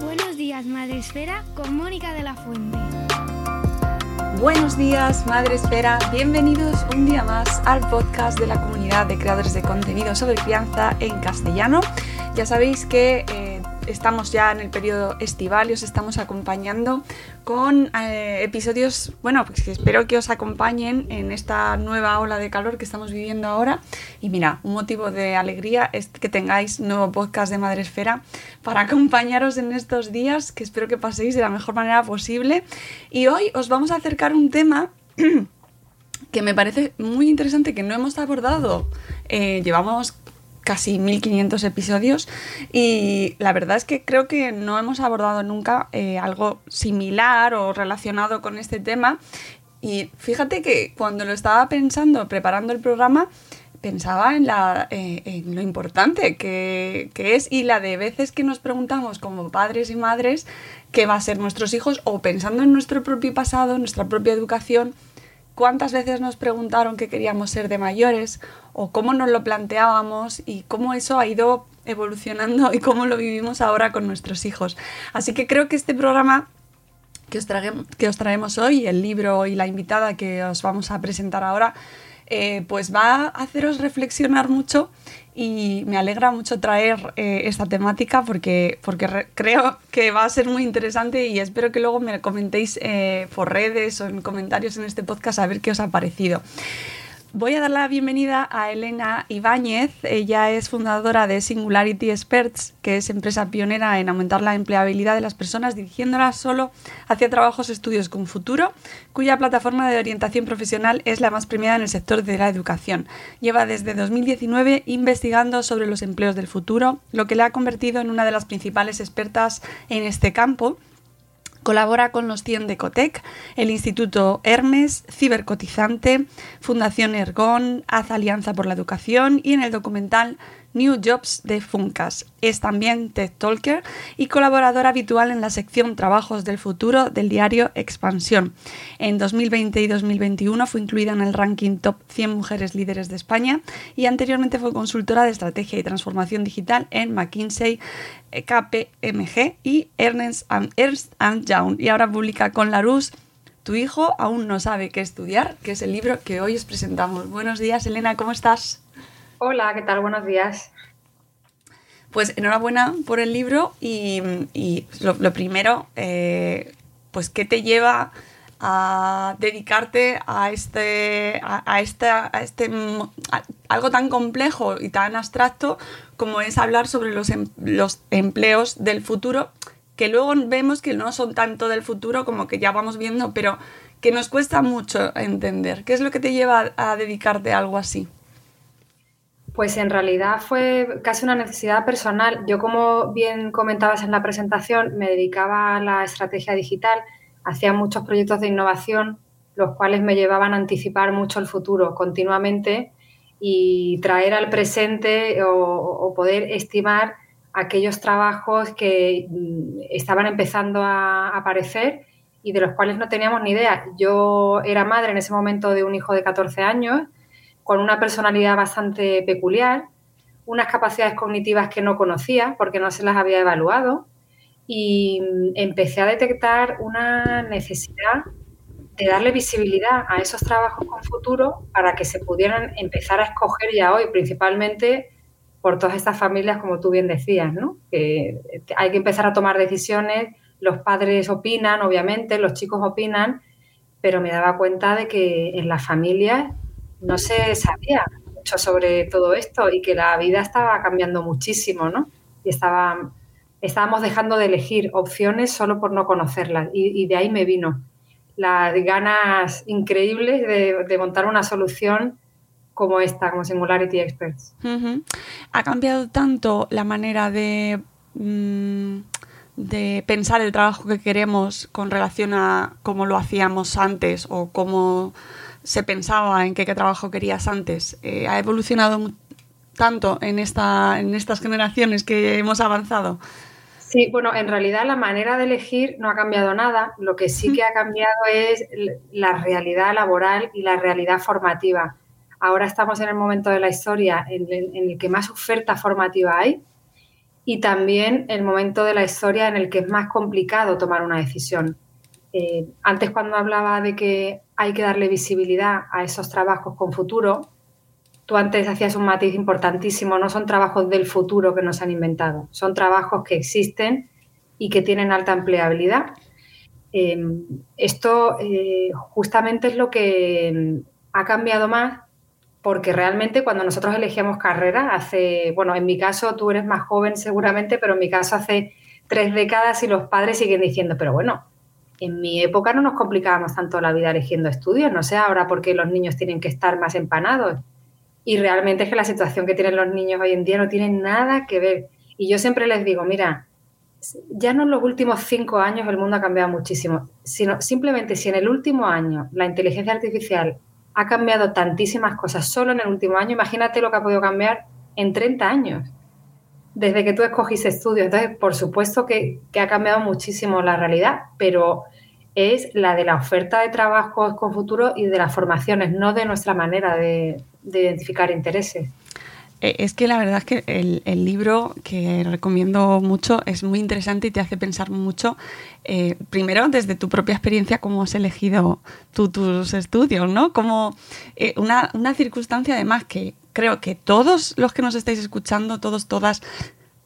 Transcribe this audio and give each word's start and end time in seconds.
Buenos 0.00 0.36
días, 0.36 0.64
Madre 0.66 0.98
Esfera, 0.98 1.44
con 1.54 1.76
Mónica 1.76 2.12
de 2.14 2.22
la 2.22 2.34
Fuente. 2.34 2.78
Buenos 4.40 4.76
días, 4.76 5.26
Madre 5.26 5.54
Esfera. 5.54 5.98
Bienvenidos 6.12 6.84
un 6.94 7.06
día 7.06 7.24
más 7.24 7.60
al 7.64 7.80
podcast 7.88 8.38
de 8.38 8.46
la 8.46 8.60
comunidad 8.60 9.06
de 9.06 9.18
creadores 9.18 9.54
de 9.54 9.62
contenido 9.62 10.14
sobre 10.14 10.34
crianza 10.34 10.96
en 11.00 11.18
castellano. 11.20 11.80
Ya 12.34 12.46
sabéis 12.46 12.84
que 12.86 13.24
eh, 13.28 13.55
estamos 13.86 14.32
ya 14.32 14.52
en 14.52 14.60
el 14.60 14.70
periodo 14.70 15.16
estival 15.20 15.70
y 15.70 15.72
os 15.72 15.82
estamos 15.82 16.18
acompañando 16.18 17.02
con 17.44 17.90
eh, 17.96 18.42
episodios, 18.42 19.12
bueno, 19.22 19.44
pues 19.44 19.66
espero 19.68 20.06
que 20.06 20.18
os 20.18 20.30
acompañen 20.30 21.06
en 21.10 21.32
esta 21.32 21.76
nueva 21.76 22.18
ola 22.18 22.38
de 22.38 22.50
calor 22.50 22.78
que 22.78 22.84
estamos 22.84 23.12
viviendo 23.12 23.48
ahora. 23.48 23.80
Y 24.20 24.28
mira, 24.28 24.60
un 24.62 24.72
motivo 24.72 25.10
de 25.10 25.36
alegría 25.36 25.88
es 25.92 26.08
que 26.08 26.28
tengáis 26.28 26.80
nuevo 26.80 27.12
podcast 27.12 27.50
de 27.52 27.58
Madre 27.58 27.82
Esfera 27.82 28.22
para 28.62 28.80
acompañaros 28.82 29.58
en 29.58 29.72
estos 29.72 30.12
días, 30.12 30.52
que 30.52 30.64
espero 30.64 30.88
que 30.88 30.98
paséis 30.98 31.34
de 31.34 31.40
la 31.40 31.48
mejor 31.48 31.74
manera 31.74 32.02
posible. 32.02 32.64
Y 33.10 33.28
hoy 33.28 33.50
os 33.54 33.68
vamos 33.68 33.90
a 33.90 33.96
acercar 33.96 34.34
un 34.34 34.50
tema 34.50 34.90
que 36.30 36.42
me 36.42 36.54
parece 36.54 36.92
muy 36.98 37.28
interesante 37.28 37.74
que 37.74 37.82
no 37.82 37.94
hemos 37.94 38.18
abordado. 38.18 38.88
Eh, 39.28 39.62
llevamos 39.64 40.14
casi 40.66 40.98
1500 40.98 41.62
episodios 41.62 42.28
y 42.72 43.36
la 43.38 43.52
verdad 43.52 43.76
es 43.76 43.84
que 43.84 44.04
creo 44.04 44.26
que 44.26 44.50
no 44.50 44.80
hemos 44.80 44.98
abordado 44.98 45.44
nunca 45.44 45.88
eh, 45.92 46.18
algo 46.18 46.58
similar 46.66 47.54
o 47.54 47.72
relacionado 47.72 48.42
con 48.42 48.58
este 48.58 48.80
tema. 48.80 49.20
Y 49.80 50.10
fíjate 50.18 50.62
que 50.62 50.92
cuando 50.98 51.24
lo 51.24 51.32
estaba 51.32 51.68
pensando, 51.68 52.26
preparando 52.26 52.72
el 52.72 52.80
programa, 52.80 53.28
pensaba 53.80 54.34
eh, 54.90 55.22
en 55.24 55.54
lo 55.54 55.62
importante 55.62 56.36
que, 56.36 57.10
que, 57.14 57.36
es 57.36 57.46
y 57.48 57.62
la 57.62 57.78
de 57.78 57.96
veces 57.96 58.32
que 58.32 58.42
nos 58.42 58.58
preguntamos 58.58 59.20
como 59.20 59.50
padres 59.50 59.90
y 59.90 59.94
madres 59.94 60.48
qué 60.90 61.06
va 61.06 61.14
a 61.14 61.20
ser 61.20 61.38
nuestros 61.38 61.74
hijos 61.74 62.00
o 62.02 62.20
pensando 62.22 62.64
en 62.64 62.72
nuestro 62.72 63.04
propio 63.04 63.32
pasado, 63.34 63.78
nuestra 63.78 64.06
propia 64.06 64.32
educación, 64.32 64.94
cuántas 65.54 65.92
veces 65.92 66.20
nos 66.20 66.36
preguntaron 66.36 66.96
qué 66.96 67.08
queríamos 67.08 67.50
ser 67.50 67.68
de 67.68 67.78
mayores 67.78 68.40
o 68.78 68.90
cómo 68.90 69.14
nos 69.14 69.30
lo 69.30 69.42
planteábamos 69.42 70.42
y 70.44 70.62
cómo 70.68 70.92
eso 70.92 71.18
ha 71.18 71.26
ido 71.26 71.66
evolucionando 71.86 72.74
y 72.74 72.78
cómo 72.78 73.06
lo 73.06 73.16
vivimos 73.16 73.62
ahora 73.62 73.90
con 73.90 74.06
nuestros 74.06 74.44
hijos. 74.44 74.76
Así 75.14 75.32
que 75.32 75.46
creo 75.46 75.66
que 75.66 75.76
este 75.76 75.94
programa 75.94 76.48
que 77.30 77.38
os, 78.08 78.16
traemos, 78.18 78.58
hoy, 78.58 78.86
el 78.86 79.00
libro 79.00 79.46
y 79.46 79.54
la 79.54 79.66
invitada 79.66 80.16
que 80.18 80.44
os 80.44 80.60
vamos 80.60 80.90
a 80.90 81.00
presentar 81.00 81.42
ahora, 81.42 81.72
eh, 82.26 82.66
pues 82.68 82.94
va 82.94 83.14
a 83.14 83.28
haceros 83.28 83.78
reflexionar 83.78 84.50
mucho 84.50 84.90
y 85.34 85.84
me 85.86 85.96
alegra 85.96 86.30
mucho 86.30 86.60
traer 86.60 87.14
eh, 87.16 87.42
esta 87.44 87.64
temática 87.64 88.24
porque, 88.24 88.78
porque 88.82 89.26
creo 89.34 89.78
que 89.90 90.10
va 90.10 90.24
a 90.24 90.28
ser 90.28 90.48
muy 90.48 90.64
interesante 90.64 91.28
y 91.28 91.38
espero 91.40 91.72
que 91.72 91.80
luego 91.80 91.98
me 91.98 92.20
comentéis 92.20 92.78
eh, 92.82 93.26
por 93.34 93.52
redes 93.52 94.00
o 94.02 94.06
en 94.06 94.20
comentarios 94.20 94.76
en 94.76 94.84
este 94.84 95.02
podcast 95.02 95.38
a 95.38 95.46
ver 95.46 95.60
qué 95.62 95.70
os 95.70 95.80
ha 95.80 95.88
parecido. 95.88 96.42
Voy 97.38 97.54
a 97.54 97.60
dar 97.60 97.70
la 97.70 97.86
bienvenida 97.86 98.48
a 98.50 98.72
Elena 98.72 99.26
Ibáñez. 99.28 99.90
Ella 100.04 100.50
es 100.52 100.70
fundadora 100.70 101.26
de 101.26 101.42
Singularity 101.42 102.08
Experts, 102.08 102.72
que 102.80 102.96
es 102.96 103.10
empresa 103.10 103.50
pionera 103.50 104.00
en 104.00 104.08
aumentar 104.08 104.40
la 104.40 104.54
empleabilidad 104.54 105.14
de 105.14 105.20
las 105.20 105.34
personas, 105.34 105.76
dirigiéndolas 105.76 106.38
solo 106.38 106.70
hacia 107.08 107.28
trabajos 107.28 107.68
estudios 107.68 108.08
con 108.08 108.26
futuro, 108.26 108.72
cuya 109.12 109.36
plataforma 109.36 109.90
de 109.90 109.98
orientación 109.98 110.46
profesional 110.46 111.02
es 111.04 111.20
la 111.20 111.30
más 111.30 111.44
premiada 111.44 111.76
en 111.76 111.82
el 111.82 111.90
sector 111.90 112.22
de 112.24 112.38
la 112.38 112.48
educación. 112.48 113.06
Lleva 113.42 113.66
desde 113.66 113.92
2019 113.92 114.82
investigando 114.86 115.62
sobre 115.62 115.86
los 115.86 116.00
empleos 116.00 116.36
del 116.36 116.46
futuro, 116.46 117.00
lo 117.12 117.26
que 117.26 117.34
le 117.34 117.42
ha 117.42 117.50
convertido 117.50 118.00
en 118.00 118.08
una 118.08 118.24
de 118.24 118.30
las 118.30 118.46
principales 118.46 118.98
expertas 118.98 119.60
en 119.90 120.04
este 120.04 120.32
campo 120.32 120.78
Colabora 121.66 122.12
con 122.12 122.28
los 122.28 122.44
100 122.44 122.68
de 122.68 122.76
Cotec, 122.76 123.24
el 123.56 123.70
Instituto 123.70 124.40
Hermes, 124.44 125.02
Cibercotizante, 125.10 126.26
Fundación 126.60 127.16
Ergon, 127.16 127.82
Haz 127.88 128.12
Alianza 128.12 128.54
por 128.54 128.66
la 128.66 128.74
Educación 128.74 129.40
y 129.42 129.52
en 129.52 129.64
el 129.64 129.72
documental 129.72 130.38
New 130.76 131.00
Jobs 131.02 131.40
de 131.42 131.62
Funcas. 131.62 132.26
Es 132.42 132.60
también 132.60 133.10
TED 133.10 133.30
Talker 133.36 133.82
y 134.18 134.26
colaborador 134.26 134.86
habitual 134.86 135.30
en 135.30 135.40
la 135.40 135.48
sección 135.48 135.96
Trabajos 135.96 136.44
del 136.44 136.58
Futuro 136.58 137.08
del 137.08 137.30
diario 137.30 137.70
Expansión. 137.74 138.52
En 138.98 139.16
2020 139.16 139.80
y 139.80 139.86
2021 139.86 140.66
fue 140.66 140.82
incluida 140.82 141.12
en 141.12 141.22
el 141.22 141.32
ranking 141.32 141.78
Top 141.78 141.96
100 142.08 142.30
Mujeres 142.30 142.74
Líderes 142.74 143.08
de 143.08 143.16
España 143.16 143.62
y 143.96 144.04
anteriormente 144.04 144.58
fue 144.58 144.74
consultora 144.74 145.24
de 145.24 145.30
estrategia 145.30 145.78
y 145.78 145.82
transformación 145.82 146.44
digital 146.44 146.86
en 146.90 147.14
McKinsey, 147.14 147.80
eh, 148.30 148.44
KPMG 148.44 149.56
y 149.64 149.88
Ernst 149.96 150.46
Young. 151.46 151.80
Y 151.80 151.88
ahora 151.88 152.12
publica 152.12 152.52
con 152.52 152.70
Larus 152.70 153.12
tu 153.62 153.74
hijo 153.74 154.14
aún 154.20 154.46
no 154.46 154.60
sabe 154.60 154.90
qué 154.90 155.00
estudiar, 155.00 155.56
que 155.64 155.72
es 155.72 155.82
el 155.82 155.90
libro 155.90 156.20
que 156.22 156.40
hoy 156.40 156.54
os 156.54 156.64
presentamos. 156.64 157.28
Buenos 157.28 157.58
días, 157.58 157.84
Elena, 157.84 158.14
¿cómo 158.14 158.30
estás? 158.30 158.85
Hola, 159.38 159.74
¿qué 159.74 159.82
tal? 159.82 160.00
Buenos 160.00 160.24
días. 160.24 160.72
Pues 162.10 162.32
enhorabuena 162.36 162.94
por 163.06 163.20
el 163.20 163.34
libro 163.34 163.74
y, 163.80 164.22
lo, 165.00 165.32
primero, 165.34 165.88
eh, 165.94 166.72
pues 167.10 167.28
¿qué 167.28 167.44
te 167.44 167.62
lleva 167.62 168.12
a 168.60 169.36
dedicarte 169.38 170.20
a 170.26 170.50
este, 170.50 171.42
a, 171.42 171.80
esta, 171.82 172.30
a 172.32 172.40
este 172.40 172.70
algo 173.68 173.90
tan 173.90 174.08
complejo 174.08 174.80
y 174.80 174.88
tan 174.88 175.14
abstracto 175.14 175.76
como 176.16 176.40
es 176.40 176.56
hablar 176.56 176.88
sobre 176.88 177.12
los, 177.12 177.28
em, 177.28 177.48
los 177.62 178.00
empleos 178.10 178.82
del 178.82 179.02
futuro, 179.02 179.50
que 179.96 180.08
luego 180.08 180.32
vemos 180.46 180.80
que 180.80 180.94
no 180.94 181.12
son 181.12 181.34
tanto 181.34 181.68
del 181.68 181.82
futuro 181.82 182.24
como 182.24 182.46
que 182.46 182.58
ya 182.58 182.72
vamos 182.72 182.96
viendo, 182.96 183.34
pero 183.34 183.58
que 184.00 184.12
nos 184.12 184.30
cuesta 184.30 184.62
mucho 184.62 185.14
entender. 185.14 185.84
¿Qué 185.84 185.92
es 185.92 186.00
lo 186.00 186.10
que 186.10 186.20
te 186.20 186.32
lleva 186.32 186.72
a 186.78 186.96
dedicarte 186.96 187.52
a 187.52 187.58
algo 187.58 187.76
así? 187.76 188.08
Pues 189.56 189.78
en 189.78 189.88
realidad 189.88 190.42
fue 190.42 191.00
casi 191.02 191.24
una 191.24 191.34
necesidad 191.34 191.86
personal. 191.86 192.44
Yo, 192.46 192.58
como 192.58 193.14
bien 193.14 193.50
comentabas 193.52 194.02
en 194.02 194.10
la 194.10 194.22
presentación, 194.22 194.98
me 194.98 195.08
dedicaba 195.08 195.76
a 195.76 195.82
la 195.82 196.04
estrategia 196.04 196.52
digital, 196.52 197.00
hacía 197.42 197.72
muchos 197.72 198.04
proyectos 198.04 198.40
de 198.40 198.48
innovación, 198.48 199.18
los 199.54 199.74
cuales 199.74 200.02
me 200.02 200.14
llevaban 200.14 200.52
a 200.52 200.58
anticipar 200.58 201.12
mucho 201.12 201.40
el 201.40 201.46
futuro 201.46 201.94
continuamente 201.94 202.92
y 203.40 203.98
traer 204.02 204.34
al 204.34 204.50
presente 204.50 205.42
o, 205.42 206.12
poder 206.14 206.50
estimar 206.50 207.14
aquellos 207.54 208.00
trabajos 208.00 208.74
que 208.74 209.26
mm, 209.30 209.80
estaban 209.90 210.26
empezando 210.26 210.82
a 210.82 211.28
aparecer 211.28 212.04
y 212.42 212.52
de 212.52 212.60
los 212.60 212.72
cuales 212.72 212.98
no 212.98 213.08
teníamos 213.08 213.40
ni 213.42 213.52
idea. 213.52 213.86
Yo 213.98 214.60
era 214.66 214.84
madre 214.84 215.12
en 215.12 215.16
ese 215.16 215.32
momento 215.32 215.70
de 215.70 215.82
un 215.82 215.94
hijo 215.94 216.12
de 216.12 216.22
14 216.22 216.60
años 216.60 217.08
con 217.66 217.80
una 217.80 217.98
personalidad 217.98 218.56
bastante 218.56 219.24
peculiar, 219.24 219.86
unas 220.44 220.68
capacidades 220.68 221.14
cognitivas 221.14 221.68
que 221.68 221.82
no 221.82 221.96
conocía 221.96 222.54
porque 222.56 222.78
no 222.78 222.92
se 222.92 223.02
las 223.02 223.16
había 223.16 223.40
evaluado 223.40 224.06
y 224.68 225.20
mm, 225.20 225.50
empecé 225.56 226.00
a 226.00 226.06
detectar 226.06 226.76
una 226.78 227.42
necesidad 227.42 228.22
de 228.96 229.06
darle 229.06 229.32
visibilidad 229.32 230.04
a 230.08 230.18
esos 230.18 230.42
trabajos 230.42 230.86
con 230.86 231.02
futuro 231.02 231.66
para 231.72 231.96
que 231.96 232.04
se 232.04 232.20
pudieran 232.20 232.72
empezar 232.78 233.18
a 233.18 233.24
escoger 233.24 233.70
ya 233.74 233.92
hoy, 233.92 234.04
principalmente 234.12 235.10
por 235.60 235.80
todas 235.80 235.96
estas 235.96 236.16
familias, 236.16 236.58
como 236.58 236.78
tú 236.78 236.90
bien 236.90 237.08
decías, 237.08 237.52
¿no? 237.52 237.78
Que 237.90 238.38
hay 238.76 238.92
que 238.92 238.98
empezar 238.98 239.26
a 239.26 239.32
tomar 239.32 239.58
decisiones, 239.58 240.36
los 240.60 240.78
padres 240.78 241.28
opinan, 241.28 241.82
obviamente, 241.82 242.38
los 242.38 242.52
chicos 242.52 242.78
opinan, 242.80 243.42
pero 244.00 244.20
me 244.20 244.30
daba 244.30 244.56
cuenta 244.56 244.94
de 244.94 245.08
que 245.08 245.58
en 245.58 245.68
las 245.68 245.84
familias 245.84 246.52
no 247.00 247.18
se 247.18 247.54
sabía 247.54 248.04
mucho 248.34 248.58
sobre 248.58 249.04
todo 249.04 249.34
esto 249.34 249.70
y 249.70 249.82
que 249.82 249.94
la 249.94 250.16
vida 250.16 250.40
estaba 250.40 250.82
cambiando 250.82 251.22
muchísimo, 251.22 251.88
¿no? 251.88 252.08
Y 252.44 252.50
estaba, 252.50 253.10
estábamos 253.60 254.02
dejando 254.02 254.36
de 254.36 254.46
elegir 254.46 254.90
opciones 254.92 255.52
solo 255.52 255.80
por 255.80 255.92
no 255.92 256.06
conocerlas 256.06 256.68
y 256.72 257.06
de 257.06 257.16
ahí 257.16 257.30
me 257.30 257.44
vino 257.44 257.80
las 258.36 258.74
ganas 258.84 259.64
increíbles 259.66 260.46
de, 260.46 260.98
montar 260.98 261.26
una 261.26 261.42
solución 261.42 262.18
como 262.74 263.00
esta, 263.00 263.30
como 263.30 263.44
Singularity 263.44 264.00
Experts. 264.00 264.54
Ha 265.52 265.62
cambiado 265.62 266.08
tanto 266.08 266.68
la 266.70 266.84
manera 266.84 267.30
de, 267.30 267.80
mm, 268.14 268.98
de 269.56 270.04
pensar 270.06 270.42
el 270.42 270.52
trabajo 270.52 270.86
que 270.86 271.00
queremos 271.00 271.68
con 271.72 271.90
relación 271.90 272.34
a 272.34 272.74
cómo 272.82 273.06
lo 273.06 273.16
hacíamos 273.16 273.78
antes 273.78 274.26
o 274.28 274.50
cómo 274.50 275.14
se 275.66 275.82
pensaba 275.82 276.46
en 276.46 276.54
qué, 276.54 276.64
trabajo 276.64 277.10
querías 277.10 277.48
antes. 277.48 277.98
Eh, 278.02 278.28
ha 278.28 278.38
evolucionado 278.38 279.10
tanto 279.76 280.18
en, 280.22 280.38
esta, 280.38 281.00
en 281.00 281.12
estas 281.14 281.40
generaciones 281.40 282.04
que 282.04 282.38
hemos 282.38 282.60
avanzado. 282.60 283.18
Sí, 283.80 284.08
bueno, 284.12 284.32
en 284.32 284.46
realidad 284.46 284.86
la 284.86 284.94
manera 284.94 285.36
de 285.36 285.44
elegir 285.44 285.96
no 285.98 286.08
ha 286.08 286.14
cambiado 286.14 286.54
nada. 286.54 286.94
Lo 286.98 287.16
que 287.16 287.28
sí 287.28 287.52
que 287.52 287.64
ha 287.64 287.72
cambiado 287.72 288.14
es 288.32 288.64
la 289.10 289.32
realidad 289.38 289.92
laboral 289.92 290.50
y 290.54 290.62
la 290.62 290.76
realidad 290.76 291.18
formativa. 291.18 291.96
Ahora 292.38 292.66
estamos 292.66 293.00
en 293.00 293.08
el 293.08 293.14
momento 293.16 293.50
de 293.50 293.58
la 293.58 293.68
historia 293.68 294.24
en 294.28 294.46
el, 294.52 294.98
que 294.98 295.08
más 295.08 295.30
oferta 295.30 295.74
formativa 295.74 296.38
hay 296.38 296.62
y 297.44 297.58
también 297.58 298.26
el 298.28 298.44
momento 298.44 298.84
de 298.84 298.94
la 298.94 299.02
historia 299.02 299.48
en 299.48 299.56
el 299.56 299.68
que 299.68 299.80
es 299.80 299.88
más 299.88 300.08
complicado 300.08 300.78
tomar 300.78 301.02
una 301.02 301.16
decisión. 301.16 301.76
Eh, 302.38 302.66
antes 302.82 303.12
cuando 303.12 303.34
hablaba 303.34 303.80
de 303.80 303.96
que 303.96 304.42
hay 304.56 304.74
que 304.74 304.82
darle 304.82 305.08
visibilidad 305.08 305.84
a 305.90 306.04
esos 306.04 306.28
trabajos 306.28 306.76
con 306.76 306.92
futuro, 306.92 307.48
tú 308.26 308.36
antes 308.36 308.68
hacías 308.68 308.94
un 308.94 309.06
matiz 309.06 309.34
importantísimo, 309.34 310.18
no 310.18 310.28
son 310.28 310.44
trabajos 310.44 310.90
del 310.90 311.06
futuro 311.06 311.54
que 311.54 311.62
nos 311.62 311.80
han 311.80 311.90
inventado, 311.90 312.46
son 312.50 312.74
trabajos 312.74 313.24
que 313.24 313.36
existen 313.36 314.10
y 314.58 314.68
que 314.68 314.82
tienen 314.82 315.12
alta 315.12 315.32
empleabilidad. 315.32 316.08
Em, 316.92 317.46
esto 317.78 318.36
eh, 318.38 318.90
justamente 318.92 319.68
es 319.68 319.76
lo 319.76 319.88
que 319.88 320.48
em, 320.48 320.82
ha 321.14 321.24
cambiado 321.24 321.68
más 321.68 322.00
porque 322.60 322.92
realmente 322.92 323.44
cuando 323.44 323.64
nosotros 323.64 323.94
elegíamos 323.94 324.36
carrera, 324.36 324.90
hace, 324.90 325.52
bueno, 325.56 325.74
en 325.74 325.86
mi 325.86 325.96
caso 325.96 326.36
tú 326.36 326.50
eres 326.50 326.66
más 326.66 326.82
joven 326.82 327.16
seguramente, 327.16 327.78
pero 327.78 327.94
en 327.94 328.00
mi 328.00 328.10
caso 328.10 328.36
hace 328.36 328.74
tres 329.06 329.32
décadas 329.32 329.82
y 329.82 329.86
los 329.86 330.08
padres 330.08 330.36
siguen 330.36 330.60
diciendo, 330.60 330.96
pero 330.98 331.14
bueno, 331.14 331.44
en 332.00 332.20
mi 332.20 332.42
época 332.42 332.72
no 332.72 332.82
nos 332.82 332.94
complicábamos 332.94 333.54
tanto 333.54 333.80
la 333.80 333.92
vida 333.92 334.10
eligiendo 334.10 334.48
estudios, 334.48 334.92
no 334.92 335.02
sé 335.02 335.16
ahora 335.16 335.46
por 335.46 335.60
qué 335.60 335.74
los 335.74 335.88
niños 335.88 336.16
tienen 336.16 336.40
que 336.40 336.48
estar 336.48 336.78
más 336.78 336.94
empanados. 336.94 337.60
Y 338.24 338.38
realmente 338.38 338.84
es 338.84 338.90
que 338.90 338.96
la 338.96 339.04
situación 339.04 339.46
que 339.46 339.54
tienen 339.54 339.76
los 339.76 339.88
niños 339.88 340.20
hoy 340.20 340.32
en 340.32 340.44
día 340.44 340.58
no 340.58 340.68
tiene 340.68 340.90
nada 340.90 341.46
que 341.46 341.60
ver. 341.60 341.88
Y 342.18 342.28
yo 342.28 342.38
siempre 342.38 342.66
les 342.66 342.84
digo, 342.84 343.04
mira, 343.04 343.46
ya 344.30 344.52
no 344.52 344.64
en 344.64 344.70
los 344.70 344.82
últimos 344.82 345.20
cinco 345.20 345.58
años 345.58 345.88
el 345.88 345.98
mundo 345.98 346.16
ha 346.16 346.20
cambiado 346.20 346.48
muchísimo, 346.48 347.08
sino 347.22 347.60
simplemente 347.60 348.16
si 348.16 348.28
en 348.28 348.36
el 348.36 348.48
último 348.48 348.86
año 348.86 349.28
la 349.32 349.46
inteligencia 349.46 349.92
artificial 349.92 350.58
ha 350.94 351.06
cambiado 351.06 351.52
tantísimas 351.52 352.16
cosas 352.16 352.48
solo 352.48 352.72
en 352.72 352.80
el 352.80 352.88
último 352.88 353.18
año, 353.18 353.32
imagínate 353.32 353.80
lo 353.80 353.90
que 353.90 353.96
ha 353.96 354.02
podido 354.02 354.20
cambiar 354.20 354.66
en 354.96 355.12
30 355.12 355.48
años, 355.48 355.90
desde 356.76 357.04
que 357.04 357.14
tú 357.14 357.22
escogiste 357.22 357.68
estudios. 357.68 358.04
Entonces, 358.04 358.36
por 358.36 358.54
supuesto 358.54 359.06
que, 359.06 359.40
ha 359.58 359.66
cambiado 359.66 360.00
muchísimo 360.00 360.60
la 360.60 360.76
realidad, 360.76 361.22
pero 361.38 361.84
es 362.34 362.68
la 362.74 362.94
de 362.94 363.04
la 363.04 363.16
oferta 363.16 363.62
de 363.62 363.70
trabajos 363.70 364.34
con 364.34 364.52
futuro 364.52 364.92
y 364.94 365.06
de 365.06 365.16
las 365.16 365.34
formaciones, 365.34 365.90
no 365.90 366.12
de 366.12 366.26
nuestra 366.26 366.52
manera 366.52 366.94
de 366.94 367.42
identificar 367.64 368.30
intereses. 368.30 368.90
Eh, 369.66 369.82
es 369.82 369.94
que 369.94 370.06
la 370.06 370.16
verdad 370.16 370.38
es 370.38 370.44
que 370.44 370.64
el, 371.04 371.24
libro 371.24 371.74
que 371.82 372.22
recomiendo 372.22 373.00
mucho 373.00 373.42
es 373.46 373.64
muy 373.64 373.80
interesante 373.80 374.28
y 374.28 374.30
te 374.30 374.38
hace 374.38 374.56
pensar 374.56 374.90
mucho, 374.90 375.36
eh, 375.82 376.16
primero 376.30 376.68
desde 376.68 376.94
tu 376.94 377.08
propia 377.08 377.32
experiencia, 377.32 377.78
cómo 377.78 378.04
has 378.04 378.14
elegido 378.14 378.78
tus 379.12 379.74
estudios, 379.74 380.30
¿no? 380.30 380.52
Como 380.52 380.96
eh, 381.34 381.52
una, 381.56 381.90
una 381.94 382.14
circunstancia 382.14 382.74
además 382.74 383.04
que 383.06 383.34
creo 383.52 383.80
que 383.80 383.96
todos 383.96 384.54
los 384.56 384.72
que 384.72 384.82
nos 384.82 384.94
estáis 384.94 385.18
escuchando, 385.18 385.80
todos, 385.80 386.06
todas, 386.06 386.42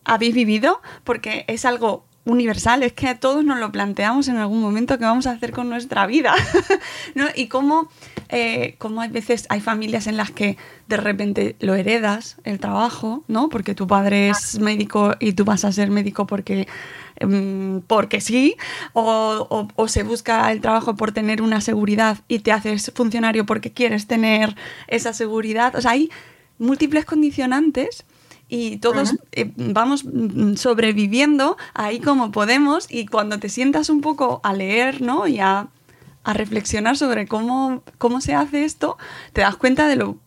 habéis 0.04 0.34
vivido, 0.34 0.82
porque 1.04 1.46
es 1.48 1.64
algo 1.64 2.04
universal, 2.24 2.82
es 2.82 2.92
que 2.92 3.08
a 3.08 3.18
todos 3.18 3.44
nos 3.44 3.58
lo 3.58 3.72
planteamos 3.72 4.28
en 4.28 4.36
algún 4.36 4.60
momento 4.60 4.98
que 4.98 5.04
vamos 5.04 5.26
a 5.26 5.32
hacer 5.32 5.52
con 5.52 5.68
nuestra 5.68 6.06
vida, 6.06 6.34
¿no? 7.14 7.26
Y 7.34 7.48
cómo, 7.48 7.88
eh, 8.28 8.74
cómo, 8.78 9.00
hay 9.00 9.08
veces 9.08 9.46
hay 9.48 9.60
familias 9.60 10.06
en 10.06 10.16
las 10.16 10.30
que 10.30 10.58
de 10.86 10.96
repente 10.96 11.56
lo 11.60 11.74
heredas, 11.74 12.36
el 12.44 12.60
trabajo, 12.60 13.24
¿no? 13.26 13.48
Porque 13.48 13.74
tu 13.74 13.86
padre 13.86 14.28
es 14.28 14.58
médico 14.58 15.14
y 15.18 15.32
tú 15.32 15.44
vas 15.44 15.64
a 15.64 15.72
ser 15.72 15.90
médico 15.90 16.26
porque, 16.26 16.68
em, 17.16 17.80
porque 17.86 18.20
sí, 18.20 18.56
o, 18.92 19.68
o, 19.74 19.88
se 19.88 20.02
busca 20.02 20.52
el 20.52 20.60
trabajo 20.60 20.96
por 20.96 21.12
tener 21.12 21.40
una 21.40 21.60
seguridad 21.62 22.18
y 22.28 22.40
te 22.40 22.52
haces 22.52 22.92
funcionario 22.94 23.46
porque 23.46 23.72
quieres 23.72 24.06
tener 24.06 24.56
esa 24.88 25.14
seguridad, 25.14 25.74
o 25.74 25.80
sea, 25.80 25.92
hay 25.92 26.10
múltiples 26.58 27.06
condicionantes 27.06 28.04
y 28.50 28.78
todos 28.78 29.14
eh, 29.32 29.52
vamos 29.56 30.04
mm, 30.04 30.56
sobreviviendo 30.56 31.56
ahí 31.72 32.00
como 32.00 32.32
podemos 32.32 32.86
y 32.90 33.06
cuando 33.06 33.38
te 33.38 33.48
sientas 33.48 33.88
un 33.88 34.00
poco 34.00 34.40
a 34.42 34.52
leer 34.52 35.00
¿no? 35.00 35.26
y 35.26 35.38
a, 35.38 35.68
reflexionar 36.22 36.96
sobre 36.96 37.26
cómo, 37.26 37.82
cómo 37.96 38.20
se 38.20 38.34
hace 38.34 38.64
esto, 38.64 38.98
te 39.32 39.40
das 39.40 39.56
cuenta 39.56 39.88
de 39.88 39.96
lo 39.96 40.18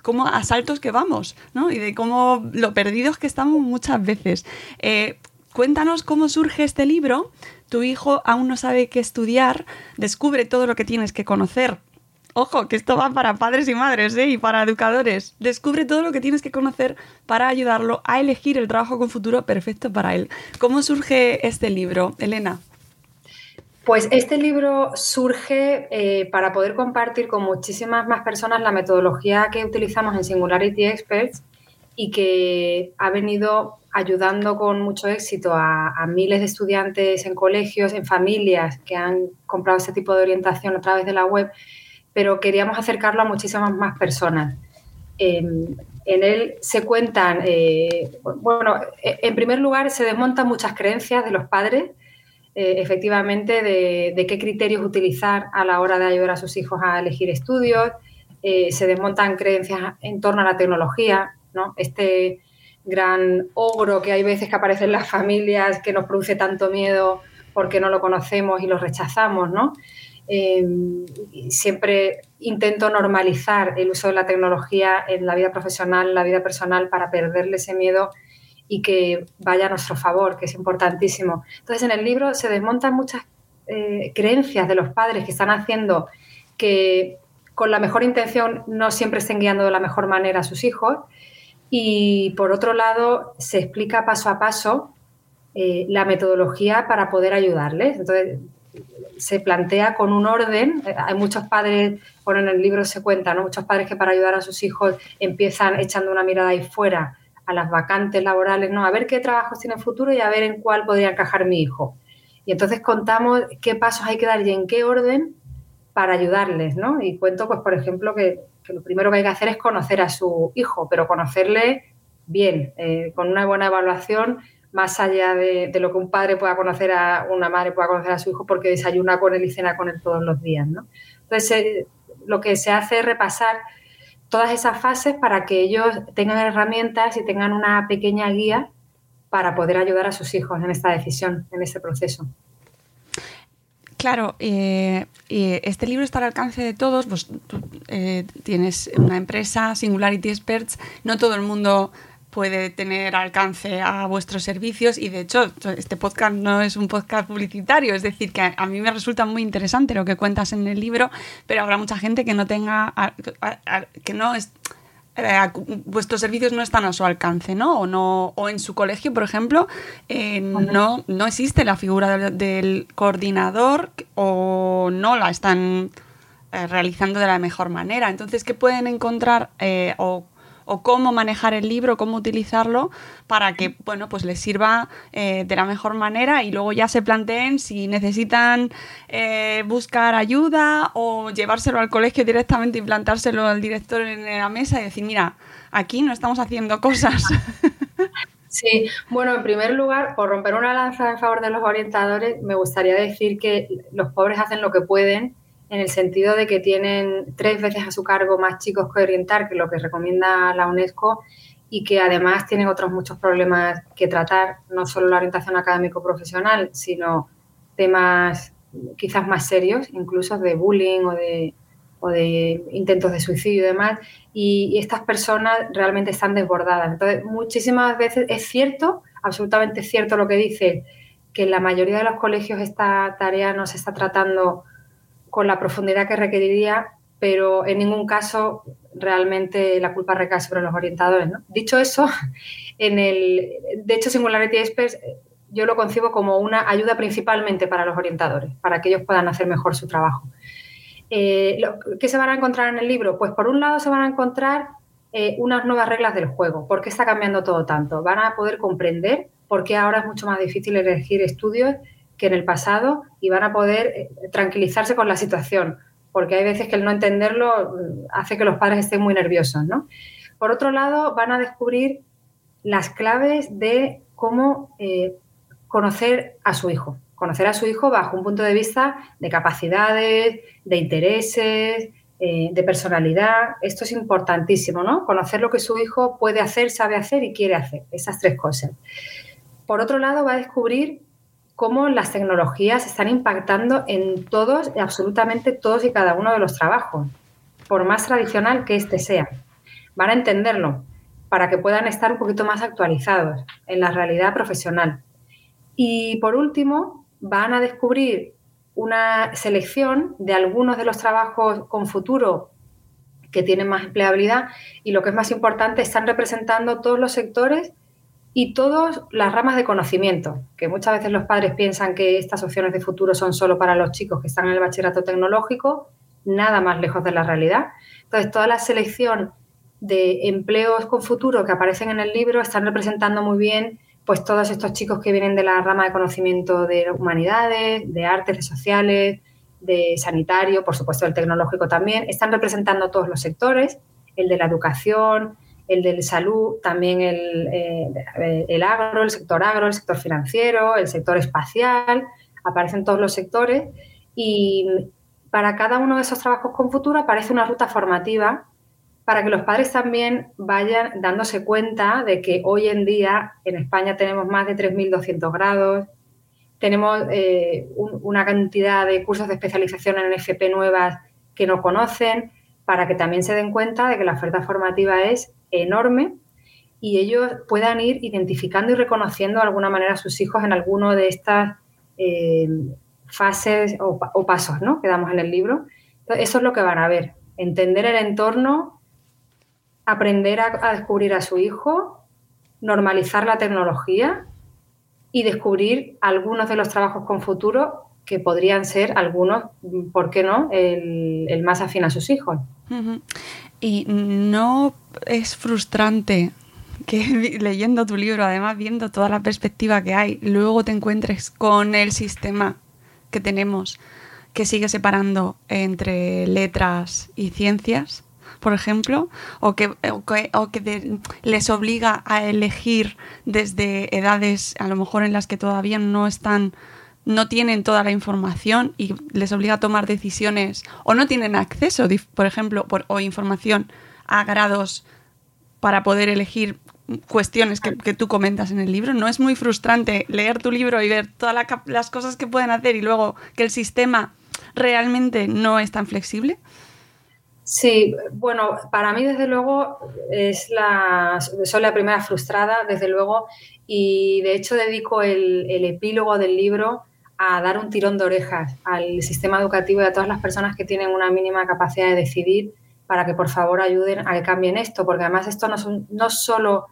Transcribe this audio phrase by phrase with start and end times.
[0.00, 1.70] cómo a saltos que vamos ¿no?
[1.70, 4.46] y de cómo lo perdidos que estamos muchas veces.
[4.78, 5.18] Eh,
[5.52, 7.32] cuéntanos cómo surge este libro.
[7.68, 11.80] Tu hijo aún no sabe qué estudiar, descubre todo lo que tienes que conocer
[12.34, 14.26] Ojo, que esto va para padres y madres ¿eh?
[14.26, 15.34] y para educadores.
[15.40, 16.96] Descubre todo lo que tienes que conocer
[17.26, 20.28] para ayudarlo a elegir el trabajo con futuro perfecto para él.
[20.58, 22.60] ¿Cómo surge este libro, Elena?
[23.84, 29.64] Pues este libro surge eh, para poder compartir con muchísimas más personas la metodología que
[29.64, 31.42] utilizamos en Singularity Experts
[31.96, 37.92] y que ha venido ayudando con mucho éxito a, a, miles de estudiantes en colegios,
[37.92, 41.50] en familias que han comprado este tipo de orientación a través de la web
[42.12, 44.56] pero queríamos acercarlo a muchísimas más personas.
[45.18, 45.76] en
[46.06, 51.46] él se cuentan, eh, bueno, e, en primer lugar se desmontan muchas creencias de los
[51.48, 51.90] padres,
[52.54, 56.98] eh, efectivamente, de, qué criterios utilizar a la hora de ayudar a sus hijos a
[56.98, 57.92] elegir estudios,
[58.42, 61.74] eh, se desmontan creencias en torno a la tecnología, ¿no?
[61.76, 62.40] Este
[62.84, 67.20] gran ogro que hay veces que aparece en las familias que nos produce tanto miedo
[67.52, 69.74] porque no lo conocemos y lo rechazamos, ¿no?
[70.32, 71.06] Em,
[71.48, 76.88] siempre intento normalizar el uso de la tecnología en la vida profesional, la vida personal,
[76.88, 78.10] para perderle ese miedo
[78.68, 81.42] y que vaya a nuestro favor, que es importantísimo.
[81.58, 83.26] Entonces, en el libro se desmontan muchas
[83.66, 86.06] eh, creencias de los padres que están haciendo
[86.56, 87.18] que
[87.56, 90.98] con la mejor intención no siempre estén guiando de la mejor manera a sus hijos.
[91.70, 94.94] Y por otro lado, se explica paso a paso
[95.56, 97.98] eh, la metodología para poder ayudarles.
[97.98, 98.38] Entonces,
[99.20, 100.82] se plantea con un orden.
[100.86, 103.42] Eh, hay muchos padres, bueno, en el libro se cuenta, ¿no?
[103.42, 107.52] Muchos padres que para ayudar a sus hijos empiezan echando una mirada ahí fuera a
[107.52, 108.84] las vacantes laborales, ¿no?
[108.84, 111.96] A ver qué trabajos tiene futuro y a ver en cuál podría encajar mi hijo.
[112.44, 115.34] Y entonces contamos qué pasos hay que dar y en qué orden
[115.92, 117.00] para ayudarles, ¿no?
[117.00, 120.08] Y cuento, pues, por ejemplo, que, lo primero que hay que hacer es conocer a
[120.08, 121.84] su hijo, pero conocerle
[122.26, 124.38] bien, eh, con una buena evaluación,
[124.72, 128.18] más allá de, lo que un padre pueda conocer a una madre pueda conocer a
[128.18, 130.86] su hijo porque desayuna con él y cena con él todos los días, ¿no?
[131.22, 131.86] Entonces, eh,
[132.26, 133.56] lo que se hace es repasar
[134.28, 138.70] todas esas fases para que ellos tengan herramientas y tengan una pequeña guía
[139.28, 142.26] para poder ayudar a sus hijos en esta decisión, en este proceso.
[144.00, 147.04] Claro, eh, este libro está al alcance de todos.
[147.04, 150.78] Pues tú eh, tienes una empresa, Singularity Experts.
[151.04, 151.92] No todo el mundo
[152.30, 157.26] puede tener alcance a vuestros servicios y de hecho este podcast no es un podcast
[157.26, 160.80] publicitario, es decir, que a, mí me resulta muy interesante lo que cuentas en el
[160.80, 161.10] libro,
[161.46, 162.94] pero habrá mucha gente que no tenga,
[164.04, 164.52] que no es
[165.16, 165.50] eh,
[165.84, 167.80] vuestros servicios no están a su alcance, ¿no?
[167.80, 169.66] O, no, o en su colegio, por ejemplo,
[170.08, 175.90] eh, no, no existe la figura del, coordinador o no la están
[176.52, 178.08] eh, realizando de la mejor manera.
[178.08, 179.50] Entonces, ¿qué pueden encontrar
[179.98, 180.24] o
[180.70, 182.90] o cómo manejar el libro, cómo utilizarlo
[183.26, 187.02] para que, bueno, pues les sirva eh, de la mejor manera y luego ya se
[187.02, 188.70] planteen si necesitan
[189.08, 194.80] eh, buscar ayuda o llevárselo al colegio directamente y plantárselo al director en la mesa
[194.80, 195.34] y decir, mira,
[195.72, 197.24] aquí no estamos haciendo cosas.
[198.52, 202.56] Sí, bueno, en primer lugar, por romper una lanza en favor de los orientadores, me
[202.56, 205.36] gustaría decir que los pobres hacen lo que pueden
[205.70, 209.48] en el sentido de que tienen tres veces a su cargo más chicos que orientar
[209.48, 211.22] que lo que recomienda la UNESCO
[211.70, 217.28] y que además tienen otros muchos problemas que tratar, no solo la orientación académico-profesional, sino
[217.76, 218.52] temas
[218.96, 221.54] quizás más serios, incluso de bullying o de,
[222.00, 224.00] o de intentos de suicidio y demás,
[224.32, 226.92] y, y, estas personas realmente están desbordadas.
[226.92, 230.84] Entonces, muchísimas veces es cierto, absolutamente cierto lo que dice,
[231.32, 234.64] que en la mayoría de los colegios esta tarea no se está tratando
[235.30, 240.74] con la profundidad que requeriría, pero en ningún caso realmente la culpa recae sobre los
[240.74, 241.28] orientadores.
[241.48, 242.08] Dicho eso,
[242.78, 243.50] en el,
[243.84, 244.98] de hecho Singularity Experts
[245.52, 249.46] yo lo concibo como una ayuda principalmente para los orientadores, para que ellos puedan hacer
[249.46, 250.28] mejor su trabajo.
[251.10, 251.60] Eh,
[251.98, 253.18] ¿Qué se van a encontrar en el libro?
[253.18, 254.68] Pues por un lado se van a encontrar
[255.12, 256.68] eh, unas nuevas reglas del juego.
[256.68, 258.02] ¿Por qué está cambiando todo tanto?
[258.02, 261.74] Van a poder comprender por qué ahora es mucho más difícil elegir estudios
[262.20, 265.78] que en el pasado y van a poder eh, tranquilizarse con la situación,
[266.12, 269.64] porque hay veces que el no entenderlo mm, hace que los padres estén muy nerviosos.
[269.64, 269.88] ¿no?
[270.38, 272.02] Por otro lado, van a descubrir
[272.62, 275.16] las claves de cómo eh,
[275.66, 280.40] conocer a su hijo, conocer a su hijo bajo un punto de vista de capacidades,
[280.66, 283.56] de intereses, eh, de personalidad.
[283.62, 285.06] Esto es importantísimo, ¿no?
[285.06, 288.72] Conocer lo que su hijo puede hacer, sabe hacer y quiere hacer, esas tres cosas.
[289.64, 291.00] Por otro lado, va a descubrir
[291.60, 297.06] cómo las tecnologías están impactando en todos, absolutamente todos y cada uno de los trabajos,
[297.68, 299.28] por más tradicional que éste sea.
[299.94, 300.84] Van a entenderlo
[301.28, 305.02] para que puedan estar un poquito más actualizados en la realidad profesional.
[305.76, 308.32] Y por último, van a descubrir
[308.74, 312.52] una selección de algunos de los trabajos con futuro
[313.32, 314.48] que tienen más empleabilidad
[314.82, 317.74] y lo que es más importante, están representando todos los sectores
[318.32, 322.72] y todas las ramas de conocimiento, que muchas veces los padres piensan que estas opciones
[322.72, 325.90] de futuro son solo para los chicos que están en el bachillerato tecnológico,
[326.24, 327.68] nada más lejos de la realidad.
[328.04, 329.32] Entonces, toda la selección
[329.80, 334.50] de empleos con futuro que aparecen en el libro están representando muy bien pues todos
[334.50, 339.20] estos chicos que vienen de la rama de conocimiento de humanidades, de artes, de sociales,
[339.60, 343.78] de sanitario, por supuesto el tecnológico también, están representando todos los sectores,
[344.16, 345.36] el de la educación,
[345.70, 347.92] el del salud, también eh,
[348.48, 352.08] el, agro, el sector agro, el sector financiero, el sector espacial,
[352.42, 353.68] aparecen todos los sectores.
[354.16, 354.66] Y
[355.30, 358.48] para cada uno de esos trabajos con futuro aparece una ruta formativa
[359.04, 363.96] para que los padres también vayan dándose cuenta de que hoy en día en España
[363.96, 365.86] tenemos más de 3.200 grados,
[366.58, 370.98] tenemos eh, una cantidad de cursos de especialización en FP nuevas
[371.34, 372.32] que no conocen,
[372.70, 376.14] para que también se den cuenta de que la oferta formativa es enorme
[376.80, 380.94] y ellos puedan ir identificando y reconociendo de alguna manera a sus hijos en alguno
[380.94, 381.56] de estas
[381.98, 382.48] eh,
[383.08, 384.80] fases o, pasos ¿no?
[384.80, 385.66] que damos en el libro.
[386.10, 388.80] eso es lo que van a ver, entender el entorno,
[389.84, 392.04] aprender a, descubrir a su hijo,
[392.60, 394.26] normalizar la tecnología
[395.10, 399.44] y descubrir algunos de los trabajos con futuro que podrían ser algunos,
[399.92, 402.38] ¿por qué no?, el, más afín a sus hijos.
[403.60, 404.74] Y no
[405.06, 406.32] es frustrante
[406.86, 411.74] que leyendo tu libro, además viendo toda la perspectiva que hay, luego te encuentres con
[411.74, 412.56] el sistema
[413.10, 413.78] que tenemos
[414.32, 418.04] que sigue separando entre letras y ciencias,
[418.38, 419.08] por ejemplo,
[419.40, 419.74] o que,
[420.32, 422.96] o que, les obliga a elegir
[423.26, 426.52] desde edades a lo mejor en las que todavía no están
[427.04, 431.88] no tienen toda la información y les obliga a tomar decisiones o no tienen acceso,
[432.14, 433.72] por ejemplo, por, o información
[434.06, 434.84] a grados
[435.60, 436.58] para poder elegir
[437.06, 438.94] cuestiones que, tú comentas en el libro.
[438.94, 441.34] ¿No es muy frustrante leer tu libro y ver todas
[441.66, 444.14] las cosas que pueden hacer y luego que el sistema
[444.54, 446.38] realmente no es tan flexible?
[447.44, 449.78] Sí, bueno, para mí desde luego
[450.10, 453.26] es la, soy la primera frustrada, desde luego,
[453.66, 456.84] y de hecho dedico el epílogo del libro
[457.22, 460.64] a dar un tirón de orejas al sistema educativo y a todas las personas que
[460.64, 462.54] tienen una mínima capacidad de decidir
[462.86, 465.56] para que por favor ayuden a que cambien esto, porque además esto no,
[465.90, 466.68] no solo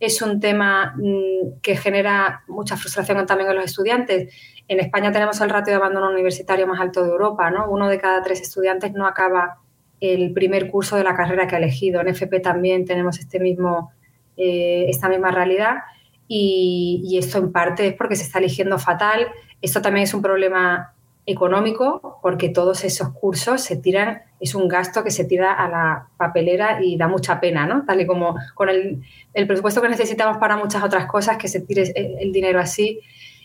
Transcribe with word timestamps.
es 0.00 0.20
un 0.20 0.40
tema 0.40 0.94
mm, 0.96 1.60
que 1.62 1.76
genera 1.76 2.42
mucha 2.48 2.76
frustración 2.76 3.24
también 3.24 3.50
en 3.50 3.54
los 3.54 3.66
estudiantes. 3.66 4.34
En 4.66 4.80
España 4.80 5.12
tenemos 5.12 5.40
el 5.40 5.48
ratio 5.48 5.74
de 5.74 5.76
abandono 5.76 6.10
universitario 6.10 6.66
más 6.66 6.80
alto 6.80 7.04
de 7.04 7.10
Europa, 7.10 7.48
¿no? 7.52 7.70
Uno 7.70 7.88
de 7.88 8.00
cada 8.00 8.20
tres 8.20 8.40
estudiantes 8.40 8.92
no 8.94 9.06
acaba 9.06 9.58
el 10.00 10.32
primer 10.32 10.72
curso 10.72 10.96
de 10.96 11.04
la 11.04 11.14
carrera 11.14 11.46
que 11.46 11.54
ha 11.54 11.58
elegido. 11.58 12.00
En 12.00 12.08
FP 12.08 12.40
también 12.40 12.84
tenemos 12.84 13.20
este 13.20 13.38
mismo, 13.38 13.92
eh, 14.36 14.86
esta 14.88 15.08
misma 15.08 15.30
realidad 15.30 15.76
y, 16.28 17.16
esto 17.18 17.38
en 17.38 17.50
parte 17.50 17.86
es 17.88 17.94
porque 17.94 18.14
se 18.14 18.22
está 18.22 18.38
eligiendo 18.38 18.78
fatal, 18.78 19.28
esto 19.62 19.80
también 19.80 20.04
es 20.04 20.14
un 20.14 20.22
problema 20.22 20.94
económico 21.26 22.20
porque 22.22 22.48
todos 22.48 22.84
esos 22.84 23.10
cursos 23.10 23.60
se 23.60 23.76
tiran, 23.76 24.22
es 24.40 24.54
un 24.54 24.68
gasto 24.68 25.02
que 25.02 25.10
se 25.10 25.24
tira 25.24 25.52
a 25.52 25.68
la 25.68 26.08
papelera 26.16 26.82
y 26.82 26.96
da 26.96 27.08
mucha 27.08 27.40
pena, 27.40 27.66
¿no? 27.66 27.84
Tal 27.84 28.00
y 28.02 28.06
como 28.06 28.36
con 28.54 28.68
el, 28.68 29.02
presupuesto 29.46 29.82
que 29.82 29.88
necesitamos 29.88 30.38
para 30.38 30.56
muchas 30.56 30.82
otras 30.82 31.06
cosas, 31.06 31.36
que 31.38 31.48
se 31.48 31.60
tire 31.60 31.92
el 31.94 32.32
dinero 32.32 32.60
así. 32.60 33.00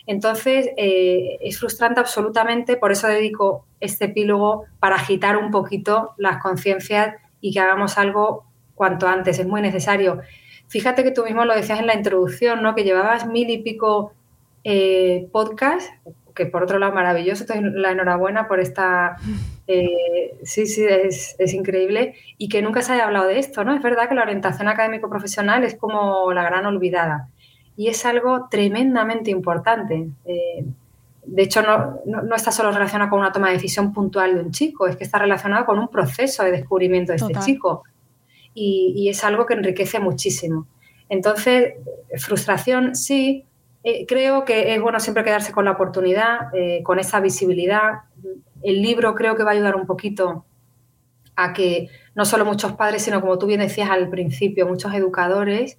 Entonces, 0.06 0.70
eh, 0.76 1.38
es 1.40 1.58
frustrante 1.58 2.00
absolutamente, 2.00 2.76
por 2.76 2.92
eso 2.92 3.06
dedico 3.08 3.66
este 3.80 4.06
epílogo 4.06 4.64
para 4.78 4.96
agitar 4.96 5.36
un 5.36 5.50
poquito 5.50 6.12
las 6.18 6.42
conciencias 6.42 7.14
y 7.40 7.52
que 7.52 7.60
hagamos 7.60 7.96
algo 7.96 8.44
cuanto 8.74 9.06
antes, 9.06 9.38
es 9.38 9.46
muy 9.46 9.62
necesario. 9.62 10.20
Fíjate 10.74 11.04
que 11.04 11.12
tú 11.12 11.22
mismo 11.22 11.44
lo 11.44 11.54
decías 11.54 11.78
en 11.78 11.86
la 11.86 11.94
introducción, 11.94 12.60
¿no? 12.60 12.74
Que 12.74 12.82
llevabas 12.82 13.28
mil 13.28 13.48
y 13.48 13.58
pico 13.58 14.12
eh, 14.64 15.28
podcast, 15.30 15.88
que 16.34 16.46
por 16.46 16.64
otro 16.64 16.80
lado 16.80 16.92
maravilloso, 16.92 17.44
la 17.60 17.92
enhorabuena 17.92 18.48
por 18.48 18.58
esta... 18.58 19.14
Eh, 19.68 20.36
sí, 20.42 20.66
sí, 20.66 20.84
es, 20.84 21.54
increíble 21.54 22.16
y 22.38 22.48
que 22.48 22.60
nunca 22.60 22.82
se 22.82 22.92
haya 22.92 23.04
hablado 23.04 23.28
de 23.28 23.38
esto, 23.38 23.62
¿no? 23.62 23.72
Es 23.72 23.80
verdad 23.84 24.08
que 24.08 24.16
la 24.16 24.22
orientación 24.22 24.66
académico-profesional 24.66 25.62
es 25.62 25.76
como 25.76 26.32
la 26.32 26.42
gran 26.42 26.66
olvidada 26.66 27.28
y 27.76 27.86
es 27.86 28.04
algo 28.04 28.48
tremendamente 28.50 29.30
importante. 29.30 30.08
Eh, 30.24 30.64
de 31.24 31.42
hecho, 31.44 31.62
no, 31.62 32.00
no, 32.04 32.34
está 32.34 32.50
solo 32.50 32.72
relacionado 32.72 33.10
con 33.10 33.20
una 33.20 33.30
toma 33.30 33.46
de 33.46 33.54
decisión 33.54 33.92
puntual 33.92 34.34
de 34.34 34.40
un 34.40 34.50
chico, 34.50 34.88
es 34.88 34.96
que 34.96 35.04
está 35.04 35.20
relacionado 35.20 35.66
con 35.66 35.78
un 35.78 35.86
proceso 35.86 36.42
de 36.42 36.50
descubrimiento 36.50 37.12
de 37.12 37.18
este 37.18 37.34
chico 37.44 37.84
y, 38.54 39.08
es 39.08 39.24
algo 39.24 39.46
que 39.46 39.54
enriquece 39.54 39.98
muchísimo. 39.98 40.66
Entonces, 41.08 41.74
frustración 42.18 42.94
sí, 42.94 43.44
eh, 43.82 44.06
creo 44.06 44.44
que 44.44 44.74
es 44.74 44.80
bueno 44.80 45.00
siempre 45.00 45.24
quedarse 45.24 45.52
con 45.52 45.64
la 45.64 45.72
oportunidad, 45.72 46.54
eh, 46.54 46.82
con 46.82 46.98
esa 46.98 47.20
visibilidad. 47.20 48.02
El 48.62 48.80
libro 48.80 49.14
creo 49.14 49.36
que 49.36 49.42
va 49.44 49.50
a 49.50 49.54
ayudar 49.54 49.76
un 49.76 49.86
poquito 49.86 50.44
a 51.36 51.52
que 51.52 51.88
no 52.14 52.24
solo 52.24 52.44
muchos 52.44 52.72
padres, 52.72 53.02
sino 53.02 53.20
como 53.20 53.38
tú 53.38 53.46
bien 53.46 53.60
decías 53.60 53.90
al 53.90 54.08
principio, 54.08 54.66
muchos 54.66 54.94
educadores 54.94 55.78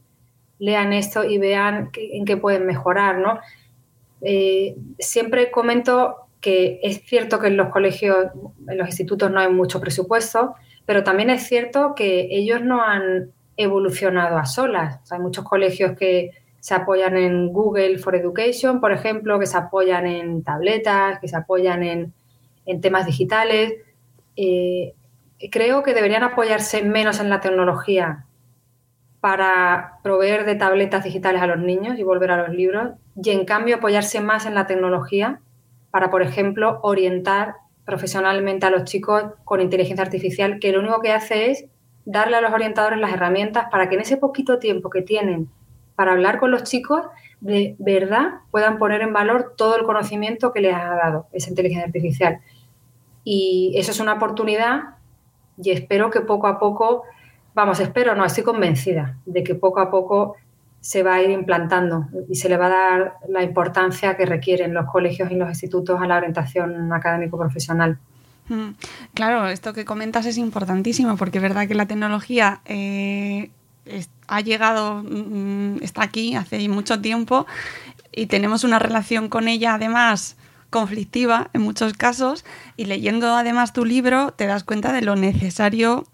lean 0.59 0.93
esto 0.93 1.23
y 1.23 1.37
vean 1.37 1.89
en 1.95 2.25
qué 2.25 2.37
pueden 2.37 2.65
mejorar, 2.65 3.19
¿no? 3.19 3.39
Eh, 4.21 4.75
siempre 4.99 5.51
comento 5.51 6.27
que 6.39 6.79
es 6.83 7.01
cierto 7.05 7.39
que 7.39 7.47
en 7.47 7.57
los 7.57 7.69
colegios, 7.69 8.27
en 8.67 8.77
los 8.77 8.87
institutos 8.87 9.31
no 9.31 9.39
hay 9.39 9.51
mucho 9.51 9.81
presupuesto, 9.81 10.55
pero 10.85 11.03
también 11.03 11.29
es 11.29 11.47
cierto 11.47 11.93
que 11.95 12.27
ellos 12.31 12.61
no 12.61 12.81
han 12.81 13.31
evolucionado 13.57 14.37
a 14.37 14.45
solas. 14.45 14.99
hay 15.11 15.19
muchos 15.19 15.45
colegios 15.45 15.97
que 15.97 16.31
se 16.59 16.73
apoyan 16.73 17.15
en 17.15 17.53
Google 17.53 17.99
for 17.99 18.15
Education, 18.15 18.81
por 18.81 18.91
ejemplo, 18.91 19.39
que 19.39 19.45
se 19.45 19.57
apoyan 19.57 20.07
en 20.07 20.43
tabletas, 20.43 21.19
que 21.19 21.27
se 21.27 21.37
apoyan 21.37 21.83
en, 21.83 22.13
temas 22.81 23.05
digitales. 23.05 23.75
Eh, 24.35 24.93
creo 25.51 25.83
que 25.83 25.93
deberían 25.93 26.23
apoyarse 26.23 26.81
menos 26.81 27.19
en 27.19 27.29
la 27.29 27.39
tecnología 27.39 28.25
para 29.19 29.99
proveer 30.03 30.45
de 30.45 30.55
tabletas 30.55 31.03
digitales 31.03 31.41
a 31.41 31.47
los 31.47 31.59
niños 31.59 31.97
y 31.99 32.03
volver 32.03 32.31
a 32.31 32.37
los 32.37 32.49
libros, 32.49 32.93
y 33.15 33.29
en 33.29 33.45
cambio 33.45 33.77
apoyarse 33.77 34.19
más 34.21 34.45
en 34.45 34.55
la 34.55 34.67
tecnología 34.67 35.41
para, 35.91 36.09
por 36.09 36.21
ejemplo, 36.21 36.79
orientar 36.81 37.55
profesionalmente 37.85 38.65
a 38.65 38.69
los 38.69 38.83
chicos 38.83 39.23
con 39.43 39.61
inteligencia 39.61 40.03
artificial, 40.03 40.59
que 40.59 40.71
lo 40.71 40.79
único 40.79 41.01
que 41.01 41.11
hace 41.11 41.51
es 41.51 41.65
darle 42.05 42.37
a 42.37 42.41
los 42.41 42.51
orientadores 42.51 42.99
las 42.99 43.13
herramientas 43.13 43.67
para 43.71 43.89
que 43.89 43.95
en 43.95 44.01
ese 44.01 44.17
poquito 44.17 44.59
tiempo 44.59 44.89
que 44.89 45.01
tienen 45.01 45.49
para 45.95 46.11
hablar 46.11 46.39
con 46.39 46.51
los 46.51 46.63
chicos 46.63 47.01
de 47.39 47.75
verdad 47.79 48.41
puedan 48.51 48.77
poner 48.77 49.01
en 49.01 49.13
valor 49.13 49.53
todo 49.55 49.77
el 49.77 49.83
conocimiento 49.83 50.51
que 50.51 50.61
les 50.61 50.73
ha 50.73 50.95
dado 50.95 51.27
esa 51.31 51.49
inteligencia 51.49 51.85
artificial. 51.85 52.39
Y 53.23 53.73
eso 53.77 53.91
es 53.91 53.99
una 53.99 54.13
oportunidad 54.13 54.95
y 55.57 55.71
espero 55.71 56.09
que 56.09 56.21
poco 56.21 56.47
a 56.47 56.59
poco, 56.59 57.03
vamos, 57.53 57.79
espero, 57.79 58.15
no, 58.15 58.25
estoy 58.25 58.43
convencida 58.43 59.17
de 59.25 59.43
que 59.43 59.55
poco 59.55 59.79
a 59.79 59.89
poco 59.89 60.35
se 60.85 61.01
va 61.01 61.15
a 61.15 61.23
ir 61.23 61.31
implantando 61.31 62.07
y 62.29 62.35
se 62.35 62.47
le 62.47 62.57
va 62.57 62.67
a 62.67 62.69
dar 62.69 63.13
la 63.27 63.41
importancia 63.41 64.15
que 64.15 64.27
requieren 64.27 64.75
los 64.75 64.85
colegios 64.85 65.31
y 65.31 65.35
los 65.35 65.49
institutos 65.49 65.99
a 65.99 66.05
la 66.05 66.15
orientación 66.15 66.93
académico-profesional. 66.93 67.97
Mm, 68.49 68.69
claro, 69.15 69.47
esto 69.47 69.73
que 69.73 69.83
comentas 69.83 70.27
es 70.27 70.37
importantísimo 70.37 71.17
porque 71.17 71.39
es 71.39 71.41
verdad 71.41 71.67
que 71.67 71.73
la 71.73 71.87
tecnología 71.87 72.61
eh, 72.65 73.49
ha 74.27 74.41
llegado, 74.41 75.01
mm, 75.01 75.81
está 75.81 76.03
aquí 76.03 76.35
hace 76.35 76.69
mucho 76.69 77.01
tiempo 77.01 77.47
y 78.11 78.27
tenemos 78.27 78.63
una 78.63 78.77
relación 78.77 79.27
con 79.27 79.47
ella 79.47 79.73
además 79.73 80.37
conflictiva 80.69 81.49
en 81.53 81.61
muchos 81.61 81.93
casos 81.93 82.45
y 82.77 82.85
leyendo 82.85 83.35
además 83.35 83.73
tu 83.73 83.85
libro 83.85 84.33
te 84.33 84.45
das 84.45 84.63
cuenta 84.63 84.93
de 84.93 85.01
lo 85.01 85.15
necesario 85.15 86.05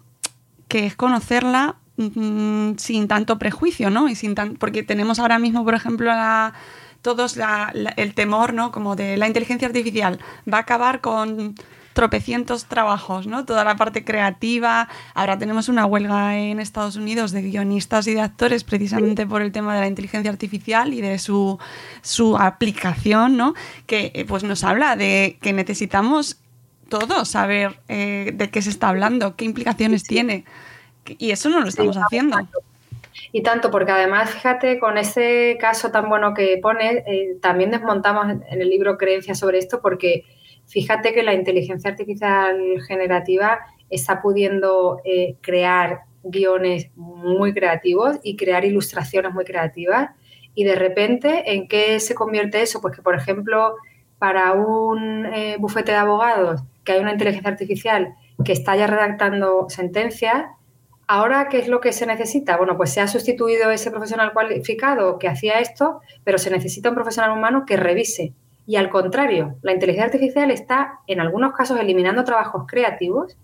que 0.68 0.86
es 0.86 0.96
conocerla 0.96 1.76
sin 1.96 3.08
tanto 3.08 3.38
prejuicio, 3.38 3.90
¿no? 3.90 4.08
Y 4.08 4.14
sin 4.14 4.34
tan, 4.34 4.54
porque 4.54 4.82
tenemos 4.82 5.18
ahora 5.18 5.38
mismo, 5.38 5.64
por 5.64 5.74
ejemplo, 5.74 6.06
la, 6.06 6.54
todos 7.02 7.38
el 7.96 8.14
temor, 8.14 8.54
¿no? 8.54 8.72
Como 8.72 8.96
de 8.96 9.16
la 9.16 9.26
inteligencia 9.26 9.68
artificial 9.68 10.18
va 10.50 10.58
a 10.58 10.60
acabar 10.60 11.00
con 11.00 11.54
tropecientos 11.92 12.66
trabajos, 12.66 13.26
¿no? 13.26 13.44
Toda 13.44 13.64
la 13.64 13.76
parte 13.76 14.04
creativa. 14.04 14.88
Ahora 15.14 15.38
tenemos 15.38 15.68
una 15.68 15.84
huelga 15.84 16.38
en 16.38 16.60
Estados 16.60 16.96
Unidos 16.96 17.32
de 17.32 17.42
guionistas 17.42 18.06
y 18.06 18.14
de 18.14 18.20
actores 18.20 18.64
precisamente 18.64 19.26
por 19.26 19.42
el 19.42 19.52
tema 19.52 19.74
de 19.74 19.80
la 19.80 19.88
inteligencia 19.88 20.30
artificial 20.30 20.94
y 20.94 21.00
de 21.00 21.18
su, 21.18 21.58
su 22.00 22.36
aplicación, 22.36 23.36
¿no? 23.36 23.54
Que 23.86 24.12
eh, 24.14 24.24
pues 24.24 24.44
nos 24.44 24.64
habla 24.64 24.96
de 24.96 25.38
que 25.40 25.52
necesitamos 25.52 26.38
todos 26.88 27.28
saber 27.28 27.78
eh, 27.88 28.32
de 28.34 28.50
qué 28.50 28.62
se 28.62 28.70
está 28.70 28.88
hablando, 28.88 29.36
qué 29.36 29.44
implicaciones 29.44 30.04
tiene. 30.04 30.44
Y 31.06 31.30
eso 31.30 31.48
no 31.48 31.60
lo 31.60 31.68
estamos 31.68 31.96
haciendo. 31.96 32.36
Y 33.32 33.42
tanto, 33.42 33.70
porque 33.70 33.92
además, 33.92 34.30
fíjate, 34.30 34.78
con 34.78 34.98
ese 34.98 35.56
caso 35.60 35.90
tan 35.90 36.08
bueno 36.08 36.34
que 36.34 36.58
pone, 36.62 37.02
eh, 37.06 37.36
también 37.40 37.70
desmontamos 37.70 38.26
en 38.30 38.60
el 38.60 38.68
libro 38.68 38.98
creencias 38.98 39.38
sobre 39.38 39.58
esto, 39.58 39.80
porque 39.80 40.24
Fíjate 40.72 41.12
que 41.12 41.22
la 41.22 41.34
inteligencia 41.34 41.90
artificial 41.90 42.80
generativa 42.86 43.60
está 43.90 44.22
pudiendo 44.22 45.00
eh, 45.04 45.36
crear 45.42 46.04
guiones 46.22 46.90
muy 46.94 47.52
creativos 47.52 48.18
y 48.22 48.36
crear 48.36 48.64
ilustraciones 48.64 49.34
muy 49.34 49.44
creativas. 49.44 50.10
Y 50.54 50.64
de 50.64 50.74
repente, 50.74 51.52
¿en 51.52 51.68
qué 51.68 52.00
se 52.00 52.14
convierte 52.14 52.62
eso? 52.62 52.80
Pues 52.80 52.96
que, 52.96 53.02
por 53.02 53.14
ejemplo, 53.14 53.74
para 54.18 54.52
un 54.52 55.26
eh, 55.26 55.56
bufete 55.58 55.92
de 55.92 55.98
abogados 55.98 56.62
que 56.84 56.92
hay 56.92 57.00
una 57.00 57.12
inteligencia 57.12 57.50
artificial 57.50 58.14
que 58.42 58.52
está 58.52 58.74
ya 58.74 58.86
redactando 58.86 59.66
sentencias, 59.68 60.46
ahora 61.06 61.48
¿qué 61.48 61.58
es 61.58 61.68
lo 61.68 61.80
que 61.80 61.92
se 61.92 62.06
necesita? 62.06 62.56
Bueno, 62.56 62.76
pues 62.76 62.92
se 62.92 63.00
ha 63.00 63.08
sustituido 63.08 63.70
ese 63.70 63.90
profesional 63.90 64.32
cualificado 64.32 65.18
que 65.18 65.28
hacía 65.28 65.60
esto, 65.60 66.00
pero 66.24 66.38
se 66.38 66.50
necesita 66.50 66.88
un 66.88 66.94
profesional 66.94 67.36
humano 67.36 67.64
que 67.66 67.76
revise. 67.76 68.32
Y 68.66 68.76
al 68.76 68.90
contrario, 68.90 69.56
la 69.62 69.72
inteligencia 69.72 70.06
artificial 70.06 70.50
está 70.50 71.00
en 71.06 71.20
algunos 71.20 71.52
casos 71.52 71.80
eliminando 71.80 72.24
trabajos 72.24 72.64
creativos 72.68 73.36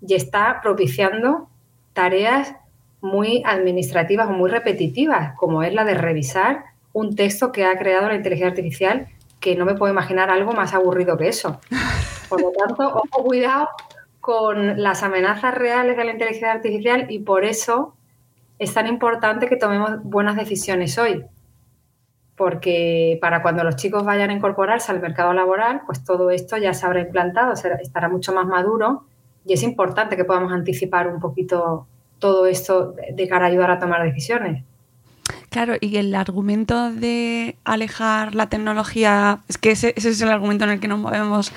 y 0.00 0.14
está 0.14 0.60
propiciando 0.62 1.48
tareas 1.92 2.54
muy 3.00 3.42
administrativas 3.44 4.28
o 4.28 4.32
muy 4.32 4.50
repetitivas, 4.50 5.34
como 5.36 5.62
es 5.62 5.74
la 5.74 5.84
de 5.84 5.94
revisar 5.94 6.64
un 6.92 7.16
texto 7.16 7.50
que 7.50 7.64
ha 7.64 7.76
creado 7.76 8.08
la 8.08 8.14
inteligencia 8.14 8.50
artificial, 8.50 9.08
que 9.40 9.56
no 9.56 9.64
me 9.64 9.74
puedo 9.74 9.92
imaginar 9.92 10.30
algo 10.30 10.52
más 10.52 10.72
aburrido 10.74 11.16
que 11.16 11.28
eso. 11.28 11.60
Por 12.28 12.40
lo 12.40 12.52
tanto, 12.52 12.86
ojo, 12.86 13.24
cuidado 13.24 13.68
con 14.22 14.80
las 14.80 15.02
amenazas 15.02 15.52
reales 15.52 15.96
de 15.96 16.04
la 16.04 16.12
inteligencia 16.12 16.52
artificial 16.52 17.06
y 17.10 17.18
por 17.18 17.44
eso 17.44 17.96
es 18.60 18.72
tan 18.72 18.86
importante 18.86 19.48
que 19.48 19.56
tomemos 19.56 20.00
buenas 20.04 20.36
decisiones 20.36 20.96
hoy. 20.96 21.24
Porque 22.36 23.18
para 23.20 23.42
cuando 23.42 23.64
los 23.64 23.74
chicos 23.74 24.04
vayan 24.04 24.30
a 24.30 24.32
incorporarse 24.32 24.92
al 24.92 25.00
mercado 25.00 25.32
laboral, 25.32 25.82
pues 25.86 26.04
todo 26.04 26.30
esto 26.30 26.56
ya 26.56 26.72
se 26.72 26.86
habrá 26.86 27.00
implantado, 27.00 27.52
estará 27.52 28.08
mucho 28.08 28.32
más 28.32 28.46
maduro 28.46 29.06
y 29.44 29.54
es 29.54 29.64
importante 29.64 30.16
que 30.16 30.24
podamos 30.24 30.52
anticipar 30.52 31.08
un 31.08 31.18
poquito 31.18 31.88
todo 32.20 32.46
esto 32.46 32.94
de 33.12 33.28
cara 33.28 33.46
a 33.46 33.48
ayudar 33.48 33.72
a 33.72 33.80
tomar 33.80 34.04
decisiones. 34.04 34.62
Claro, 35.50 35.74
y 35.80 35.96
el 35.96 36.14
argumento 36.14 36.92
de 36.92 37.56
alejar 37.64 38.36
la 38.36 38.48
tecnología, 38.48 39.40
es 39.48 39.58
que 39.58 39.72
ese, 39.72 39.94
es 39.96 40.20
el 40.22 40.28
argumento 40.28 40.62
en 40.62 40.70
el 40.70 40.80
que 40.80 40.86
nos 40.86 41.00
movemos, 41.00 41.52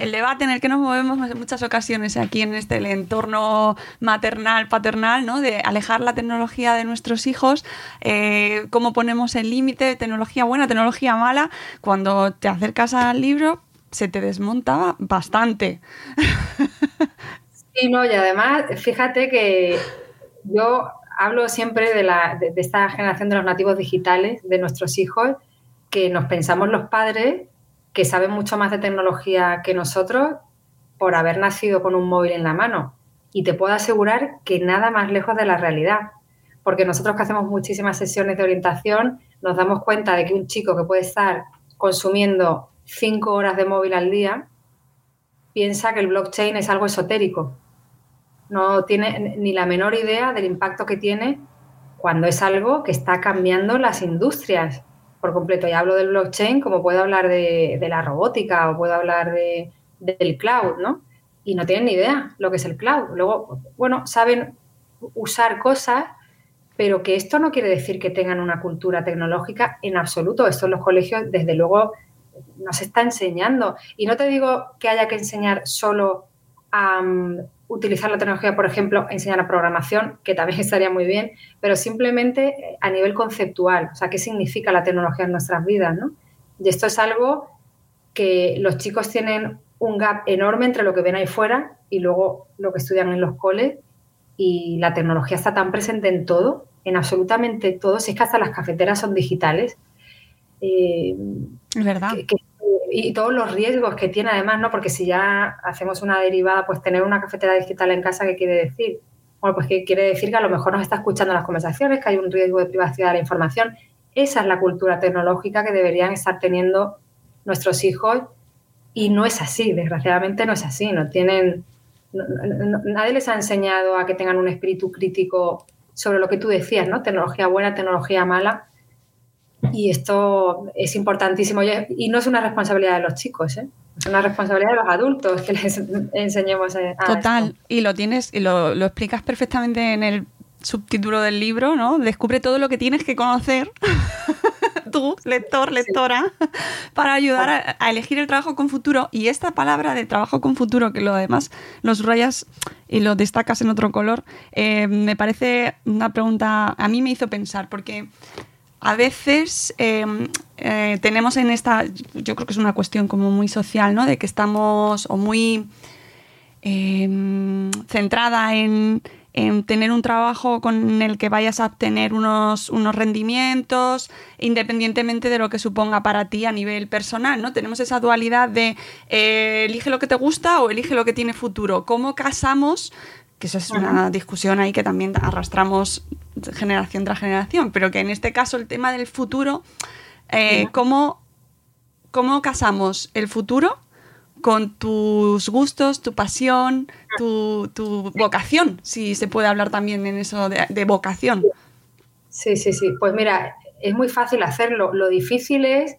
el 0.00 0.12
debate 0.12 0.44
en 0.44 0.50
el 0.50 0.60
que 0.60 0.68
nos 0.68 0.80
movemos 0.80 1.30
en 1.30 1.38
muchas 1.38 1.62
ocasiones 1.62 2.16
aquí 2.16 2.42
en 2.42 2.54
este 2.54 2.76
entorno 2.90 3.76
maternal, 4.00 4.68
paternal, 4.68 5.26
¿no? 5.26 5.40
De 5.40 5.58
alejar 5.58 6.00
la 6.00 6.14
tecnología 6.14 6.74
de 6.74 6.84
nuestros 6.84 7.26
hijos, 7.26 7.64
eh, 8.00 8.66
cómo 8.70 8.92
ponemos 8.92 9.34
el 9.36 9.50
límite, 9.50 9.96
tecnología 9.96 10.44
buena, 10.44 10.66
tecnología 10.66 11.16
mala, 11.16 11.50
cuando 11.80 12.32
te 12.32 12.48
acercas 12.48 12.94
al 12.94 13.20
libro 13.20 13.62
se 13.90 14.08
te 14.08 14.20
desmonta 14.20 14.96
bastante. 14.98 15.80
Sí, 17.74 17.88
no, 17.88 18.04
y 18.04 18.08
además, 18.08 18.64
fíjate 18.76 19.28
que 19.28 19.78
yo 20.44 20.90
hablo 21.16 21.48
siempre 21.48 21.94
de, 21.94 22.02
la, 22.02 22.36
de, 22.40 22.52
esta 22.56 22.88
generación 22.90 23.28
de 23.28 23.36
los 23.36 23.44
nativos 23.44 23.78
digitales, 23.78 24.40
de 24.42 24.58
nuestros 24.58 24.98
hijos, 24.98 25.36
que 25.88 26.10
nos 26.10 26.24
pensamos 26.26 26.68
los 26.68 26.88
padres 26.88 27.48
que 27.92 28.04
saben 28.04 28.30
mucho 28.30 28.56
más 28.56 28.70
de 28.70 28.78
tecnología 28.78 29.62
que 29.64 29.74
nosotros 29.74 30.36
por 30.98 31.14
haber 31.14 31.38
nacido 31.38 31.82
con 31.82 31.94
un 31.94 32.08
móvil 32.08 32.32
en 32.32 32.44
la 32.44 32.54
mano. 32.54 32.94
Y 33.32 33.42
te 33.42 33.54
puedo 33.54 33.74
asegurar 33.74 34.38
que 34.44 34.60
nada 34.60 34.90
más 34.90 35.10
lejos 35.10 35.36
de 35.36 35.44
la 35.44 35.56
realidad. 35.56 36.12
Porque 36.62 36.84
nosotros 36.84 37.16
que 37.16 37.22
hacemos 37.22 37.44
muchísimas 37.44 37.96
sesiones 37.96 38.36
de 38.36 38.42
orientación, 38.42 39.20
nos 39.40 39.56
damos 39.56 39.82
cuenta 39.82 40.14
de 40.14 40.24
que 40.24 40.34
un 40.34 40.46
chico 40.46 40.76
que 40.76 40.84
puede 40.84 41.02
estar 41.02 41.44
consumiendo 41.78 42.68
cinco 42.84 43.32
horas 43.32 43.56
de 43.56 43.64
móvil 43.64 43.94
al 43.94 44.10
día, 44.10 44.48
piensa 45.54 45.94
que 45.94 46.00
el 46.00 46.08
blockchain 46.08 46.56
es 46.56 46.68
algo 46.68 46.86
esotérico 46.86 47.56
no 48.50 48.84
tiene 48.84 49.36
ni 49.38 49.52
la 49.52 49.64
menor 49.64 49.94
idea 49.94 50.32
del 50.32 50.44
impacto 50.44 50.84
que 50.84 50.96
tiene 50.96 51.40
cuando 51.96 52.26
es 52.26 52.42
algo 52.42 52.82
que 52.82 52.90
está 52.90 53.20
cambiando 53.20 53.78
las 53.78 54.02
industrias 54.02 54.82
por 55.20 55.32
completo. 55.32 55.68
Y 55.68 55.72
hablo 55.72 55.94
del 55.94 56.08
blockchain 56.08 56.60
como 56.60 56.82
puedo 56.82 57.00
hablar 57.00 57.28
de, 57.28 57.78
la 57.88 58.02
robótica 58.02 58.70
o 58.70 58.76
puedo 58.76 58.94
hablar 58.94 59.32
de, 59.32 59.70
del 59.98 60.36
cloud, 60.36 60.78
¿no? 60.78 61.02
Y 61.44 61.54
no 61.54 61.66
tienen 61.66 61.86
ni 61.86 61.92
idea 61.92 62.34
lo 62.38 62.50
que 62.50 62.56
es 62.56 62.64
el 62.64 62.76
cloud. 62.76 63.10
Luego, 63.14 63.60
bueno, 63.76 64.06
saben 64.06 64.56
usar 65.14 65.58
cosas, 65.58 66.04
pero 66.76 67.02
que 67.02 67.16
esto 67.16 67.38
no 67.38 67.50
quiere 67.50 67.68
decir 67.68 67.98
que 67.98 68.10
tengan 68.10 68.40
una 68.40 68.60
cultura 68.60 69.04
tecnológica 69.04 69.78
en 69.82 69.96
absoluto. 69.96 70.46
Esto 70.46 70.66
en 70.66 70.72
los 70.72 70.82
colegios, 70.82 71.30
desde 71.30 71.54
luego, 71.54 71.92
nos 72.58 72.80
está 72.82 73.02
enseñando. 73.02 73.76
Y 73.96 74.06
no 74.06 74.16
te 74.16 74.28
digo 74.28 74.66
que 74.78 74.88
haya 74.88 75.08
que 75.08 75.16
enseñar 75.16 75.62
solo 75.66 76.26
a 76.72 77.02
utilizar 77.70 78.10
la 78.10 78.18
tecnología, 78.18 78.56
por 78.56 78.66
ejemplo, 78.66 79.06
enseñar 79.10 79.38
a 79.38 79.46
programación, 79.46 80.18
que 80.24 80.34
también 80.34 80.60
estaría 80.66 80.90
muy 80.90 81.06
bien, 81.06 81.32
pero 81.60 81.76
simplemente 81.76 82.48
eh, 82.48 82.78
a 82.80 82.90
nivel 82.90 83.14
conceptual, 83.14 83.90
o 83.92 83.94
sea, 83.94 84.10
qué 84.10 84.18
significa 84.18 84.72
la 84.72 84.82
tecnología 84.82 85.24
en 85.24 85.32
nuestras 85.32 85.64
vidas, 85.64 85.96
¿no? 85.96 86.10
Y 86.58 86.68
esto 86.68 86.86
es 86.86 86.98
algo 86.98 87.48
que 88.12 88.56
los 88.58 88.76
chicos 88.76 89.08
tienen 89.08 89.58
un 89.78 89.96
gap 89.96 90.24
enorme 90.26 90.66
entre 90.66 90.82
lo 90.82 90.92
que 90.92 91.00
ven 91.00 91.14
ahí 91.14 91.26
fuera 91.26 91.78
y 91.88 92.00
luego 92.00 92.48
lo 92.58 92.72
que 92.72 92.78
estudian 92.78 93.12
en 93.12 93.20
los 93.20 93.36
coles 93.36 93.78
y 94.36 94.76
la 94.78 94.92
tecnología 94.92 95.36
está 95.36 95.54
tan 95.54 95.70
presente 95.70 96.08
en 96.08 96.26
todo, 96.26 96.66
en 96.84 96.96
absolutamente 96.96 97.72
todo, 97.72 98.00
si 98.00 98.10
es 98.10 98.16
que 98.16 98.24
hasta 98.24 98.38
las 98.38 98.50
cafeteras 98.50 98.98
son 98.98 99.14
digitales. 99.14 99.78
Eh, 100.60 101.14
es 101.74 101.84
verdad 101.84 102.12
y 102.90 103.12
todos 103.12 103.32
los 103.32 103.52
riesgos 103.52 103.94
que 103.94 104.08
tiene 104.08 104.30
además, 104.30 104.60
¿no? 104.60 104.70
Porque 104.70 104.88
si 104.88 105.06
ya 105.06 105.58
hacemos 105.62 106.02
una 106.02 106.20
derivada, 106.20 106.66
pues 106.66 106.82
tener 106.82 107.02
una 107.02 107.20
cafetera 107.20 107.54
digital 107.54 107.90
en 107.90 108.02
casa, 108.02 108.26
¿qué 108.26 108.36
quiere 108.36 108.54
decir? 108.56 109.00
Bueno, 109.40 109.54
pues 109.54 109.66
que 109.66 109.84
quiere 109.84 110.02
decir 110.02 110.30
que 110.30 110.36
a 110.36 110.40
lo 110.40 110.50
mejor 110.50 110.72
nos 110.72 110.82
está 110.82 110.96
escuchando 110.96 111.32
las 111.32 111.44
conversaciones, 111.44 112.02
que 112.02 112.10
hay 112.10 112.16
un 112.18 112.30
riesgo 112.30 112.58
de 112.58 112.66
privacidad 112.66 113.08
de 113.08 113.14
la 113.14 113.20
información. 113.20 113.76
Esa 114.14 114.40
es 114.40 114.46
la 114.46 114.58
cultura 114.58 114.98
tecnológica 114.98 115.64
que 115.64 115.72
deberían 115.72 116.12
estar 116.12 116.38
teniendo 116.38 116.98
nuestros 117.44 117.84
hijos 117.84 118.22
y 118.92 119.08
no 119.08 119.24
es 119.24 119.40
así, 119.40 119.72
desgraciadamente 119.72 120.44
no 120.44 120.52
es 120.52 120.64
así, 120.64 120.92
no 120.92 121.08
tienen, 121.08 121.64
nadie 122.12 123.12
les 123.12 123.28
ha 123.28 123.34
enseñado 123.34 123.96
a 123.96 124.04
que 124.04 124.14
tengan 124.14 124.36
un 124.36 124.48
espíritu 124.48 124.90
crítico 124.90 125.64
sobre 125.94 126.18
lo 126.18 126.28
que 126.28 126.38
tú 126.38 126.48
decías, 126.48 126.88
¿no? 126.88 127.02
Tecnología 127.02 127.46
buena, 127.46 127.74
tecnología 127.74 128.24
mala 128.24 128.69
y 129.72 129.90
esto 129.90 130.70
es 130.74 130.96
importantísimo 130.96 131.62
y 131.62 132.08
no 132.08 132.18
es 132.18 132.26
una 132.26 132.40
responsabilidad 132.40 132.96
de 132.96 133.02
los 133.02 133.14
chicos, 133.14 133.56
¿eh? 133.56 133.68
es 133.98 134.06
una 134.06 134.22
responsabilidad 134.22 134.70
de 134.70 134.76
los 134.76 134.88
adultos 134.88 135.42
que 135.42 135.52
les 135.52 135.80
enseñemos 136.14 136.76
a 136.76 136.96
Total, 137.04 137.54
y 137.68 137.80
lo 137.82 137.94
tienes 137.94 138.30
y 138.32 138.40
lo, 138.40 138.74
lo, 138.74 138.86
explicas 138.86 139.22
perfectamente 139.22 139.92
en 139.92 140.02
el 140.02 140.26
subtítulo 140.62 141.20
del 141.20 141.40
libro, 141.40 141.76
¿no? 141.76 141.98
Descubre 141.98 142.40
todo 142.40 142.58
lo 142.58 142.68
que 142.68 142.78
tienes 142.78 143.04
que 143.04 143.16
conocer. 143.16 143.70
tú, 144.90 145.16
lector, 145.24 145.72
lectora, 145.72 146.32
para 146.94 147.14
ayudar 147.14 147.76
a, 147.78 147.90
elegir 147.90 148.18
el 148.18 148.26
trabajo 148.26 148.54
con 148.56 148.68
futuro. 148.68 149.08
Y 149.12 149.28
esta 149.28 149.52
palabra 149.52 149.94
de 149.94 150.04
trabajo 150.06 150.40
con 150.40 150.56
futuro, 150.56 150.92
que 150.92 151.00
lo 151.00 151.14
además 151.14 151.50
lo 151.82 151.94
subrayas 151.94 152.46
y 152.88 153.00
lo 153.00 153.14
destacas 153.14 153.60
en 153.60 153.70
otro 153.70 153.92
color, 153.92 154.24
eh, 154.52 154.86
me 154.88 155.16
parece 155.16 155.74
una 155.84 156.12
pregunta, 156.12 156.74
a 156.76 156.88
mí 156.88 157.02
me 157.02 157.10
hizo 157.10 157.28
pensar, 157.28 157.68
porque 157.68 158.08
a 158.80 158.96
veces 158.96 159.74
em, 159.78 160.28
eh, 160.56 160.98
tenemos 161.02 161.36
en 161.36 161.50
esta, 161.50 161.84
yo 162.14 162.34
creo 162.34 162.46
que 162.46 162.52
es 162.52 162.58
una 162.58 162.72
cuestión 162.72 163.08
como 163.08 163.30
muy 163.30 163.46
social, 163.46 163.94
¿no? 163.94 164.06
De 164.06 164.16
que 164.16 164.26
estamos 164.26 165.06
o 165.10 165.16
muy 165.18 165.66
em, 166.62 167.70
centrada 167.88 168.54
en, 168.54 169.02
tener 169.66 169.92
un 169.92 170.02
trabajo 170.02 170.60
con 170.60 171.00
el 171.00 171.16
que 171.16 171.28
vayas 171.28 171.60
a 171.60 171.66
obtener 171.66 172.12
unos, 172.12 172.68
unos 172.68 172.94
rendimientos, 172.94 174.10
independientemente 174.38 175.30
de 175.30 175.38
lo 175.38 175.48
que 175.48 175.58
suponga 175.58 176.02
para 176.02 176.28
ti 176.28 176.46
a 176.46 176.52
nivel 176.52 176.88
personal, 176.88 177.40
¿no? 177.40 177.52
Tenemos 177.52 177.80
esa 177.80 178.00
dualidad 178.00 178.48
de 178.48 178.76
eh, 179.08 179.66
elige 179.68 179.88
lo 179.88 179.98
que 179.98 180.08
te 180.08 180.16
gusta 180.16 180.60
o 180.60 180.68
elige 180.68 180.94
lo 180.94 181.04
que 181.04 181.12
tiene 181.12 181.32
futuro. 181.32 181.86
¿Cómo 181.86 182.14
casamos 182.14 182.92
que 183.38 183.46
esa 183.46 183.58
es 183.58 183.70
una 183.70 184.10
discusión 184.10 184.60
ahí 184.60 184.72
que 184.72 184.82
también 184.82 185.14
arrastramos 185.16 186.04
generación 186.52 187.04
tras 187.04 187.18
generación, 187.18 187.72
pero 187.72 187.90
que 187.90 188.00
en 188.00 188.10
este 188.10 188.32
caso 188.32 188.56
el 188.56 188.66
tema 188.66 188.92
del 188.92 189.06
futuro, 189.06 189.62
eh, 190.30 190.68
¿cómo, 190.72 191.20
casamos 192.42 193.10
el 193.14 193.28
futuro 193.28 193.78
con 194.40 194.74
tus 194.74 195.48
gustos, 195.48 196.02
tu 196.02 196.14
pasión, 196.14 196.90
tu, 197.18 197.70
vocación? 198.14 198.80
Si 198.82 199.14
se 199.14 199.28
puede 199.28 199.48
hablar 199.48 199.70
también 199.70 200.06
en 200.06 200.18
eso 200.18 200.48
de, 200.48 200.84
vocación. 200.84 201.44
Sí, 202.28 202.56
sí, 202.56 202.72
sí. 202.72 202.92
Pues 202.98 203.12
mira, 203.12 203.56
es 203.80 203.94
muy 203.94 204.08
fácil 204.08 204.42
hacerlo. 204.42 204.92
Lo 204.94 205.08
difícil 205.08 205.64
es 205.64 205.96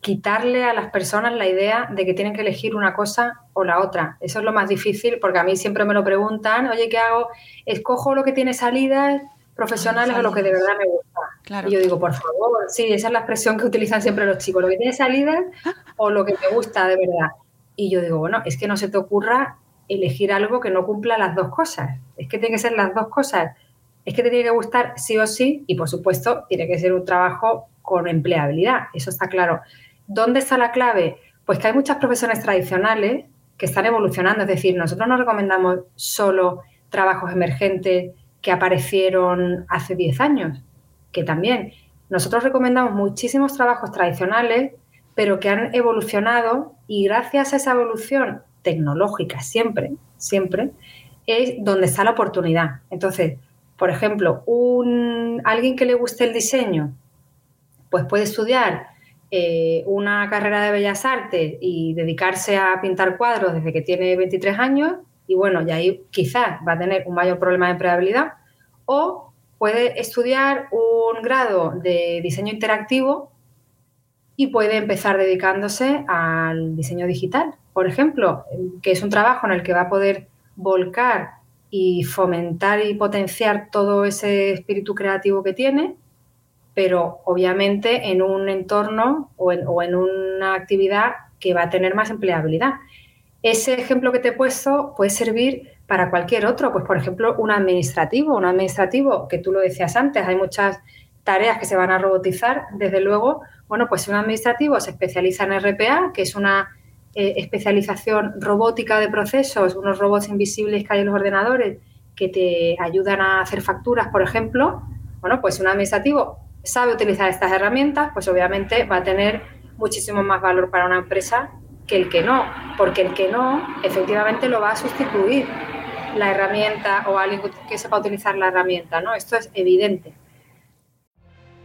quitarle 0.00 0.64
a 0.64 0.72
las 0.72 0.90
personas 0.90 1.34
la 1.34 1.46
idea 1.46 1.88
de 1.90 2.04
que 2.04 2.14
tienen 2.14 2.34
que 2.34 2.40
elegir 2.40 2.74
una 2.74 2.94
cosa 2.94 3.40
o 3.52 3.64
la 3.64 3.80
otra. 3.80 4.16
Eso 4.20 4.38
es 4.38 4.44
lo 4.44 4.52
más 4.52 4.68
difícil 4.68 5.18
porque 5.20 5.38
a 5.38 5.44
mí 5.44 5.56
siempre 5.56 5.84
me 5.84 5.94
lo 5.94 6.04
preguntan, 6.04 6.68
oye, 6.68 6.88
¿qué 6.88 6.98
hago? 6.98 7.28
¿Escojo 7.66 8.14
lo 8.14 8.24
que 8.24 8.32
tiene 8.32 8.54
salidas 8.54 9.22
profesionales 9.54 10.16
o 10.16 10.22
lo 10.22 10.32
que 10.32 10.42
de 10.42 10.52
verdad 10.52 10.76
me 10.78 10.86
gusta? 10.86 11.68
Y 11.68 11.72
yo 11.72 11.80
digo, 11.80 11.98
por 11.98 12.12
favor, 12.12 12.64
sí, 12.68 12.92
esa 12.92 13.08
es 13.08 13.12
la 13.12 13.20
expresión 13.20 13.58
que 13.58 13.66
utilizan 13.66 14.00
siempre 14.02 14.26
los 14.26 14.38
chicos, 14.38 14.62
lo 14.62 14.68
que 14.68 14.76
tiene 14.76 14.92
salidas 14.92 15.44
o 15.96 16.10
lo 16.10 16.24
que 16.24 16.32
me 16.32 16.54
gusta 16.54 16.86
de 16.86 16.96
verdad. 16.96 17.32
Y 17.76 17.90
yo 17.90 18.00
digo, 18.00 18.18
bueno, 18.18 18.42
es 18.44 18.56
que 18.56 18.68
no 18.68 18.76
se 18.76 18.88
te 18.88 18.98
ocurra 18.98 19.56
elegir 19.88 20.32
algo 20.32 20.60
que 20.60 20.70
no 20.70 20.86
cumpla 20.86 21.18
las 21.18 21.34
dos 21.34 21.48
cosas. 21.48 21.98
Es 22.16 22.28
que 22.28 22.38
tiene 22.38 22.54
que 22.54 22.58
ser 22.58 22.72
las 22.72 22.94
dos 22.94 23.08
cosas. 23.08 23.56
Es 24.04 24.14
que 24.14 24.22
te 24.22 24.30
tiene 24.30 24.44
que 24.44 24.50
gustar 24.50 24.94
sí 24.96 25.16
o 25.18 25.26
sí 25.26 25.64
y, 25.66 25.76
por 25.76 25.88
supuesto, 25.88 26.44
tiene 26.48 26.66
que 26.66 26.78
ser 26.78 26.92
un 26.92 27.04
trabajo 27.04 27.68
con 27.82 28.08
empleabilidad, 28.08 28.84
eso 28.94 29.10
está 29.10 29.28
claro. 29.28 29.60
¿Dónde 30.06 30.40
está 30.40 30.58
la 30.58 30.72
clave? 30.72 31.18
Pues 31.44 31.58
que 31.58 31.68
hay 31.68 31.74
muchas 31.74 31.98
profesiones 31.98 32.42
tradicionales 32.42 33.26
que 33.56 33.66
están 33.66 33.86
evolucionando. 33.86 34.42
Es 34.42 34.48
decir, 34.48 34.76
nosotros 34.76 35.08
no 35.08 35.16
recomendamos 35.16 35.80
solo 35.94 36.62
trabajos 36.90 37.32
emergentes 37.32 38.12
que 38.40 38.52
aparecieron 38.52 39.64
hace 39.68 39.94
10 39.94 40.20
años, 40.20 40.62
que 41.12 41.24
también. 41.24 41.72
Nosotros 42.10 42.42
recomendamos 42.42 42.92
muchísimos 42.92 43.56
trabajos 43.56 43.92
tradicionales, 43.92 44.72
pero 45.14 45.40
que 45.40 45.48
han 45.48 45.74
evolucionado 45.74 46.74
y 46.86 47.04
gracias 47.04 47.52
a 47.52 47.56
esa 47.56 47.72
evolución 47.72 48.42
tecnológica, 48.62 49.40
siempre, 49.40 49.92
siempre, 50.16 50.72
es 51.26 51.54
donde 51.58 51.86
está 51.86 52.04
la 52.04 52.10
oportunidad. 52.10 52.80
Entonces, 52.90 53.38
por 53.82 53.90
ejemplo, 53.90 54.44
un, 54.46 55.42
alguien 55.42 55.74
que 55.74 55.84
le 55.84 55.94
guste 55.94 56.22
el 56.22 56.32
diseño, 56.32 56.94
pues 57.90 58.04
puede 58.04 58.22
estudiar 58.22 58.90
eh, 59.32 59.82
una 59.86 60.30
carrera 60.30 60.62
de 60.62 60.70
bellas 60.70 61.04
artes 61.04 61.54
y 61.60 61.92
dedicarse 61.94 62.56
a 62.56 62.80
pintar 62.80 63.16
cuadros 63.16 63.54
desde 63.54 63.72
que 63.72 63.82
tiene 63.82 64.14
23 64.14 64.56
años 64.56 64.98
y 65.26 65.34
bueno, 65.34 65.62
y 65.62 65.72
ahí 65.72 66.04
quizás 66.12 66.60
va 66.64 66.74
a 66.74 66.78
tener 66.78 67.02
un 67.06 67.16
mayor 67.16 67.40
problema 67.40 67.66
de 67.66 67.72
empleabilidad 67.72 68.34
o 68.86 69.32
puede 69.58 70.00
estudiar 70.00 70.68
un 70.70 71.20
grado 71.20 71.72
de 71.82 72.20
diseño 72.22 72.52
interactivo 72.52 73.32
y 74.36 74.46
puede 74.46 74.76
empezar 74.76 75.18
dedicándose 75.18 76.04
al 76.06 76.76
diseño 76.76 77.08
digital, 77.08 77.56
por 77.72 77.88
ejemplo, 77.88 78.44
que 78.80 78.92
es 78.92 79.02
un 79.02 79.10
trabajo 79.10 79.48
en 79.48 79.54
el 79.54 79.64
que 79.64 79.72
va 79.72 79.80
a 79.80 79.88
poder 79.88 80.28
volcar 80.54 81.41
y 81.74 82.04
fomentar 82.04 82.84
y 82.84 82.92
potenciar 82.92 83.70
todo 83.70 84.04
ese 84.04 84.52
espíritu 84.52 84.94
creativo 84.94 85.42
que 85.42 85.54
tiene, 85.54 85.96
pero 86.74 87.22
obviamente 87.24 88.10
en 88.10 88.20
un 88.20 88.50
entorno 88.50 89.30
o 89.36 89.52
en, 89.52 89.94
una 89.94 90.54
actividad 90.54 91.12
que 91.40 91.54
va 91.54 91.62
a 91.62 91.70
tener 91.70 91.94
más 91.94 92.10
empleabilidad. 92.10 92.74
Ese 93.42 93.72
ejemplo 93.72 94.12
que 94.12 94.18
te 94.18 94.28
he 94.28 94.32
puesto 94.32 94.92
puede 94.94 95.08
servir 95.08 95.70
para 95.86 96.10
cualquier 96.10 96.44
otro, 96.44 96.72
pues 96.72 96.84
por 96.84 96.98
ejemplo 96.98 97.36
un 97.38 97.50
administrativo, 97.50 98.36
un 98.36 98.44
administrativo 98.44 99.26
que 99.26 99.38
tú 99.38 99.50
lo 99.50 99.60
decías 99.60 99.96
antes, 99.96 100.26
hay 100.26 100.36
muchas 100.36 100.78
tareas 101.24 101.56
que 101.56 101.64
se 101.64 101.76
van 101.76 101.90
a 101.90 101.96
robotizar, 101.96 102.66
desde 102.74 103.00
luego, 103.00 103.40
bueno, 103.66 103.86
pues 103.88 104.08
un 104.08 104.16
administrativo 104.16 104.78
se 104.78 104.90
especializa 104.90 105.44
en 105.44 105.58
RPA, 105.58 106.12
que 106.12 106.20
es 106.20 106.36
una 106.36 106.68
eh, 107.14 107.34
especialización 107.36 108.40
robótica 108.40 108.98
de 108.98 109.08
procesos, 109.08 109.74
unos 109.74 109.98
robots 109.98 110.28
invisibles 110.28 110.86
que 110.86 110.94
hay 110.94 111.00
en 111.00 111.06
los 111.06 111.14
ordenadores 111.14 111.78
que 112.16 112.28
te 112.28 112.76
ayudan 112.80 113.20
a 113.20 113.40
hacer 113.40 113.62
facturas, 113.62 114.08
por 114.08 114.22
ejemplo, 114.22 114.82
bueno, 115.20 115.40
pues 115.40 115.60
un 115.60 115.66
administrativo 115.66 116.38
sabe 116.62 116.92
utilizar 116.92 117.28
estas 117.28 117.52
herramientas, 117.52 118.10
pues 118.12 118.28
obviamente 118.28 118.84
va 118.84 118.96
a 118.96 119.02
tener 119.02 119.42
muchísimo 119.76 120.22
más 120.22 120.40
valor 120.40 120.70
para 120.70 120.86
una 120.86 120.98
empresa 120.98 121.50
que 121.86 121.96
el 121.96 122.08
que 122.08 122.22
no, 122.22 122.44
porque 122.76 123.02
el 123.02 123.14
que 123.14 123.30
no 123.30 123.66
efectivamente 123.82 124.48
lo 124.48 124.60
va 124.60 124.70
a 124.70 124.76
sustituir 124.76 125.46
la 126.16 126.30
herramienta 126.30 127.04
o 127.08 127.18
alguien 127.18 127.40
que 127.68 127.78
sepa 127.78 127.98
utilizar 127.98 128.36
la 128.36 128.48
herramienta, 128.48 129.00
¿no? 129.00 129.14
Esto 129.14 129.36
es 129.36 129.50
evidente. 129.54 130.12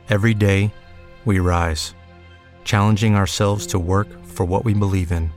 Every 0.10 0.33
day 0.33 0.71
we 1.25 1.39
rise, 1.39 1.93
challenging 2.63 3.15
ourselves 3.15 3.67
to 3.67 3.79
work 3.79 4.07
for 4.25 4.45
what 4.45 4.63
we 4.63 4.73
believe 4.73 5.12
in. 5.12 5.37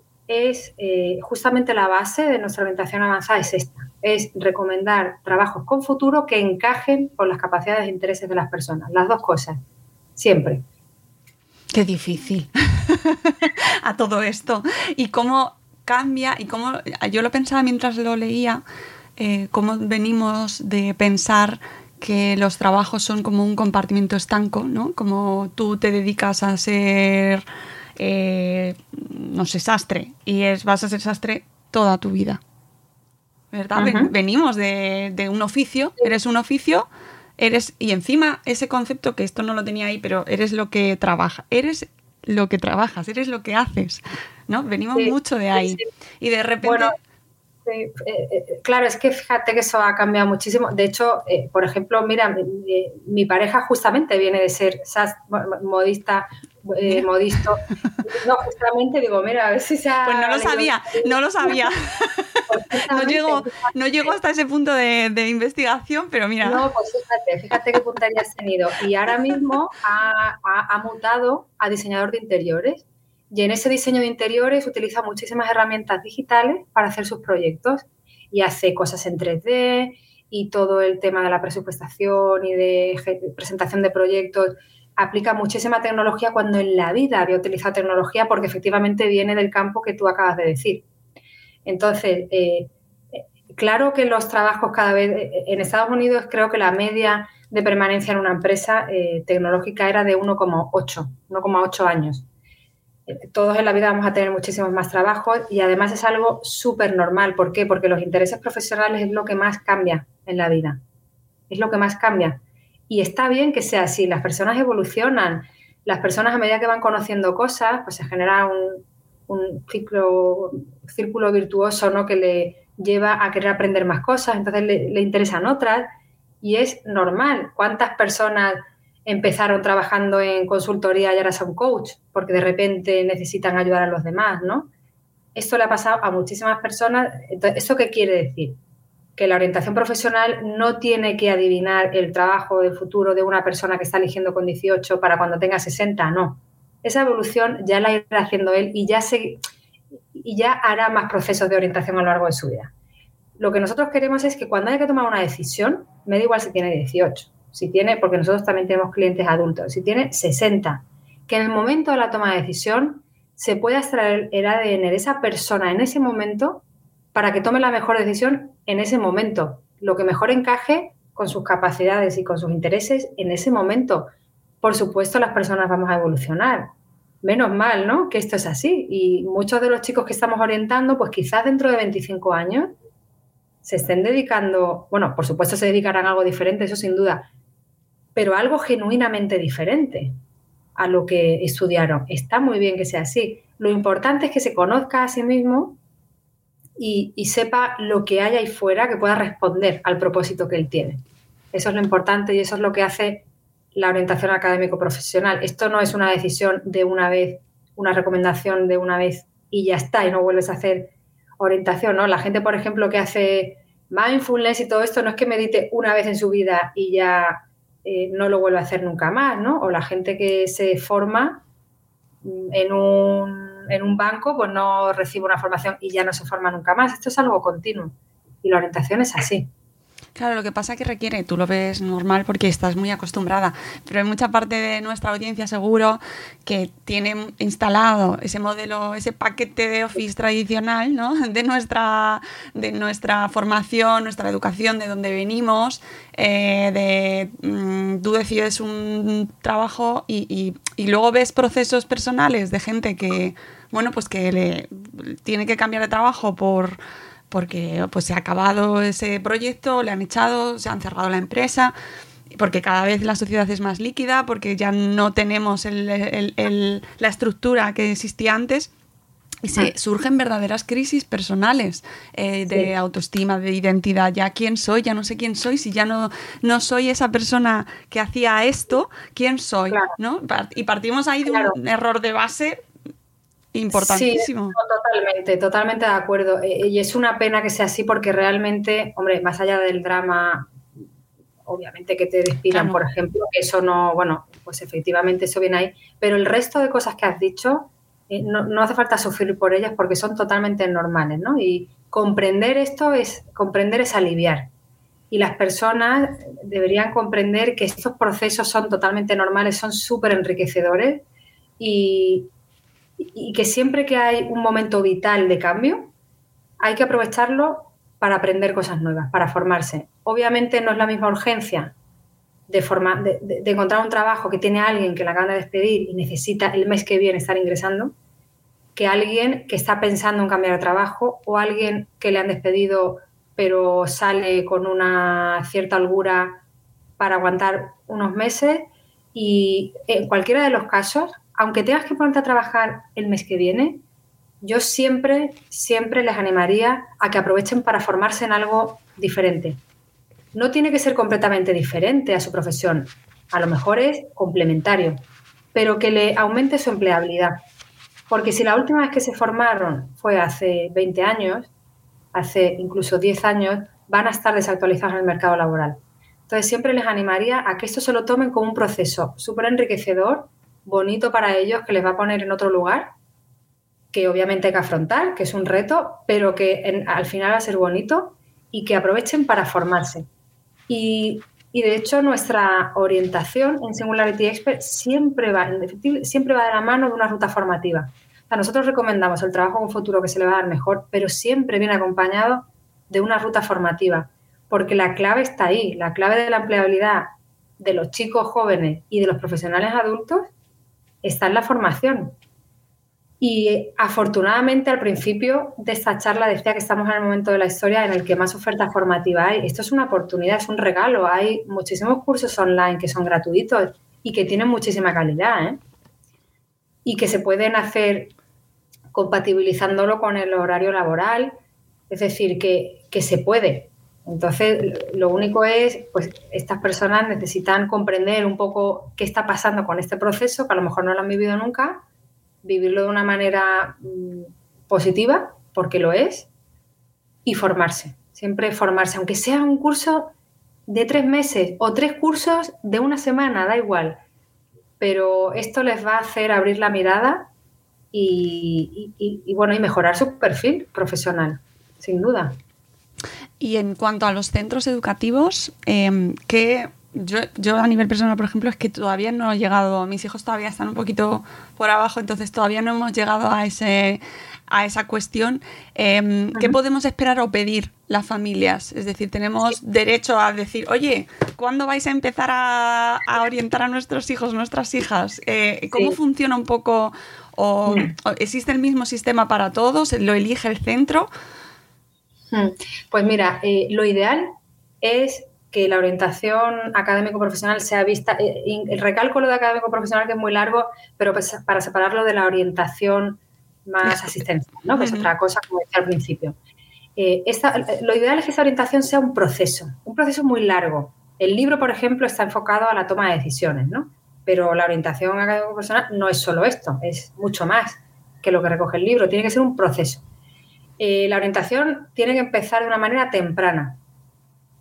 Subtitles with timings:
[0.31, 5.83] es eh, justamente la base de nuestra orientación avanzada es esta, es recomendar trabajos con
[5.83, 9.57] futuro que encajen con las capacidades e intereses de las personas, las dos cosas,
[10.13, 10.61] siempre.
[11.73, 12.49] Qué difícil
[13.83, 14.63] a todo esto.
[14.95, 16.73] Y cómo cambia, y cómo,
[17.11, 18.63] yo lo pensaba mientras lo leía,
[19.17, 21.59] eh, cómo venimos de pensar
[21.99, 24.93] que los trabajos son como un compartimento estanco, ¿no?
[24.93, 27.43] Como tú te dedicas a ser,
[27.97, 28.75] eh,
[29.09, 32.41] no sé, sastre, y es, vas a ser sastre toda tu vida.
[33.51, 33.83] ¿Verdad?
[34.11, 36.87] Venimos de, de un oficio, eres un oficio
[37.41, 40.95] eres, y encima ese concepto que esto no lo tenía ahí, pero eres lo que
[40.95, 41.87] trabaja, eres
[42.23, 44.01] lo que trabajas, eres lo que haces,
[44.47, 44.63] ¿no?
[44.63, 45.75] Venimos mucho de ahí.
[46.19, 46.85] Y de repente...
[47.71, 50.69] Eh, eh, claro, es que fíjate que eso ha cambiado muchísimo.
[50.71, 52.35] De hecho, eh, por ejemplo, mira,
[53.05, 54.81] mi, pareja justamente viene de ser
[55.61, 56.27] modista,
[56.63, 57.55] modisto.
[58.27, 60.03] No, justamente digo, mira, a ver si se ha...
[60.03, 61.69] Pues no lo sabía, no lo sabía.
[62.91, 66.49] no, llegó, no llegó hasta ese punto de, investigación, pero mira.
[66.49, 68.69] No, pues fíjate, fíjate qué puntería has tenido.
[68.85, 72.85] Y ahora mismo ha, ha, mutado a diseñador de interiores.
[73.33, 77.85] Y en ese diseño de interiores utiliza muchísimas herramientas digitales para hacer sus proyectos.
[78.29, 79.97] Y hace cosas en 3D
[80.29, 84.55] y todo el tema de la presupuestación y de presentación de proyectos
[84.95, 89.81] aplica muchísima tecnología cuando en la vida había utilizado tecnología porque efectivamente viene del campo
[89.81, 90.83] que tú acabas de decir.
[91.65, 92.69] Entonces, eh,
[93.55, 97.63] claro que los trabajos cada vez, eh, en Estados Unidos creo que la media de
[97.63, 102.25] permanencia en una empresa eh, tecnológica era de 1,8, 1,8 años.
[103.33, 106.95] Todos en la vida vamos a tener muchísimos más trabajos y además es algo súper
[106.95, 107.35] normal.
[107.35, 107.65] ¿Por qué?
[107.65, 110.79] Porque los intereses profesionales es lo que más cambia en la vida.
[111.49, 112.41] Es lo que más cambia.
[112.87, 114.07] Y está bien que sea así.
[114.07, 115.43] Las personas evolucionan.
[115.83, 118.47] Las personas a medida que van conociendo cosas, pues se genera
[119.27, 120.51] un, ciclo,
[120.87, 122.05] círculo virtuoso ¿no?
[122.05, 125.87] que le lleva a querer aprender más cosas, entonces le, interesan otras
[126.41, 127.51] y es normal.
[127.55, 128.55] ¿Cuántas personas
[129.05, 134.03] empezaron trabajando en consultoría y ahora son coach, porque de repente necesitan ayudar a los
[134.03, 134.69] demás, ¿no?
[135.33, 137.13] Esto le ha pasado a muchísimas personas.
[137.29, 138.55] Entonces, ¿Eso qué quiere decir?
[139.15, 143.77] Que la orientación profesional no tiene que adivinar el trabajo del futuro de una persona
[143.77, 146.39] que está eligiendo con 18 para cuando tenga 60, no.
[146.83, 149.39] Esa evolución ya la irá haciendo él y ya, se,
[150.13, 152.73] y ya hará más procesos de orientación a lo largo de su vida.
[153.37, 156.41] Lo que nosotros queremos es que cuando haya que tomar una decisión, me da igual
[156.41, 160.83] si tiene 18, si tiene, porque nosotros también tenemos clientes adultos, si tiene 60,
[161.27, 163.03] que en el momento de la toma de decisión
[163.35, 166.63] se pueda extraer el ADN de esa persona en ese momento
[167.13, 171.43] para que tome la mejor decisión en ese momento, lo que mejor encaje con sus
[171.43, 174.07] capacidades y con sus intereses en ese momento.
[174.59, 176.69] Por supuesto, las personas vamos a evolucionar.
[177.21, 178.09] Menos mal, ¿no?
[178.09, 178.87] Que esto es así.
[178.89, 182.69] Y muchos de los chicos que estamos orientando, pues quizás dentro de 25 años
[183.61, 187.31] se estén dedicando, bueno, por supuesto se dedicarán a algo diferente, eso sin duda,
[188.13, 190.11] pero algo genuinamente diferente
[190.75, 192.05] a lo que estudiaron.
[192.07, 193.41] Está muy bien que sea así.
[193.57, 195.77] Lo importante es que se conozca a sí mismo
[196.77, 200.97] y, sepa lo que hay ahí fuera que pueda responder al propósito que él tiene.
[201.53, 203.23] Eso es lo importante y eso es lo que hace
[203.73, 205.43] la orientación académico-profesional.
[205.43, 207.39] Esto no es una decisión de una vez,
[207.75, 210.89] una recomendación de una vez y ya está, y no vuelves a hacer
[211.37, 212.07] orientación, ¿no?
[212.07, 213.57] La gente, por ejemplo, que hace
[213.89, 217.43] mindfulness y todo esto, no es que medite una vez en su vida y ya
[217.83, 219.59] eh, no lo vuelve a hacer nunca más, ¿no?
[219.59, 221.43] O la gente que se forma
[222.23, 226.51] en un, en un banco, pues no recibe una formación y ya no se forma
[226.51, 226.93] nunca más.
[226.93, 227.91] Esto es algo continuo
[228.43, 229.47] y la orientación es así.
[230.13, 233.53] Claro, lo que pasa que requiere, tú lo ves normal porque estás muy acostumbrada,
[233.85, 236.01] pero hay mucha parte de nuestra audiencia seguro
[236.43, 241.15] que tiene instalado ese modelo, ese paquete de Office tradicional, ¿no?
[241.31, 242.21] De nuestra,
[242.53, 245.81] de nuestra formación, nuestra educación, de donde venimos,
[246.17, 252.97] eh, de mm, tú decides un trabajo y, y luego ves procesos personales de gente
[252.97, 253.33] que,
[253.71, 254.67] bueno, pues que le
[255.23, 256.77] tiene que cambiar de trabajo por
[257.31, 261.73] porque pues se ha acabado ese proyecto, le han echado, se han cerrado la empresa,
[262.37, 267.91] porque cada vez la sociedad es más líquida, porque ya no tenemos la estructura que
[267.91, 268.71] existía antes.
[269.43, 269.73] Y se ah.
[269.75, 274.13] surgen verdaderas crisis personales eh, de autoestima, de identidad.
[274.13, 275.57] Ya quién soy, ya no sé quién soy.
[275.57, 276.11] Si ya no,
[276.43, 279.71] no soy esa persona que hacía esto, ¿quién soy?
[279.97, 280.21] ¿no?
[280.55, 282.61] Y partimos ahí de un error de base
[283.53, 284.47] importantísimo.
[284.47, 286.41] Sí, totalmente, totalmente de acuerdo.
[286.41, 290.49] Eh, y es una pena que sea así porque realmente, hombre, más allá del drama,
[291.45, 295.73] obviamente que te despidan, por ejemplo, que eso no, bueno, pues efectivamente eso viene ahí,
[295.99, 297.69] pero el resto de cosas que has dicho,
[298.09, 301.37] eh, no, no, hace falta sufrir por ellas porque son totalmente normales, ¿no?
[301.37, 304.49] Y comprender esto es, comprender es aliviar.
[305.09, 311.01] Y las personas deberían comprender que estos procesos son totalmente normales, son súper enriquecedores
[311.59, 312.29] y,
[313.13, 315.91] y que siempre que hay un momento vital de cambio,
[316.59, 319.87] hay que aprovecharlo para aprender cosas nuevas, para formarse.
[320.03, 321.75] Obviamente no es la misma urgencia
[322.47, 322.61] de,
[323.21, 326.67] de, encontrar un trabajo que tiene alguien que la acaban de despedir y necesita el
[326.67, 327.91] mes que viene estar ingresando,
[328.75, 332.97] que alguien que está pensando en cambiar de trabajo o alguien que le han despedido
[333.35, 336.43] pero sale con una cierta holgura
[336.97, 338.61] para aguantar unos meses
[339.13, 343.37] y en cualquiera de los casos aunque tengas que ponerte a trabajar el mes que
[343.37, 343.79] viene,
[344.41, 349.55] yo siempre, siempre les animaría a que aprovechen para formarse en algo diferente.
[350.33, 352.87] No tiene que ser completamente diferente a su profesión,
[353.31, 354.95] a lo mejor es complementario,
[355.53, 357.41] pero que le aumente su empleabilidad.
[358.09, 361.49] Porque si la última vez que se formaron fue hace 20 años,
[362.13, 365.77] hace incluso 10 años, van a estar desactualizados en el mercado laboral.
[366.23, 370.29] Entonces siempre les animaría a que esto se lo tomen como un proceso súper enriquecedor
[370.65, 372.91] bonito para ellos que les va a poner en otro lugar,
[373.91, 377.41] que obviamente hay que afrontar, que es un reto, pero que al final va a
[377.41, 378.15] ser bonito
[378.51, 380.05] y que aprovechen para formarse.
[380.67, 381.21] Y,
[381.53, 385.49] de hecho nuestra orientación en Singularity Expert siempre va,
[386.03, 387.89] siempre va de la mano de una ruta formativa.
[388.29, 391.09] O nosotros recomendamos el trabajo un futuro que se le va a dar mejor, pero
[391.09, 392.45] siempre viene acompañado
[392.87, 394.09] de una ruta formativa,
[394.47, 397.07] porque la clave está ahí, la clave de la empleabilidad
[397.59, 400.21] de los chicos jóvenes y de los profesionales adultos
[401.01, 402.11] está en la formación.
[403.23, 407.45] Y afortunadamente al principio de esta charla decía que estamos en el momento de la
[407.45, 409.45] historia en el que más oferta formativa hay.
[409.45, 411.05] Esto es una oportunidad, es un regalo.
[411.05, 415.45] Hay muchísimos cursos online que son gratuitos y que tienen muchísima calidad.
[415.45, 415.59] ¿eh?
[416.83, 418.09] Y que se pueden hacer
[418.91, 421.33] compatibilizándolo con el horario laboral.
[421.91, 423.70] Es decir, que, que se puede.
[424.05, 429.79] Entonces, lo único es, pues estas personas necesitan comprender un poco qué está pasando con
[429.79, 431.83] este proceso, que a lo mejor no lo han vivido nunca,
[432.43, 434.23] vivirlo de una manera mm,
[434.67, 436.27] positiva, porque lo es,
[437.23, 437.95] y formarse.
[438.11, 440.11] Siempre formarse, aunque sea un curso
[440.67, 443.97] de tres meses o tres cursos de una semana, da igual.
[444.79, 447.29] Pero esto les va a hacer abrir la mirada
[447.91, 451.39] y, bueno, y mejorar su perfil profesional,
[451.77, 452.33] sin duda.
[453.41, 458.51] Y en cuanto a los centros educativos, eh, ¿qué yo, a nivel personal, por ejemplo,
[458.51, 461.23] es que todavía no he llegado, mis hijos todavía están un poquito
[461.57, 463.99] por abajo, entonces todavía no hemos llegado a, ese,
[464.45, 465.41] a esa cuestión.
[465.73, 468.73] Em, ¿Qué podemos esperar o pedir las familias?
[468.73, 474.11] Es decir, tenemos derecho a decir, oye, ¿cuándo vais a empezar a, orientar a nuestros
[474.11, 475.19] hijos, nuestras hijas?
[475.25, 476.93] Eh, ¿Cómo funciona un poco?
[477.37, 477.73] O,
[478.19, 479.93] ¿Existe el mismo sistema para todos?
[479.93, 481.09] ¿Lo elige el centro?
[482.31, 482.49] Hmm.
[482.89, 484.29] Pues mira, eh, lo ideal
[484.79, 490.17] es que la orientación académico-profesional sea vista, eh, el recalco lo de académico-profesional que es
[490.17, 490.65] muy largo,
[490.97, 493.19] pero pues para separarlo de la orientación
[493.65, 494.79] más asistencial, ¿no?
[494.79, 496.35] que es otra cosa, como decía al principio.
[496.95, 497.23] Eh,
[497.81, 500.93] lo ideal es que esa orientación sea un proceso, un proceso muy largo.
[501.19, 503.91] El libro, por ejemplo, está enfocado a la toma de decisiones, ¿no?
[504.25, 507.79] pero la orientación académico-profesional no es solo esto, es mucho más
[508.21, 510.01] que lo que recoge el libro, tiene que ser un proceso.
[510.83, 513.77] Eh, la orientación tiene que empezar de una manera temprana,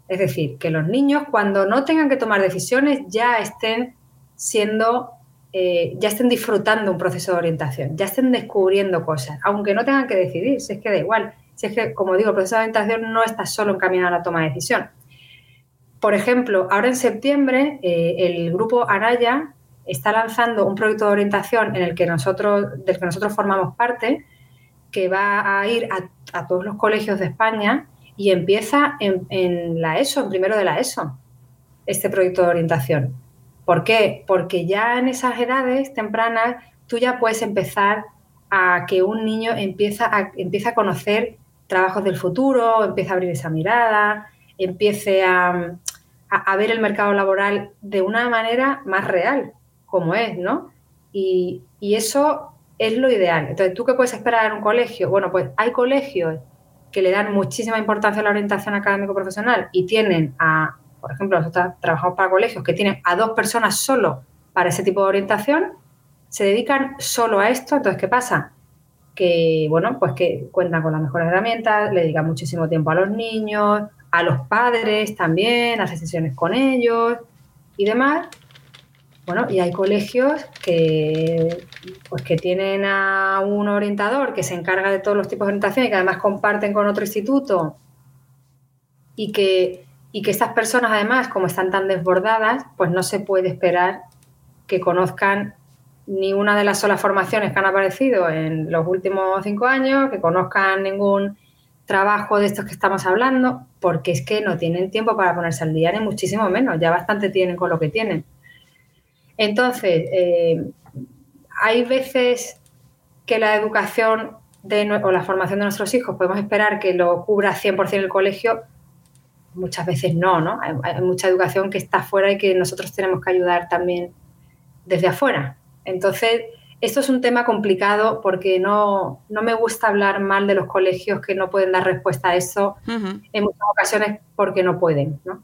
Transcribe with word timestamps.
es 0.07 0.19
decir, 0.19 0.59
que 0.59 0.69
los 0.69 0.87
niños 0.87 1.23
cuando 1.31 1.65
no 1.65 1.87
tengan 1.87 2.11
que 2.11 2.19
tomar 2.19 2.43
decisiones 2.43 3.01
ya 3.09 3.39
estén 3.39 3.95
siendo, 4.35 5.13
eh, 5.55 5.95
ya 5.97 6.11
estén 6.11 6.29
disfrutando 6.29 6.93
un 6.93 6.99
proceso 6.99 7.33
de 7.33 7.39
orientación, 7.39 7.97
ya 7.97 8.05
estén 8.05 8.33
descubriendo 8.33 9.03
cosas, 9.07 9.39
aunque 9.45 9.73
no 9.73 9.83
tengan 9.87 10.07
que 10.07 10.15
decidir, 10.15 10.61
si 10.61 10.75
es 10.75 10.81
que 10.81 10.91
da 10.91 10.97
igual. 10.99 11.33
Si 11.55 11.65
es 11.65 11.73
que, 11.73 11.95
como 11.95 12.15
digo, 12.19 12.29
el 12.29 12.35
proceso 12.35 12.57
de 12.57 12.65
orientación 12.65 13.15
no 13.15 13.25
está 13.25 13.47
solo 13.47 13.73
encaminado 13.73 14.09
a 14.09 14.19
la 14.19 14.23
toma 14.23 14.43
de 14.43 14.49
decisión. 14.49 14.91
Por 16.01 16.13
ejemplo, 16.13 16.69
ahora 16.71 16.89
en 16.89 16.97
septiembre 16.97 17.81
eh, 17.83 18.17
el 18.19 18.53
grupo 18.53 18.87
Araya 18.87 19.55
está 19.87 20.13
lanzando 20.13 20.67
un 20.67 20.75
proyecto 20.75 21.07
de 21.07 21.13
orientación 21.13 21.75
en 21.77 21.83
el 21.83 21.95
que 21.95 22.05
nosotros, 22.05 22.85
del 22.85 22.99
que 22.99 23.07
nosotros 23.07 23.35
formamos 23.35 23.75
parte, 23.75 24.27
que 24.91 25.09
va 25.09 25.61
a 25.61 25.67
ir 25.67 25.89
a 26.33 26.47
todos 26.47 26.65
los 26.65 26.77
colegios 26.77 27.19
de 27.19 27.27
España 27.27 27.87
y 28.21 28.33
empieza 28.33 28.99
en, 29.01 29.81
la 29.81 29.99
ESO, 29.99 30.25
en 30.25 30.29
primero 30.29 30.55
de 30.55 30.63
la 30.63 30.79
ESO, 30.79 31.17
este 31.87 32.11
proyecto 32.11 32.43
de 32.43 32.49
orientación. 32.49 33.15
¿Por 33.65 33.83
qué? 33.83 34.25
Porque 34.27 34.67
ya 34.67 34.99
en 34.99 35.09
esas 35.09 35.41
edades 35.41 35.95
tempranas 35.95 36.63
tú 36.87 36.99
ya 36.99 37.19
puedes 37.19 37.41
empezar 37.41 38.05
a 38.51 38.85
que 38.87 39.03
un 39.03 39.25
niño 39.25 39.53
empieza 39.57 40.05
a, 40.15 40.33
empieza 40.37 40.69
a 40.69 40.75
conocer 40.75 41.39
trabajos 41.67 42.05
del 42.05 42.19
futuro, 42.19 42.85
empieza 42.85 43.13
a 43.13 43.15
abrir 43.15 43.31
esa 43.31 43.49
mirada, 43.49 44.27
empiece 44.59 45.25
a, 45.25 45.77
a, 46.29 46.57
ver 46.57 46.71
el 46.71 46.81
mercado 46.81 47.15
laboral 47.15 47.71
de 47.81 48.03
una 48.03 48.29
manera 48.29 48.83
más 48.85 49.09
real, 49.09 49.55
como 49.87 50.15
es, 50.15 50.37
¿no? 50.37 50.73
Y, 51.11 51.63
y, 51.81 51.95
eso 51.95 52.50
es 52.81 52.97
lo 52.97 53.11
ideal. 53.11 53.47
Entonces, 53.51 53.75
¿tú 53.75 53.85
qué 53.85 53.93
puedes 53.93 54.15
esperar 54.15 54.47
en 54.47 54.53
un 54.53 54.63
colegio? 54.63 55.11
Bueno, 55.11 55.31
pues 55.31 55.51
hay 55.59 55.71
colegios 55.71 56.41
que 56.91 57.03
le 57.03 57.11
dan 57.11 57.35
muchísima 57.35 57.77
importancia 57.79 58.21
a 58.21 58.25
la 58.25 58.31
orientación 58.31 58.75
académico-profesional 58.75 59.69
y 59.71 59.85
tienen 59.85 60.35
a, 60.39 60.79
por 60.99 61.13
ejemplo, 61.13 61.39
nosotros 61.39 61.75
trabajamos 61.81 62.17
para 62.17 62.31
colegios 62.31 62.65
que 62.65 62.73
tienen 62.73 63.03
a 63.05 63.17
dos 63.17 63.33
personas 63.33 63.77
solo 63.77 64.23
para 64.55 64.71
ese 64.71 64.83
tipo 64.83 65.03
de 65.03 65.09
orientación, 65.09 65.73
se 66.31 66.45
dedican 66.45 66.95
solo 66.99 67.39
a 67.39 67.51
esto, 67.51 67.77
entonces, 67.77 68.01
¿qué 68.01 68.09
pasa? 68.09 68.53
Que, 69.15 69.67
bueno, 69.69 69.99
pues 69.99 70.15
que 70.15 70.49
cuentan 70.51 70.83
con 70.83 70.93
las 70.93 71.03
mejores 71.03 71.29
herramientas, 71.29 71.93
le 71.93 72.01
dedican 72.01 72.27
muchísimo 72.27 72.67
tiempo 72.67 72.93
a 72.93 72.95
los 72.95 73.11
niños, 73.11 73.83
a 74.11 74.23
los 74.23 74.47
padres 74.49 75.15
también, 75.15 75.83
hace 75.83 75.99
sesiones 75.99 76.35
con 76.35 76.55
ellos 76.55 77.19
y 77.77 77.85
demás, 77.85 78.29
bueno, 79.33 79.47
y 79.49 79.61
hay 79.61 79.71
colegios 79.71 80.45
que, 80.63 81.65
pues 82.09 82.23
que 82.23 82.37
tienen 82.37 82.85
a 82.85 83.41
un 83.47 83.69
orientador 83.69 84.35
que 84.35 84.43
se 84.43 84.55
encarga 84.55 84.91
de 84.91 84.99
todos 84.99 85.17
los 85.17 85.29
tipos 85.29 85.47
de 85.47 85.53
orientación 85.53 85.87
y 85.87 85.89
que 85.89 85.95
además 85.95 86.17
comparten 86.17 86.73
con 86.73 86.89
otro 86.89 87.05
instituto 87.05 87.77
y 89.15 89.31
que, 89.31 89.85
y 90.11 90.23
que 90.23 90.33
estas 90.33 90.53
personas 90.53 90.91
además, 90.91 91.29
como 91.29 91.47
están 91.47 91.71
tan 91.71 91.87
desbordadas, 91.87 92.65
pues 92.77 92.91
no 92.91 93.05
se 93.05 93.21
puede 93.21 93.49
esperar 93.49 94.03
que 94.67 94.81
conozcan 94.81 95.55
ni 96.07 96.33
una 96.33 96.57
de 96.57 96.65
las 96.65 96.81
solas 96.81 97.01
formaciones 97.01 97.53
que 97.53 97.59
han 97.61 97.67
aparecido 97.67 98.29
en 98.29 98.73
los 98.73 98.85
últimos 98.85 99.45
cinco 99.45 99.67
años, 99.67 100.11
que 100.11 100.21
conozcan 100.21 100.83
ningún 100.83 101.37
trabajo 101.85 102.41
de 102.41 102.47
estos 102.47 102.65
que 102.65 102.73
estamos 102.73 103.07
hablando, 103.07 103.63
porque 103.79 104.11
es 104.11 104.25
que 104.25 104.41
no 104.41 104.57
tienen 104.57 104.91
tiempo 104.91 105.17
para 105.17 105.37
ponerse 105.37 105.63
al 105.63 105.73
día, 105.73 105.93
ni 105.93 106.01
muchísimo 106.01 106.51
menos, 106.51 106.81
ya 106.81 106.91
bastante 106.91 107.31
tienen 107.31 107.55
con 107.55 107.71
lo 107.71 107.79
que 107.79 107.89
tienen. 107.89 108.25
Entonces, 109.41 110.05
eh, 110.13 110.63
hay 111.63 111.85
veces 111.85 112.61
que 113.25 113.39
la 113.39 113.57
educación 113.57 114.37
o 115.03 115.11
la 115.11 115.23
formación 115.23 115.61
de 115.61 115.65
nuestros 115.65 115.95
hijos 115.95 116.17
podemos 116.17 116.37
esperar 116.37 116.79
que 116.79 116.93
lo 116.93 117.25
cubra 117.25 117.55
100% 117.55 117.95
el 117.95 118.11
colegio, 118.11 118.65
muchas 119.55 119.87
veces 119.87 120.15
no, 120.15 120.43
¿no? 120.43 120.61
Hay, 120.61 121.01
mucha 121.01 121.29
educación 121.29 121.71
que 121.71 121.79
está 121.79 122.01
afuera 122.01 122.31
y 122.31 122.37
que 122.37 122.55
nosotros 122.55 122.93
tenemos 122.93 123.25
que 123.25 123.31
ayudar 123.31 123.71
también 123.71 124.13
desde 124.85 125.07
afuera. 125.07 125.57
Entonces, 125.87 126.43
esto 126.83 127.01
es 127.01 127.09
un 127.09 127.23
tema 127.23 127.47
complicado 127.47 128.21
porque 128.21 128.61
no, 128.61 129.23
me 129.31 129.55
gusta 129.55 129.89
hablar 129.89 130.21
mal 130.21 130.49
de 130.49 130.55
los 130.55 130.67
colegios 130.67 131.23
que 131.23 131.35
no 131.35 131.49
pueden 131.49 131.73
dar 131.73 131.87
respuesta 131.87 132.29
a 132.29 132.37
eso 132.37 132.77
en 132.87 133.43
muchas 133.43 133.69
ocasiones 133.73 134.21
porque 134.37 134.63
no 134.63 134.79
pueden, 134.79 135.19
¿no? 135.25 135.43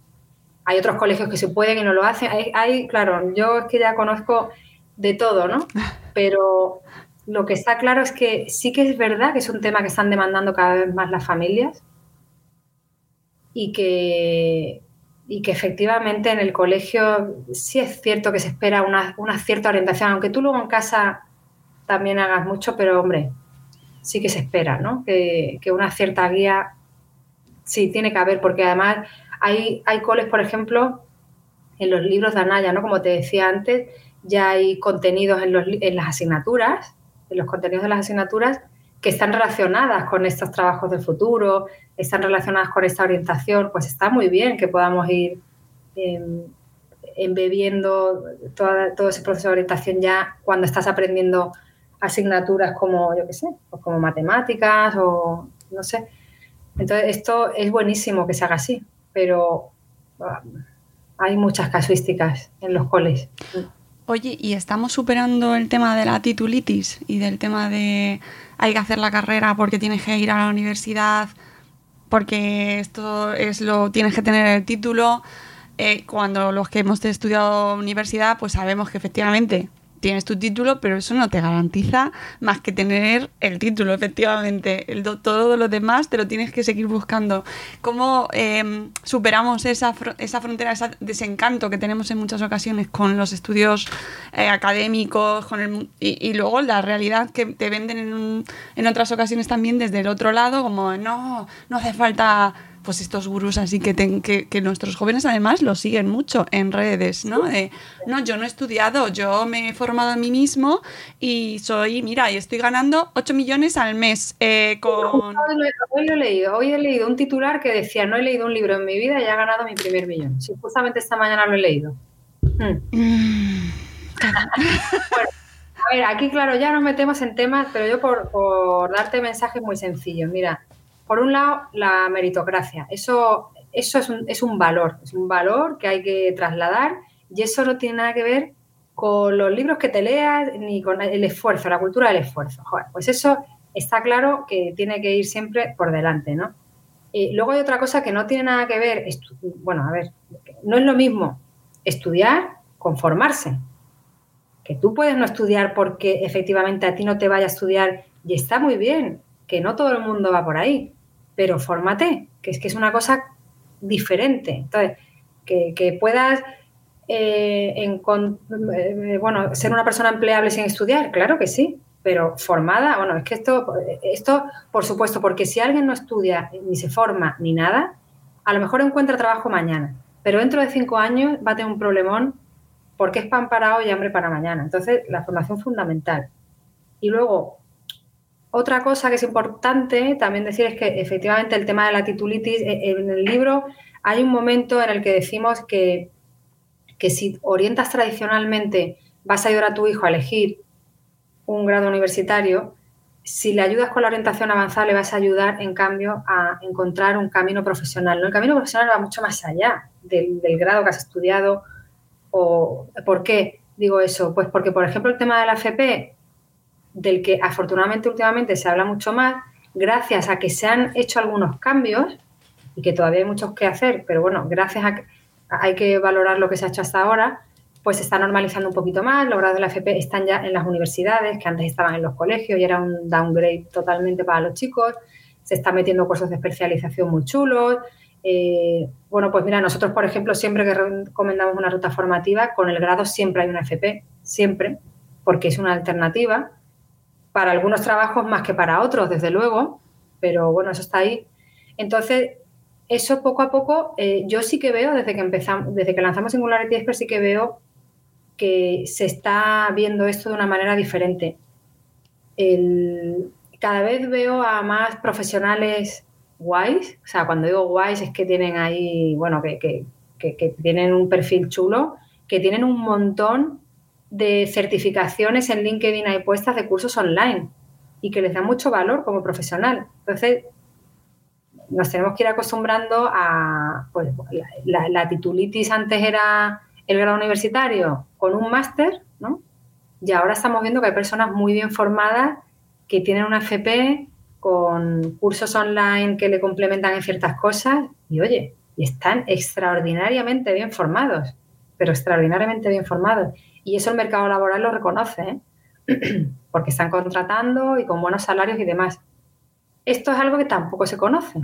Hay 0.66 0.78
otros 0.78 0.96
colegios 0.96 1.28
que 1.28 1.36
se 1.36 1.48
pueden 1.48 1.78
y 1.78 1.84
no 1.84 1.92
lo 1.92 2.02
hacen. 2.02 2.28
Hay, 2.52 2.88
claro, 2.88 3.32
yo 3.34 3.58
es 3.58 3.64
que 3.66 3.78
ya 3.78 3.94
conozco 3.94 4.50
de 4.96 5.14
todo, 5.14 5.46
¿no? 5.46 5.66
Pero 6.12 6.82
lo 7.26 7.46
que 7.46 7.54
está 7.54 7.78
claro 7.78 8.02
es 8.02 8.10
que 8.10 8.48
sí 8.48 8.72
que 8.72 8.88
es 8.88 8.98
verdad 8.98 9.32
que 9.32 9.38
es 9.38 9.48
un 9.48 9.60
tema 9.60 9.80
que 9.80 9.86
están 9.86 10.10
demandando 10.10 10.52
cada 10.52 10.74
vez 10.74 10.94
más 10.94 11.08
las 11.10 11.24
familias 11.24 11.84
y 13.54 13.72
que, 13.72 14.82
y 15.28 15.42
que 15.42 15.52
efectivamente 15.52 16.30
en 16.30 16.40
el 16.40 16.52
colegio 16.52 17.36
sí 17.52 17.78
es 17.78 18.00
cierto 18.02 18.32
que 18.32 18.40
se 18.40 18.48
espera 18.48 18.82
una, 18.82 19.38
cierta 19.38 19.68
orientación, 19.68 20.10
aunque 20.10 20.30
tú 20.30 20.42
luego 20.42 20.60
en 20.60 20.66
casa 20.66 21.22
también 21.86 22.18
hagas 22.18 22.44
mucho, 22.44 22.76
pero 22.76 23.00
hombre, 23.00 23.30
sí 24.02 24.20
que 24.20 24.28
se 24.28 24.40
espera, 24.40 24.78
¿no? 24.78 25.04
Que, 25.06 25.58
que 25.60 25.70
una 25.70 25.92
cierta 25.92 26.28
guía 26.28 26.74
sí 27.62 27.90
tiene 27.90 28.12
que 28.12 28.18
haber, 28.18 28.40
porque 28.40 28.64
además 28.64 29.08
hay, 29.40 29.82
coles, 30.02 30.26
por 30.26 30.40
ejemplo, 30.40 31.02
en 31.78 31.90
los 31.90 32.02
libros 32.02 32.34
de 32.34 32.40
Anaya, 32.40 32.72
¿no? 32.72 32.82
Como 32.82 33.02
te 33.02 33.10
decía 33.10 33.48
antes, 33.48 33.88
ya 34.22 34.50
hay 34.50 34.78
contenidos 34.78 35.42
en, 35.42 35.52
los, 35.52 35.64
en 35.68 35.96
las 35.96 36.08
asignaturas, 36.08 36.94
en 37.30 37.38
los 37.38 37.46
contenidos 37.46 37.82
de 37.82 37.88
las 37.88 38.00
asignaturas 38.00 38.60
que 39.00 39.10
están 39.10 39.32
relacionadas 39.32 40.08
con 40.08 40.26
estos 40.26 40.50
trabajos 40.50 40.90
del 40.90 41.00
futuro, 41.00 41.66
están 41.96 42.22
relacionadas 42.22 42.70
con 42.70 42.84
esta 42.84 43.04
orientación, 43.04 43.70
pues 43.70 43.86
está 43.86 44.10
muy 44.10 44.28
bien 44.28 44.56
que 44.56 44.68
podamos 44.68 45.08
ir 45.08 45.38
em, 45.94 46.42
embebiendo 47.16 48.24
todo 48.54 49.08
ese 49.08 49.22
proceso 49.22 49.48
de 49.48 49.52
orientación 49.52 50.00
ya 50.00 50.38
cuando 50.42 50.66
estás 50.66 50.86
aprendiendo 50.86 51.52
asignaturas 52.00 52.76
como, 52.78 53.16
yo 53.16 53.26
qué 53.26 53.32
sé, 53.32 53.48
pues 53.70 53.82
como 53.82 53.98
matemáticas 53.98 54.96
o 54.96 55.48
no 55.70 55.82
sé. 55.82 56.08
Entonces, 56.78 57.16
esto 57.16 57.54
es 57.54 57.70
buenísimo 57.70 58.26
que 58.26 58.34
se 58.34 58.44
haga 58.44 58.56
así 58.56 58.84
pero 59.16 59.70
ah, 60.20 60.42
hay 61.16 61.38
muchas 61.38 61.70
casuísticas 61.70 62.50
en 62.60 62.74
los 62.74 62.88
coles. 62.90 63.30
Oye, 64.04 64.36
¿y 64.38 64.52
estamos 64.52 64.92
superando 64.92 65.56
el 65.56 65.70
tema 65.70 65.96
de 65.96 66.04
la 66.04 66.20
titulitis 66.20 67.00
y 67.06 67.18
del 67.18 67.38
tema 67.38 67.70
de 67.70 68.20
hay 68.58 68.72
que 68.74 68.78
hacer 68.78 68.98
la 68.98 69.10
carrera 69.10 69.56
porque 69.56 69.78
tienes 69.78 70.02
que 70.02 70.18
ir 70.18 70.30
a 70.30 70.36
la 70.44 70.50
universidad? 70.50 71.30
porque 72.08 72.78
esto 72.78 73.32
es 73.32 73.60
lo 73.60 73.90
tienes 73.90 74.14
que 74.14 74.22
tener 74.22 74.46
el 74.46 74.64
título. 74.64 75.22
Eh, 75.78 76.04
cuando 76.06 76.52
los 76.52 76.68
que 76.68 76.78
hemos 76.80 77.04
estudiado 77.04 77.74
universidad, 77.74 78.38
pues 78.38 78.52
sabemos 78.52 78.90
que 78.90 78.98
efectivamente 78.98 79.68
tienes 80.06 80.24
tu 80.24 80.38
título, 80.38 80.80
pero 80.80 80.98
eso 80.98 81.14
no 81.14 81.28
te 81.28 81.40
garantiza 81.40 82.12
más 82.38 82.60
que 82.60 82.70
tener 82.70 83.28
el 83.40 83.58
título, 83.58 83.92
efectivamente. 83.92 84.92
El, 84.92 85.02
todo 85.02 85.56
lo 85.56 85.68
demás 85.68 86.08
te 86.08 86.16
lo 86.16 86.28
tienes 86.28 86.52
que 86.52 86.62
seguir 86.62 86.86
buscando. 86.86 87.42
¿Cómo 87.80 88.28
em, 88.32 88.92
superamos 89.02 89.64
esa, 89.64 89.96
esa 90.18 90.40
frontera, 90.40 90.70
ese 90.70 90.92
desencanto 91.00 91.70
que 91.70 91.78
tenemos 91.78 92.08
en 92.12 92.18
muchas 92.18 92.40
ocasiones 92.40 92.86
con 92.86 93.16
los 93.16 93.32
estudios 93.32 93.88
eh, 94.32 94.48
académicos 94.48 95.44
con 95.46 95.58
el, 95.58 95.88
y, 95.98 96.34
luego 96.34 96.62
la 96.62 96.82
realidad 96.82 97.30
que 97.30 97.46
te 97.46 97.68
venden 97.68 97.98
en, 97.98 98.44
en 98.76 98.86
otras 98.86 99.10
ocasiones 99.10 99.48
también 99.48 99.76
desde 99.78 99.98
el 99.98 100.06
otro 100.06 100.30
lado, 100.30 100.62
como 100.62 100.96
no, 100.96 101.48
no 101.68 101.76
hace 101.78 101.92
falta 101.92 102.54
pues 102.86 103.00
estos 103.00 103.26
gurús 103.26 103.58
así 103.58 103.80
que, 103.80 103.94
que, 104.48 104.60
nuestros 104.62 104.94
jóvenes 104.94 105.26
además 105.26 105.60
lo 105.60 105.74
siguen 105.74 106.08
mucho 106.08 106.46
en 106.52 106.70
redes, 106.70 107.24
¿no? 107.24 107.42
no, 108.06 108.24
yo 108.24 108.36
no 108.36 108.44
he 108.44 108.46
estudiado, 108.46 109.08
yo 109.08 109.44
me 109.44 109.68
he 109.68 109.74
formado 109.74 110.10
a 110.12 110.16
mí 110.16 110.30
mismo 110.30 110.80
y 111.18 111.58
soy, 111.58 112.02
mira, 112.02 112.30
y 112.30 112.36
estoy 112.36 112.58
ganando 112.58 113.10
8 113.14 113.34
millones 113.34 113.76
al 113.76 113.96
mes 113.96 114.36
eh, 114.38 114.78
con... 114.80 115.36
Hoy, 115.36 116.06
lo 116.06 116.14
he 116.14 116.16
leído, 116.16 116.56
hoy 116.56 116.72
he 116.72 116.78
leído 116.78 117.08
un 117.08 117.16
titular 117.16 117.60
que 117.60 117.72
decía, 117.72 118.06
no 118.06 118.16
he 118.16 118.22
leído 118.22 118.46
un 118.46 118.54
libro 118.54 118.76
en 118.76 118.84
mi 118.84 118.96
vida 118.96 119.20
y 119.20 119.24
he 119.24 119.26
ganado 119.26 119.64
mi 119.64 119.74
primer 119.74 120.06
millón. 120.06 120.40
Sí, 120.40 120.52
justamente 120.60 121.00
esta 121.00 121.16
mañana 121.16 121.44
lo 121.46 121.54
he 121.54 121.58
leído. 121.58 121.96
Hmm. 122.42 122.78
Mm, 122.92 123.72
bueno, 125.10 125.28
a 125.74 125.94
ver, 125.94 126.04
aquí 126.04 126.30
claro, 126.30 126.54
ya 126.56 126.70
nos 126.70 126.82
metemos 126.82 127.20
en 127.20 127.34
temas, 127.34 127.66
pero 127.72 127.88
yo 127.88 128.00
por, 128.00 128.30
por 128.30 128.96
darte 128.96 129.20
mensajes 129.20 129.60
muy 129.60 129.76
sencillos. 129.76 130.30
Mira, 130.30 130.64
por 131.06 131.20
un 131.20 131.32
lado, 131.32 131.62
la 131.72 132.08
meritocracia. 132.08 132.86
Eso, 132.90 133.50
eso 133.72 133.98
es, 133.98 134.08
un, 134.08 134.24
es 134.28 134.42
un 134.42 134.58
valor, 134.58 134.98
es 135.02 135.14
un 135.14 135.28
valor 135.28 135.78
que 135.78 135.88
hay 135.88 136.02
que 136.02 136.32
trasladar 136.36 136.96
y 137.34 137.42
eso 137.42 137.64
no 137.64 137.78
tiene 137.78 137.98
nada 137.98 138.14
que 138.14 138.22
ver 138.22 138.52
con 138.94 139.36
los 139.36 139.50
libros 139.50 139.78
que 139.78 139.88
te 139.88 140.02
leas 140.02 140.50
ni 140.58 140.82
con 140.82 141.00
el 141.02 141.22
esfuerzo, 141.22 141.68
la 141.68 141.78
cultura 141.78 142.08
del 142.08 142.22
esfuerzo. 142.22 142.62
pues 142.92 143.08
eso 143.08 143.38
está 143.74 144.02
claro 144.02 144.46
que 144.48 144.72
tiene 144.74 145.00
que 145.00 145.14
ir 145.14 145.26
siempre 145.26 145.74
por 145.76 145.92
delante, 145.92 146.34
¿no? 146.34 146.54
Y 147.12 147.32
luego 147.32 147.52
hay 147.52 147.60
otra 147.60 147.78
cosa 147.78 148.02
que 148.02 148.12
no 148.12 148.26
tiene 148.26 148.44
nada 148.44 148.66
que 148.66 148.78
ver, 148.78 149.04
bueno, 149.62 149.86
a 149.86 149.92
ver, 149.92 150.12
no 150.64 150.76
es 150.76 150.84
lo 150.84 150.94
mismo 150.94 151.38
estudiar 151.84 152.58
con 152.78 152.96
formarse. 152.96 153.58
Que 154.64 154.74
tú 154.74 154.94
puedes 154.94 155.16
no 155.16 155.24
estudiar 155.24 155.74
porque 155.74 156.24
efectivamente 156.24 156.86
a 156.86 156.94
ti 156.94 157.04
no 157.04 157.18
te 157.18 157.28
vaya 157.28 157.44
a 157.44 157.48
estudiar 157.48 158.04
y 158.24 158.34
está 158.34 158.58
muy 158.58 158.76
bien, 158.76 159.20
que 159.46 159.60
no 159.60 159.76
todo 159.76 159.92
el 159.92 160.00
mundo 160.00 160.32
va 160.32 160.44
por 160.44 160.56
ahí 160.56 160.95
pero 161.36 161.60
fórmate, 161.60 162.28
que 162.42 162.50
es 162.50 162.58
que 162.58 162.66
es 162.66 162.74
una 162.74 162.90
cosa 162.90 163.24
diferente. 163.80 164.52
Entonces, 164.52 164.98
que, 165.44 165.96
puedas 166.00 166.42
eh, 167.06 167.74
eh, 167.76 169.18
bueno, 169.20 169.54
ser 169.54 169.72
una 169.72 169.84
persona 169.84 170.08
empleable 170.08 170.50
sin 170.50 170.64
estudiar, 170.64 171.12
claro 171.12 171.38
que 171.38 171.46
sí, 171.46 171.80
pero 172.02 172.36
formada, 172.38 172.96
bueno, 172.98 173.16
es 173.16 173.24
que 173.24 173.34
esto, 173.34 173.74
esto, 174.02 174.44
por 174.72 174.84
supuesto, 174.84 175.20
porque 175.20 175.46
si 175.46 175.60
alguien 175.60 175.86
no 175.86 175.92
estudia 175.92 176.50
ni 176.66 176.74
se 176.74 176.88
forma 176.88 177.36
ni 177.38 177.52
nada, 177.52 177.94
a 178.44 178.52
lo 178.52 178.60
mejor 178.60 178.80
encuentra 178.80 179.16
trabajo 179.16 179.48
mañana, 179.48 179.94
pero 180.22 180.40
dentro 180.40 180.60
de 180.60 180.70
cinco 180.70 180.98
años 180.98 181.38
va 181.46 181.52
a 181.52 181.56
tener 181.56 181.70
un 181.70 181.78
problemón 181.78 182.34
porque 182.96 183.18
es 183.18 183.26
pan 183.26 183.48
para 183.48 183.76
hoy 183.76 183.86
y 183.86 183.90
hambre 183.90 184.10
para 184.10 184.30
mañana. 184.30 184.62
Entonces, 184.62 185.02
la 185.08 185.24
formación 185.24 185.60
fundamental. 185.60 186.28
Y 187.00 187.10
luego, 187.10 187.58
otra 188.58 188.82
cosa 188.82 189.10
que 189.10 189.16
es 189.16 189.22
importante 189.22 190.14
también 190.14 190.44
decir 190.44 190.64
es 190.64 190.76
que 190.76 190.98
efectivamente 190.98 191.54
el 191.54 191.66
tema 191.66 191.86
de 191.86 191.92
la 191.92 192.04
titulitis, 192.04 192.62
eh, 192.62 192.90
en 192.90 193.10
el 193.10 193.22
libro 193.22 193.66
hay 194.02 194.22
un 194.22 194.30
momento 194.30 194.82
en 194.82 194.88
el 194.88 195.02
que 195.02 195.12
decimos 195.12 195.66
que, 195.66 196.10
que 196.96 197.10
si 197.10 197.38
orientas 197.42 197.90
tradicionalmente, 197.90 198.98
vas 199.24 199.44
a 199.44 199.50
ayudar 199.50 199.64
a 199.64 199.74
tu 199.74 199.86
hijo 199.86 200.06
a 200.06 200.08
elegir 200.08 200.62
un 201.44 201.66
grado 201.66 201.88
universitario, 201.88 202.74
si 203.24 203.52
le 203.52 203.60
ayudas 203.60 203.90
con 203.90 204.00
la 204.00 204.08
orientación 204.08 204.50
avanzada, 204.50 204.86
le 204.86 204.94
vas 204.94 205.12
a 205.12 205.16
ayudar, 205.16 205.60
en 205.60 205.74
cambio, 205.74 206.24
a 206.26 206.58
encontrar 206.62 207.18
un 207.18 207.28
camino 207.28 207.62
profesional. 207.62 208.22
El 208.24 208.32
camino 208.32 208.54
profesional 208.54 208.88
va 208.88 208.98
mucho 208.98 209.20
más 209.20 209.44
allá 209.44 209.90
del, 210.02 210.40
del, 210.40 210.56
grado 210.58 210.82
que 210.82 210.90
has 210.90 210.98
estudiado. 210.98 211.62
O, 212.30 212.86
¿Por 213.04 213.22
qué 213.22 213.60
digo 213.76 214.00
eso? 214.00 214.32
Pues 214.32 214.48
porque, 214.48 214.72
por 214.72 214.84
ejemplo, 214.84 215.10
el 215.10 215.18
tema 215.18 215.40
de 215.40 215.46
la 215.46 215.54
FP 215.54 216.15
del 216.96 217.20
que 217.20 217.38
afortunadamente 217.42 218.08
últimamente 218.08 218.56
se 218.56 218.70
habla 218.70 218.86
mucho 218.86 219.12
más, 219.12 219.44
gracias 219.74 220.30
a 220.30 220.38
que 220.38 220.48
se 220.48 220.66
han 220.66 220.92
hecho 220.94 221.20
algunos 221.20 221.58
cambios 221.60 222.16
y 222.74 222.80
que 222.80 222.94
todavía 222.94 223.20
hay 223.20 223.26
muchos 223.26 223.52
que 223.52 223.66
hacer, 223.66 224.04
pero 224.06 224.22
bueno, 224.22 224.46
gracias 224.48 224.82
a 224.82 224.94
que 224.94 225.04
hay 225.48 225.74
que 225.74 225.98
valorar 225.98 226.38
lo 226.38 226.48
que 226.48 226.56
se 226.56 226.64
ha 226.64 226.68
hecho 226.68 226.80
hasta 226.80 227.02
ahora, 227.02 227.42
pues 227.82 227.98
se 227.98 228.02
está 228.02 228.18
normalizando 228.18 228.70
un 228.70 228.74
poquito 228.74 229.02
más, 229.02 229.28
los 229.28 229.38
grados 229.38 229.56
de 229.56 229.60
la 229.60 229.66
FP 229.66 229.98
están 229.98 230.24
ya 230.24 230.38
en 230.38 230.54
las 230.54 230.66
universidades, 230.66 231.38
que 231.38 231.46
antes 231.46 231.66
estaban 231.66 231.96
en 231.96 232.02
los 232.02 232.14
colegios 232.14 232.58
y 232.58 232.64
era 232.64 232.80
un 232.80 233.10
downgrade 233.10 233.66
totalmente 233.70 234.24
para 234.24 234.40
los 234.40 234.54
chicos, 234.54 234.94
se 235.42 235.54
están 235.54 235.74
metiendo 235.74 236.06
cursos 236.08 236.30
de 236.30 236.36
especialización 236.36 237.10
muy 237.10 237.24
chulos. 237.24 237.76
Eh, 238.24 238.88
bueno, 239.10 239.30
pues 239.30 239.44
mira, 239.44 239.60
nosotros, 239.60 239.92
por 239.92 240.04
ejemplo, 240.04 240.34
siempre 240.34 240.64
que 240.64 240.74
recomendamos 240.74 241.54
una 241.56 241.68
ruta 241.68 241.90
formativa, 241.90 242.54
con 242.54 242.70
el 242.70 242.80
grado 242.80 243.04
siempre 243.04 243.42
hay 243.42 243.50
una 243.50 243.60
FP, 243.60 244.02
siempre, 244.22 244.78
porque 245.22 245.48
es 245.48 245.58
una 245.58 245.74
alternativa 245.74 246.55
para 247.36 247.50
algunos 247.50 247.82
trabajos 247.82 248.24
más 248.24 248.40
que 248.40 248.54
para 248.54 248.80
otros, 248.80 249.10
desde 249.10 249.30
luego, 249.30 249.78
pero 250.20 250.52
bueno, 250.52 250.70
eso 250.70 250.80
está 250.80 251.00
ahí. 251.00 251.26
Entonces, 251.76 252.30
eso 252.88 253.22
poco 253.22 253.42
a 253.42 253.50
poco, 253.50 253.92
eh, 253.98 254.24
yo 254.26 254.40
sí 254.40 254.58
que 254.58 254.72
veo, 254.72 254.94
desde 254.94 255.14
que 255.14 255.20
empezamos, 255.20 255.74
desde 255.74 255.94
que 255.94 256.00
lanzamos 256.00 256.32
Singularity 256.32 256.76
Expert, 256.76 256.96
sí 256.96 257.06
que 257.06 257.20
veo 257.20 257.58
que 258.38 258.84
se 258.86 259.04
está 259.04 259.70
viendo 259.74 260.06
esto 260.06 260.30
de 260.30 260.34
una 260.34 260.46
manera 260.46 260.76
diferente. 260.76 261.36
cada 263.60 263.82
vez 263.82 264.08
veo 264.08 264.42
a 264.42 264.62
más 264.62 264.96
profesionales 264.96 266.06
guays, 266.38 266.98
o 267.04 267.06
sea, 267.06 267.26
cuando 267.26 267.48
digo 267.48 267.66
guays 267.66 268.00
es 268.00 268.12
que 268.12 268.24
tienen 268.24 268.56
ahí, 268.56 269.14
bueno, 269.14 269.42
que, 269.42 269.58
que 270.18 270.54
tienen 270.62 270.94
un 270.94 271.10
perfil 271.10 271.50
chulo, 271.50 271.96
que 272.28 272.40
tienen 272.40 272.64
un 272.64 272.80
montón 272.80 273.60
de 274.10 274.46
certificaciones 274.46 275.50
en 275.50 275.62
LinkedIn 275.62 276.06
hay 276.06 276.22
puestas 276.22 276.56
de 276.56 276.66
cursos 276.66 276.96
online 276.96 277.48
y 278.00 278.10
que 278.10 278.22
les 278.22 278.34
da 278.34 278.42
mucho 278.42 278.70
valor 278.70 279.04
como 279.04 279.22
profesional. 279.22 279.86
Entonces, 280.00 280.44
nos 281.70 281.90
tenemos 281.90 282.16
que 282.16 282.22
ir 282.22 282.28
acostumbrando 282.28 283.10
a, 283.12 283.88
pues, 283.92 284.08
la, 284.64 285.08
titulitis 285.08 285.70
antes 285.70 286.02
era 286.02 286.62
el 286.86 286.98
grado 286.98 287.16
universitario 287.16 288.06
con 288.18 288.34
un 288.34 288.50
máster, 288.50 289.02
¿no? 289.18 289.40
Y 290.00 290.12
ahora 290.12 290.34
estamos 290.34 290.62
viendo 290.62 290.80
que 290.80 290.88
hay 290.88 290.94
personas 290.94 291.32
muy 291.32 291.52
bien 291.52 291.70
formadas 291.70 292.38
que 292.86 293.00
tienen 293.00 293.24
una 293.24 293.38
FP 293.38 294.08
con 294.38 295.16
cursos 295.18 295.54
online 295.56 296.16
que 296.16 296.28
le 296.28 296.38
complementan 296.38 296.94
en 296.94 297.02
ciertas 297.02 297.36
cosas 297.40 297.86
y, 298.08 298.20
oye, 298.20 298.54
están 298.76 299.24
extraordinariamente 299.26 300.52
bien 300.52 300.70
formados, 300.70 301.34
pero 301.76 301.92
extraordinariamente 301.92 302.68
bien 302.68 302.84
formados. 302.84 303.34
Y 303.66 303.74
eso 303.74 303.90
el 303.90 303.96
mercado 303.96 304.28
laboral 304.28 304.62
lo 304.62 304.70
reconoce, 304.70 305.40
¿eh? 305.88 306.28
porque 306.52 306.70
están 306.70 306.88
contratando 306.88 307.80
y 307.80 307.84
con 307.84 308.00
buenos 308.00 308.22
salarios 308.22 308.60
y 308.60 308.64
demás. 308.64 309.00
Esto 309.84 310.12
es 310.12 310.20
algo 310.20 310.38
que 310.38 310.44
tampoco 310.44 310.86
se 310.86 310.96
conoce. 310.96 311.40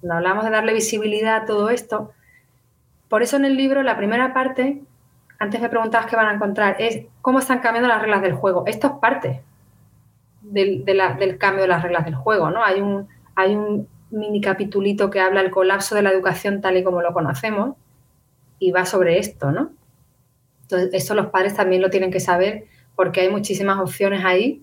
Cuando 0.00 0.14
hablamos 0.14 0.44
de 0.44 0.50
darle 0.52 0.72
visibilidad 0.72 1.42
a 1.42 1.44
todo 1.46 1.70
esto, 1.70 2.12
por 3.08 3.24
eso 3.24 3.36
en 3.36 3.46
el 3.46 3.56
libro 3.56 3.82
la 3.82 3.96
primera 3.96 4.32
parte, 4.32 4.80
antes 5.40 5.60
me 5.60 5.68
preguntabas 5.68 6.06
qué 6.06 6.14
van 6.14 6.28
a 6.28 6.34
encontrar, 6.34 6.76
es 6.78 7.06
cómo 7.20 7.40
están 7.40 7.58
cambiando 7.58 7.88
las 7.88 8.00
reglas 8.00 8.22
del 8.22 8.34
juego. 8.34 8.62
Esto 8.68 8.86
es 8.86 8.92
parte 9.00 9.42
del, 10.42 10.84
del 10.84 11.36
cambio 11.36 11.62
de 11.62 11.68
las 11.68 11.82
reglas 11.82 12.04
del 12.04 12.14
juego, 12.14 12.50
¿no? 12.50 12.62
Hay 12.62 12.80
un, 12.80 13.08
hay 13.34 13.56
un 13.56 13.88
mini 14.10 14.40
capitulito 14.40 15.10
que 15.10 15.18
habla 15.18 15.42
del 15.42 15.50
colapso 15.50 15.96
de 15.96 16.02
la 16.02 16.12
educación 16.12 16.60
tal 16.60 16.76
y 16.76 16.84
como 16.84 17.02
lo 17.02 17.12
conocemos 17.12 17.74
y 18.60 18.70
va 18.70 18.86
sobre 18.86 19.18
esto, 19.18 19.50
¿no? 19.50 19.79
Entonces, 20.70 21.02
eso 21.02 21.14
los 21.14 21.26
padres 21.26 21.54
también 21.54 21.82
lo 21.82 21.90
tienen 21.90 22.10
que 22.10 22.20
saber 22.20 22.64
porque 22.94 23.22
hay 23.22 23.30
muchísimas 23.30 23.78
opciones 23.78 24.24
ahí. 24.24 24.62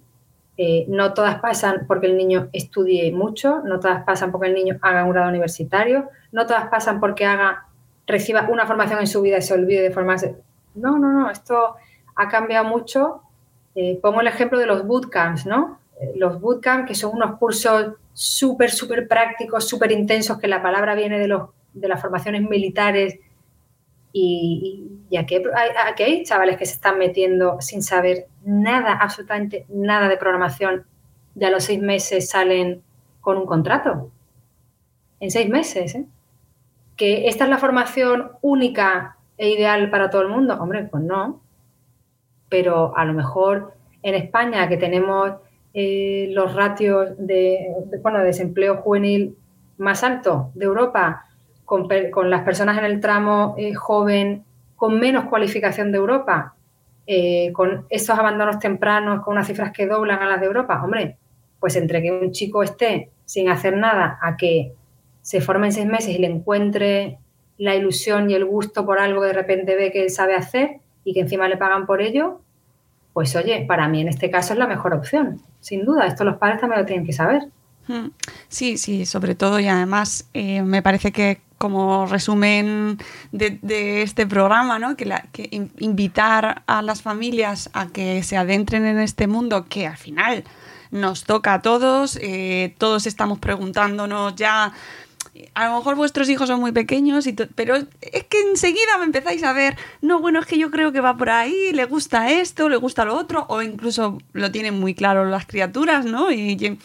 Eh, 0.58 0.86
no 0.88 1.14
todas 1.14 1.40
pasan 1.40 1.86
porque 1.88 2.08
el 2.08 2.18
niño 2.18 2.50
estudie 2.52 3.12
mucho, 3.12 3.62
no 3.64 3.80
todas 3.80 4.04
pasan 4.04 4.32
porque 4.32 4.48
el 4.48 4.56
niño 4.56 4.78
haga 4.82 5.04
un 5.04 5.12
grado 5.12 5.30
universitario, 5.30 6.10
no 6.32 6.48
todas 6.48 6.68
pasan 6.68 7.00
porque 7.00 7.26
haga, 7.26 7.68
reciba 8.08 8.48
una 8.50 8.66
formación 8.66 9.00
en 9.00 9.08
su 9.08 9.22
vida 9.22 9.38
y 9.38 9.42
se 9.44 9.54
olvide 9.54 9.84
de 9.84 9.92
formarse. 9.92 10.36
No, 10.74 10.98
no, 10.98 11.12
no, 11.12 11.30
esto 11.30 11.76
ha 12.16 12.28
cambiado 12.28 12.66
mucho. 12.66 13.22
Eh, 13.76 14.00
pongo 14.02 14.22
el 14.22 14.28
ejemplo 14.28 14.58
de 14.58 14.66
los 14.66 14.86
bootcamps, 14.88 15.46
¿no? 15.46 15.80
Eh, 16.00 16.14
los 16.16 16.42
bootcamps, 16.42 16.88
que 16.88 16.96
son 16.96 17.16
unos 17.16 17.38
cursos 17.38 17.94
súper, 18.14 18.72
súper 18.72 19.08
prácticos, 19.08 19.68
súper 19.68 19.92
intensos, 19.92 20.40
que 20.40 20.48
la 20.48 20.64
palabra 20.64 20.96
viene 20.96 21.20
de, 21.20 21.28
los, 21.28 21.50
de 21.74 21.88
las 21.88 22.02
formaciones 22.02 22.42
militares 22.42 23.20
y, 24.14 24.90
aquí, 25.18 25.42
hay, 26.04 26.24
chavales 26.24 26.58
que 26.58 26.66
se 26.66 26.74
están 26.74 26.98
metiendo 26.98 27.62
sin 27.62 27.84
saber 27.84 28.28
nada, 28.44 28.94
absolutamente 28.94 29.66
nada 29.70 30.10
de 30.10 30.18
programación 30.18 30.86
y 31.40 31.46
a 31.46 31.52
los 31.52 31.66
seis 31.66 31.80
meses 31.80 32.30
salen 32.30 32.82
con 33.22 33.38
un 33.38 33.46
contrato. 33.46 34.12
en 35.20 35.32
seis 35.32 35.50
meses. 35.50 35.96
¿eh? 35.96 36.06
¿Que 36.96 37.28
esta 37.28 37.44
es 37.44 37.50
la 37.50 37.58
formación 37.58 38.32
única 38.42 39.18
e 39.38 39.50
ideal 39.50 39.90
para 39.90 40.10
todo 40.10 40.22
el 40.22 40.30
mundo? 40.30 40.56
Hombre, 40.60 40.84
pues 40.84 41.04
no. 41.04 41.42
Pero 42.50 42.96
a 42.98 43.06
lo 43.06 43.14
mejor 43.14 43.74
en 44.02 44.16
España, 44.16 44.68
que 44.68 44.78
tenemos 44.78 45.34
eh, 45.74 46.30
los 46.32 46.56
ratios 46.56 47.10
de, 47.18 47.68
bueno, 48.02 48.20
desempleo 48.24 48.78
juvenil 48.78 49.38
más 49.78 50.04
alto 50.04 50.52
de 50.56 50.66
Europa, 50.66 51.27
con, 51.68 52.30
las 52.30 52.44
personas 52.44 52.78
en 52.78 52.86
el 52.86 53.02
tramo 53.02 53.54
eh, 53.58 53.74
joven 53.74 54.46
con 54.78 54.98
menos 54.98 55.26
cualificación 55.26 55.92
de 55.92 55.98
Europa, 55.98 56.56
eh, 57.06 57.52
con 57.52 57.86
esos 57.90 58.18
abandonos 58.18 58.58
tempranos, 58.60 59.22
con 59.22 59.34
unas 59.34 59.48
cifras 59.48 59.74
que 59.74 59.86
doblan 59.86 60.22
a 60.22 60.30
las 60.30 60.40
de 60.40 60.46
Europa, 60.46 60.82
hombre, 60.82 61.18
pues 61.60 61.76
entre 61.76 62.02
que 62.02 62.14
un 62.14 62.32
chico 62.32 62.64
esté 62.64 63.10
sin 63.26 63.50
hacer 63.50 63.76
nada 63.76 64.18
a 64.22 64.38
que 64.38 64.72
se 65.22 65.42
forme 65.42 65.68
en 65.68 65.74
seis 65.74 65.88
meses 65.88 66.16
y 66.16 66.20
le 66.20 66.28
encuentre 66.28 67.18
la 67.58 67.76
ilusión 67.76 68.32
y 68.32 68.36
el 68.36 68.46
gusto 68.46 68.86
por 68.86 69.00
algo 69.00 69.20
que 69.20 69.28
de 69.28 69.34
repente 69.34 69.76
ve 69.76 69.92
que 69.92 70.04
él 70.04 70.10
sabe 70.10 70.36
hacer 70.36 70.78
y 71.04 71.14
que 71.14 71.20
encima 71.20 71.50
le 71.50 71.58
pagan 71.58 71.86
por 71.86 72.02
ello, 72.02 72.40
pues 73.12 73.36
oye, 73.36 73.66
para 73.68 73.90
mí 73.90 74.00
en 74.00 74.08
este 74.08 74.32
caso 74.32 74.54
es 74.54 74.60
la 74.60 74.68
mejor 74.68 74.94
opción, 74.94 75.42
sin 75.60 75.84
duda. 75.84 76.08
Esto 76.08 76.24
los 76.24 76.38
padres 76.38 76.62
también 76.62 76.80
lo 76.80 76.86
tienen 76.86 77.06
que 77.06 77.12
saber. 77.12 77.42
Hmm. 77.88 78.12
Sí, 78.48 78.78
sí, 78.78 79.06
sobre 79.06 79.36
todo 79.36 79.60
y 79.60 79.68
además 79.68 80.30
eh, 80.34 80.62
me 80.62 80.82
parece 80.82 81.12
que 81.12 81.42
como 81.58 82.06
resumen 82.06 82.98
de, 83.32 84.02
este 84.02 84.28
programa, 84.28 84.80
¿no? 84.80 84.96
que, 84.96 85.10
invitar 85.80 86.64
a 86.68 86.82
las 86.82 87.02
familias 87.02 87.70
a 87.74 87.88
que 87.88 88.24
se 88.24 88.38
adentren 88.38 88.86
en 88.86 89.00
este 89.00 89.28
mundo 89.28 89.66
que 89.66 89.88
al 89.88 89.98
final 89.98 90.44
nos 90.92 91.24
toca 91.24 91.56
a 91.56 91.62
todos, 91.62 92.18
eh, 92.22 92.76
todos 92.78 93.08
estamos 93.08 93.40
preguntándonos 93.40 94.36
ya, 94.36 94.74
a 95.54 95.68
lo 95.68 95.78
mejor 95.78 95.96
vuestros 95.96 96.30
hijos 96.30 96.48
son 96.48 96.60
muy 96.60 96.72
pequeños, 96.72 97.28
pero 97.56 97.76
es 97.76 98.24
que 98.30 98.42
enseguida 98.50 98.98
me 99.00 99.06
empezáis 99.06 99.44
a 99.44 99.54
ver, 99.54 99.78
no, 100.02 100.20
bueno, 100.20 100.40
es 100.40 100.46
que 100.46 100.58
yo 100.58 100.72
creo 100.72 100.92
que 100.92 101.02
va 101.02 101.18
por 101.18 101.30
ahí, 101.30 101.72
le 101.74 101.86
gusta 101.86 102.32
esto, 102.32 102.70
le 102.70 102.78
gusta 102.78 103.06
lo 103.06 103.16
otro, 103.16 103.46
o 103.50 103.62
incluso 103.62 104.20
lo 104.34 104.52
tienen 104.52 104.80
muy 104.80 104.94
claro 104.94 105.26
las 105.26 105.46
criaturas, 105.46 106.06
¿no? 106.06 106.32
Y 106.32 106.78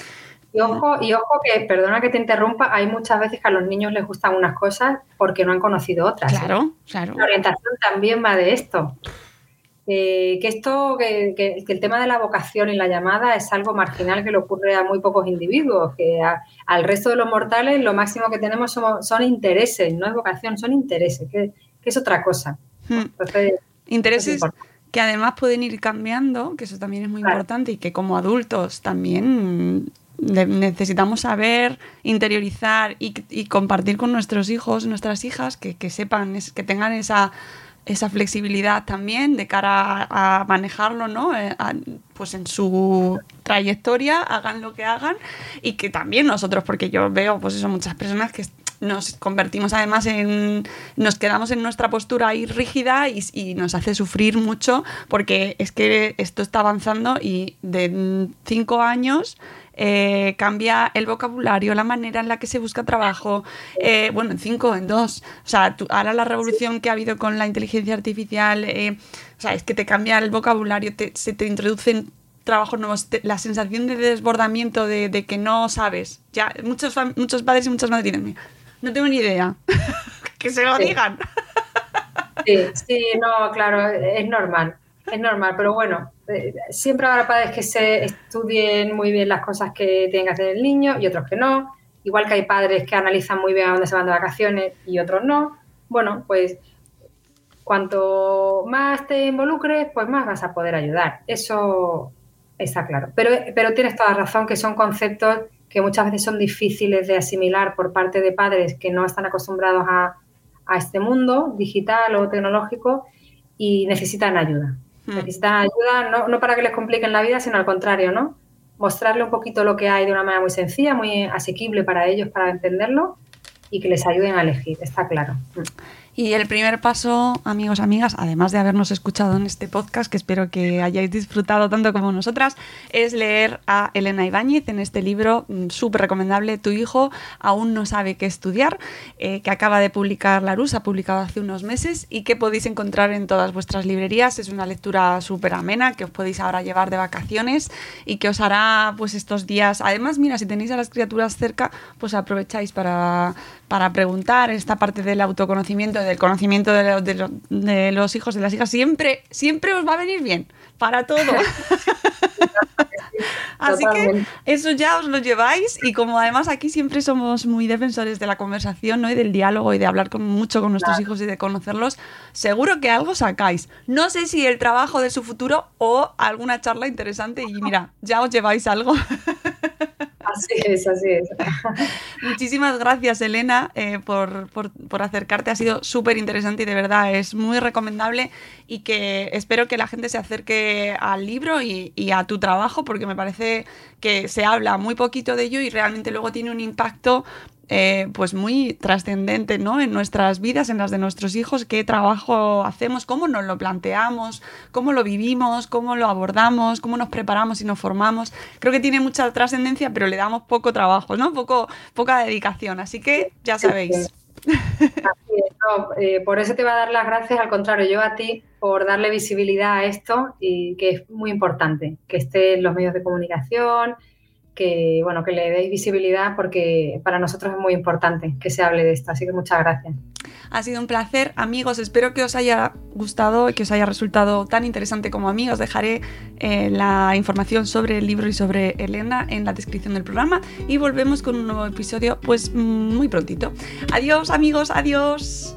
ojo, 0.61 0.97
y 1.01 1.13
ojo 1.15 1.41
que, 1.43 1.61
perdona 1.61 2.01
que 2.01 2.11
te 2.11 2.19
interrumpa, 2.19 2.69
hay 2.75 2.87
muchas 2.87 3.19
veces 3.19 3.41
que 3.41 3.49
a 3.49 3.51
los 3.51 3.65
niños 3.65 3.93
les 3.93 4.07
gustan 4.07 4.35
unas 4.35 4.57
cosas 4.57 4.99
porque 5.17 5.45
no 5.45 5.53
han 5.53 5.61
conocido 5.61 6.07
otras. 6.07 6.33
Claro, 6.33 6.73
claro. 6.89 7.15
La 7.17 7.25
orientación 7.25 7.73
también 7.81 8.23
va 8.25 8.37
de 8.37 8.53
esto. 8.53 8.97
que 9.87 10.41
esto, 10.43 10.97
que, 10.99 11.65
el 11.67 11.81
tema 11.81 12.01
de 12.01 12.07
la 12.07 12.19
vocación 12.19 12.69
y 12.69 12.77
la 12.77 12.87
llamada 12.87 13.35
es 13.35 13.53
algo 13.53 13.73
marginal 13.75 14.25
que 14.25 14.31
le 14.31 14.39
ocurre 14.39 14.75
a 14.75 14.85
muy 14.85 15.01
pocos 15.01 15.27
individuos, 15.27 15.95
que 15.97 16.21
al 16.67 16.85
resto 16.85 17.09
de 17.09 17.17
los 17.17 17.29
mortales 17.29 17.81
lo 17.81 17.95
máximo 17.95 18.27
que 18.31 18.39
tenemos 18.39 18.73
son, 18.73 19.23
intereses, 19.23 19.95
no 19.95 20.07
es 20.07 20.13
vocación, 20.13 20.59
son 20.59 20.73
intereses, 20.73 21.29
que, 21.31 21.53
es 21.85 21.97
otra 21.97 22.23
cosa. 22.23 22.59
Hmm. 22.89 23.07
intereses 23.87 24.41
que 24.93 25.01
además 25.01 25.33
pueden 25.41 25.63
ir 25.63 25.81
cambiando, 25.81 26.55
que 26.55 26.65
eso 26.65 26.79
también 26.79 27.05
es 27.05 27.09
muy 27.09 27.23
importante 27.23 27.73
y 27.73 27.79
que 27.79 27.93
como 27.93 28.19
adultos 28.19 28.83
también 28.83 29.91
necesitamos 30.23 31.21
saber, 31.21 31.79
interiorizar 32.05 32.97
y, 32.99 33.45
compartir 33.47 33.97
con 33.97 34.13
nuestros 34.13 34.51
hijos, 34.51 34.87
nuestras 34.87 35.25
hijas, 35.25 35.57
que, 35.57 35.91
sepan, 35.91 36.39
que 36.55 36.63
tengan 36.63 36.93
esa, 36.93 37.33
esa 37.87 38.09
flexibilidad 38.09 38.85
también 38.85 39.37
de 39.37 39.49
cara 39.49 40.07
a, 40.09 40.45
manejarlo, 40.49 41.09
¿no? 41.09 41.37
Eh, 41.37 41.57
pues 42.15 42.35
en 42.35 42.47
su 42.47 43.19
trayectoria, 43.43 44.23
hagan 44.23 44.61
lo 44.61 44.75
que 44.75 44.85
hagan 44.85 45.17
y 45.61 45.73
que 45.73 45.91
también 45.91 46.27
nosotros, 46.29 46.63
porque 46.63 46.89
yo 46.89 47.11
veo, 47.11 47.41
pues 47.41 47.55
eso, 47.55 47.69
muchas 47.69 47.97
personas 47.97 48.33
que 48.33 48.47
nos 48.79 49.15
convertimos 49.15 49.73
además 49.73 50.07
en, 50.07 50.65
nos 50.97 51.17
quedamos 51.17 51.53
en 51.53 51.63
nuestra 51.63 51.89
postura 51.89 52.29
ahí 52.29 52.47
rígida 52.47 53.09
y, 53.09 53.23
y, 53.33 53.55
nos 53.55 53.77
hace 53.77 53.95
sufrir 53.95 54.39
mucho 54.39 54.83
porque 55.07 55.55
es 55.59 55.71
que 55.71 56.17
esto 56.19 56.43
está 56.43 56.61
avanzando 56.61 57.17
y 57.21 57.57
de 57.63 58.29
cinco 58.45 58.83
años 58.83 59.39
eh, 59.75 60.35
cambia 60.37 60.91
el 60.95 61.07
vocabulario, 61.07 61.75
la 61.75 61.85
manera 61.85 62.21
en 62.21 62.29
la 62.29 62.39
que 62.39 62.47
se 62.47 62.59
busca 62.59 62.85
trabajo, 62.85 63.45
eh, 63.81 64.11
bueno, 64.13 64.33
en 64.33 64.39
cinco, 64.39 64.75
en 64.75 64.87
dos. 64.87 65.23
O 65.45 65.49
sea, 65.49 65.77
ahora 65.89 66.13
la 66.13 66.25
revolución 66.25 66.81
que 66.81 66.91
ha 66.91 66.93
habido 66.93 67.17
con 67.17 67.39
la 67.39 67.47
inteligencia 67.47 67.95
artificial, 67.95 68.65
eh, 68.65 68.99
o 69.39 69.41
sea, 69.41 69.55
es 69.55 69.63
que 69.63 69.75
te 69.75 69.87
cambia 69.87 70.19
el 70.19 70.31
vocabulario, 70.31 70.93
se 71.15 71.33
te 71.33 71.47
introducen 71.47 72.11
trabajos 72.45 72.79
nuevos, 72.79 73.09
la 73.23 73.39
sensación 73.39 73.87
de 73.87 73.97
desbordamiento, 73.97 74.87
de, 74.87 75.25
que 75.27 75.39
no 75.39 75.69
sabes. 75.69 76.21
Ya, 76.33 76.53
muchos, 76.65 76.95
muchos 77.17 77.43
padres 77.43 77.67
y 77.67 77.71
muchas 77.71 77.91
madres 77.91 78.13
dicen, 78.13 78.37
no 78.83 78.93
tengo 78.93 79.09
ni 79.09 79.17
idea. 79.17 79.55
que 80.39 80.51
se 80.51 80.65
lo 80.65 80.77
digan. 80.77 81.19
sí, 82.45 82.59
sí, 82.87 83.05
no, 83.21 83.53
claro, 83.53 83.89
es 83.89 84.29
normal 84.29 84.77
es 85.13 85.21
normal, 85.21 85.55
pero 85.57 85.75
bueno, 85.75 86.11
eh, 86.27 86.55
siempre 86.71 87.07
habrá 87.07 87.27
padres 87.27 87.51
que 87.51 87.63
se 87.63 88.05
estudien 88.05 88.97
muy 88.97 89.13
bien 89.13 89.29
las 89.29 89.45
cosas 89.45 89.73
que 89.75 90.09
tienen 90.11 90.25
que 90.25 90.33
hacer 90.33 90.57
el 90.57 90.63
niño 90.63 90.99
y 90.99 91.07
otros 91.07 91.29
que 91.29 91.37
no. 91.37 91.75
Igual 92.03 92.27
que 92.27 92.35
hay 92.35 92.47
padres 92.47 92.85
que 92.85 92.97
analizan 92.97 93.39
muy 93.39 93.53
bien 93.53 93.69
a 93.69 93.73
dónde 93.73 93.87
se 93.87 93.95
van 93.95 94.07
de 94.07 94.13
vacaciones 94.13 94.73
y 94.87 94.99
otros 94.99 95.23
no. 95.23 95.59
Bueno, 95.91 96.25
pues 96.27 96.57
cuanto 97.63 98.65
más 98.67 99.07
te 99.07 99.27
involucres, 99.27 99.89
pues 99.93 100.09
más 100.09 100.25
vas 100.25 100.43
a 100.43 100.55
poder 100.55 100.75
ayudar. 100.75 101.21
Eso 101.27 102.11
está 102.57 102.87
claro. 102.87 103.13
Pero, 103.15 103.75
tienes 103.75 103.95
toda 103.95 104.15
razón 104.15 104.47
que 104.47 104.57
son 104.57 104.75
conceptos 104.75 105.41
que 105.69 105.83
muchas 105.83 106.07
veces 106.07 106.25
son 106.25 106.39
difíciles 106.39 107.07
de 107.07 107.19
asimilar 107.19 107.75
por 107.77 107.93
parte 107.93 108.23
de 108.23 108.33
padres 108.33 108.77
que 108.79 108.91
no 108.91 109.05
están 109.05 109.27
acostumbrados 109.27 109.85
a 109.87 110.17
este 110.77 111.01
mundo 111.01 111.55
digital 111.59 112.17
o 112.17 112.31
tecnológico 112.31 113.05
y 113.59 113.87
necesitan 113.87 114.39
ayuda. 114.39 114.79
Hmm. 115.07 115.17
Necesitan 115.17 115.55
ayuda, 115.55 116.11
no, 116.11 116.29
no 116.29 116.41
para 116.41 116.55
que 116.55 116.63
les 116.63 116.73
compliquen 116.73 117.13
la 117.13 117.23
vida, 117.23 117.41
sino 117.41 117.57
al 117.57 117.65
contrario, 117.65 118.13
¿no? 118.13 118.37
Mostrarle 118.79 119.23
un 119.25 119.31
poquito 119.31 119.65
lo 119.65 119.77
que 119.77 119.89
hay 119.89 120.07
de 120.07 120.13
una 120.13 120.23
manera 120.23 120.41
muy 120.41 120.51
sencilla, 120.51 120.95
muy 120.95 121.25
asequible 121.25 121.85
para 121.85 122.07
ellos, 122.07 122.29
para 122.29 122.51
entenderlo 122.51 123.19
y 123.71 123.81
que 123.81 123.89
les 123.89 124.07
ayuden 124.07 124.35
a 124.35 124.43
elegir, 124.43 124.79
está 124.81 125.09
claro. 125.09 125.35
Y 126.15 126.35
el 126.35 126.47
primer 126.47 126.83
paso, 126.83 127.41
amigos, 127.43 127.81
amigas, 127.81 128.15
además 128.19 128.53
de 128.53 128.59
habernos 128.59 128.91
escuchado 128.91 129.35
en 129.35 129.47
este 129.47 129.67
podcast, 129.67 130.11
que 130.11 130.19
espero 130.19 130.51
que 130.51 130.83
hayáis 130.83 131.11
disfrutado 131.11 131.71
tanto 131.71 131.95
como 131.95 132.13
nosotras, 132.13 132.55
es 132.91 133.15
leer 133.15 133.61
a 133.67 133.91
Elena 133.95 134.27
Ibáñez 134.27 134.69
en 134.69 134.79
este 134.79 135.01
libro 135.01 135.47
mm, 135.49 135.71
súper 135.71 136.03
recomendable, 136.03 136.59
Tu 136.59 136.69
hijo 136.69 137.11
aún 137.39 137.73
no 137.73 137.87
sabe 137.87 138.17
qué 138.17 138.27
estudiar, 138.27 138.79
eh, 139.17 139.41
que 139.41 139.51
acaba 139.51 139.81
de 139.81 139.89
publicar 139.89 140.43
Larus, 140.43 140.75
ha 140.75 140.83
publicado 140.83 141.21
hace 141.21 141.41
unos 141.41 141.63
meses 141.63 142.07
y 142.11 142.25
que 142.25 142.37
podéis 142.37 142.67
encontrar 142.67 143.11
en 143.13 143.27
todas 143.27 143.55
vuestras 143.55 143.87
librerías. 143.87 144.39
Es 144.39 144.51
una 144.51 144.67
lectura 144.67 145.19
súper 145.23 145.55
amena 145.55 145.95
que 145.95 146.05
os 146.05 146.11
podéis 146.11 146.41
ahora 146.41 146.61
llevar 146.61 146.91
de 146.91 146.99
vacaciones 146.99 147.71
y 148.05 148.19
que 148.19 148.29
os 148.29 148.39
hará 148.43 148.95
pues 148.99 149.15
estos 149.15 149.47
días. 149.47 149.81
Además, 149.81 150.19
mira, 150.19 150.37
si 150.37 150.45
tenéis 150.45 150.73
a 150.73 150.77
las 150.77 150.91
criaturas 150.91 151.39
cerca, 151.39 151.71
pues 151.97 152.13
aprovecháis 152.13 152.71
para, 152.73 153.35
para 153.73 153.95
preguntar 153.95 154.51
esta 154.51 154.77
parte 154.77 155.03
del 155.03 155.23
autoconocimiento, 155.23 155.99
del 155.99 156.19
conocimiento 156.19 156.75
de, 156.75 157.91
los 157.91 158.15
hijos, 158.15 158.35
de 158.35 158.43
las 158.43 158.53
hijas, 158.53 158.69
siempre, 158.69 159.25
siempre 159.31 159.73
os 159.73 159.89
va 159.89 159.95
a 159.95 159.97
venir 159.97 160.23
bien, 160.23 160.47
para 160.77 161.07
todo. 161.07 161.17
Así 163.59 163.83
que 163.91 164.27
eso 164.45 164.73
ya 164.73 164.99
os 164.99 165.07
lo 165.07 165.17
lleváis 165.17 165.79
y 165.83 165.95
como 165.95 166.19
además 166.19 166.49
aquí 166.49 166.69
siempre 166.69 167.01
somos 167.01 167.47
muy 167.47 167.67
defensores 167.67 168.19
de 168.19 168.27
la 168.27 168.37
conversación 168.37 169.01
¿no? 169.01 169.11
y 169.11 169.15
del 169.15 169.33
diálogo 169.33 169.73
y 169.73 169.79
de 169.79 169.87
hablar 169.87 170.11
con, 170.11 170.23
mucho 170.23 170.61
con 170.61 170.73
nuestros 170.73 171.01
hijos 171.01 171.19
y 171.23 171.25
de 171.25 171.39
conocerlos, 171.39 171.97
seguro 172.33 172.79
que 172.79 172.91
algo 172.91 173.15
sacáis. 173.15 173.71
No 173.87 174.11
sé 174.11 174.27
si 174.27 174.47
el 174.47 174.59
trabajo 174.59 175.01
de 175.01 175.09
su 175.09 175.23
futuro 175.23 175.69
o 175.79 176.13
alguna 176.19 176.61
charla 176.61 176.89
interesante 176.89 177.43
y 177.43 177.55
mira, 177.55 177.95
ya 178.03 178.21
os 178.21 178.29
lleváis 178.29 178.67
algo. 178.67 178.93
Así 180.25 180.55
es, 180.65 180.87
así 180.87 181.11
es. 181.11 181.29
Muchísimas 182.23 182.79
gracias, 182.79 183.21
Elena, 183.21 183.73
eh, 183.75 183.99
por, 183.99 184.49
acercarte. 185.01 185.51
Ha 185.51 185.57
sido 185.57 185.83
súper 185.83 186.17
interesante 186.17 186.63
y 186.63 186.67
de 186.67 186.75
verdad 186.75 187.13
es 187.13 187.35
muy 187.35 187.59
recomendable 187.59 188.31
y 188.69 188.81
que 188.81 189.31
espero 189.33 189.67
que 189.67 189.77
la 189.77 189.89
gente 189.89 190.09
se 190.09 190.19
acerque 190.19 190.97
al 191.01 191.27
libro 191.27 191.61
y 191.61 192.11
a 192.15 192.25
tu 192.25 192.39
trabajo 192.39 192.85
porque 192.85 193.07
me 193.07 193.17
parece 193.17 193.67
que 193.99 194.29
se 194.29 194.45
habla 194.45 194.79
muy 194.79 194.95
poquito 194.95 195.35
de 195.35 195.43
ello 195.43 195.61
y 195.61 195.69
realmente 195.69 196.13
luego 196.13 196.31
tiene 196.31 196.53
un 196.53 196.61
impacto 196.61 197.25
eh, 197.75 198.09
pues 198.13 198.35
muy 198.35 198.75
trascendente 198.75 199.59
¿no? 199.59 199.81
en 199.81 199.93
nuestras 199.93 200.41
vidas, 200.41 200.69
en 200.69 200.77
las 200.77 200.91
de 200.91 200.99
nuestros 200.99 201.35
hijos, 201.37 201.65
qué 201.65 201.85
trabajo 201.85 202.65
hacemos, 202.65 203.07
cómo 203.07 203.29
nos 203.29 203.47
lo 203.47 203.57
planteamos, 203.57 204.43
cómo 204.73 204.93
lo 204.93 205.03
vivimos, 205.03 205.69
cómo 205.69 205.97
lo 205.97 206.07
abordamos, 206.07 206.83
cómo 206.83 206.99
nos 206.99 207.09
preparamos 207.09 207.63
y 207.63 207.65
nos 207.65 207.79
formamos. 207.79 208.35
Creo 208.59 208.75
que 208.75 208.81
tiene 208.81 209.01
mucha 209.01 209.33
trascendencia, 209.33 209.89
pero 209.89 210.07
le 210.07 210.17
damos 210.17 210.43
poco 210.43 210.75
trabajo, 210.75 211.17
¿no? 211.17 211.33
Poco, 211.33 211.67
poca 211.95 212.25
dedicación. 212.25 212.79
Así 212.79 213.01
que 213.01 213.33
ya 213.43 213.59
sabéis. 213.59 214.13
Eh, 215.97 216.21
por 216.25 216.41
eso 216.41 216.55
te 216.55 216.65
va 216.65 216.73
a 216.73 216.77
dar 216.77 216.91
las 216.91 217.07
gracias, 217.07 217.39
al 217.39 217.49
contrario, 217.49 217.89
yo 217.89 218.03
a 218.03 218.17
ti 218.17 218.43
por 218.59 218.85
darle 218.85 219.09
visibilidad 219.11 219.79
a 219.79 219.85
esto 219.85 220.35
y 220.41 220.77
que 220.77 220.91
es 220.91 221.11
muy 221.11 221.31
importante 221.31 221.97
que 222.09 222.17
esté 222.19 222.55
en 222.55 222.63
los 222.63 222.75
medios 222.75 222.93
de 222.93 223.03
comunicación, 223.03 223.95
que, 224.55 225.01
bueno, 225.03 225.25
que 225.25 225.33
le 225.33 225.51
deis 225.51 225.71
visibilidad 225.71 226.37
porque 226.37 227.01
para 227.05 227.19
nosotros 227.19 227.55
es 227.55 227.59
muy 227.59 227.73
importante 227.73 228.35
que 228.41 228.51
se 228.51 228.63
hable 228.63 228.85
de 228.85 228.93
esto. 228.93 229.11
Así 229.13 229.27
que 229.27 229.33
muchas 229.33 229.61
gracias. 229.61 229.95
Ha 230.51 230.63
sido 230.63 230.81
un 230.81 230.87
placer, 230.87 231.33
amigos. 231.37 231.79
Espero 231.79 232.13
que 232.13 232.23
os 232.23 232.35
haya 232.35 232.75
gustado 232.95 233.49
y 233.49 233.55
que 233.55 233.63
os 233.63 233.73
haya 233.73 233.87
resultado 233.87 234.47
tan 234.47 234.65
interesante 234.65 235.11
como 235.11 235.29
a 235.29 235.33
mí. 235.33 235.49
Os 235.49 235.59
dejaré 235.59 236.03
eh, 236.39 236.69
la 236.71 237.15
información 237.17 237.67
sobre 237.67 237.99
el 237.99 238.07
libro 238.07 238.29
y 238.29 238.33
sobre 238.35 238.71
Elena 238.79 239.27
en 239.29 239.45
la 239.45 239.55
descripción 239.55 239.95
del 239.95 240.05
programa 240.05 240.43
y 240.69 240.77
volvemos 240.77 241.23
con 241.23 241.37
un 241.37 241.47
nuevo 241.47 241.65
episodio 241.65 242.21
pues 242.21 242.55
muy 242.55 243.09
prontito. 243.09 243.53
Adiós, 243.93 244.31
amigos. 244.31 244.71
Adiós. 244.71 245.57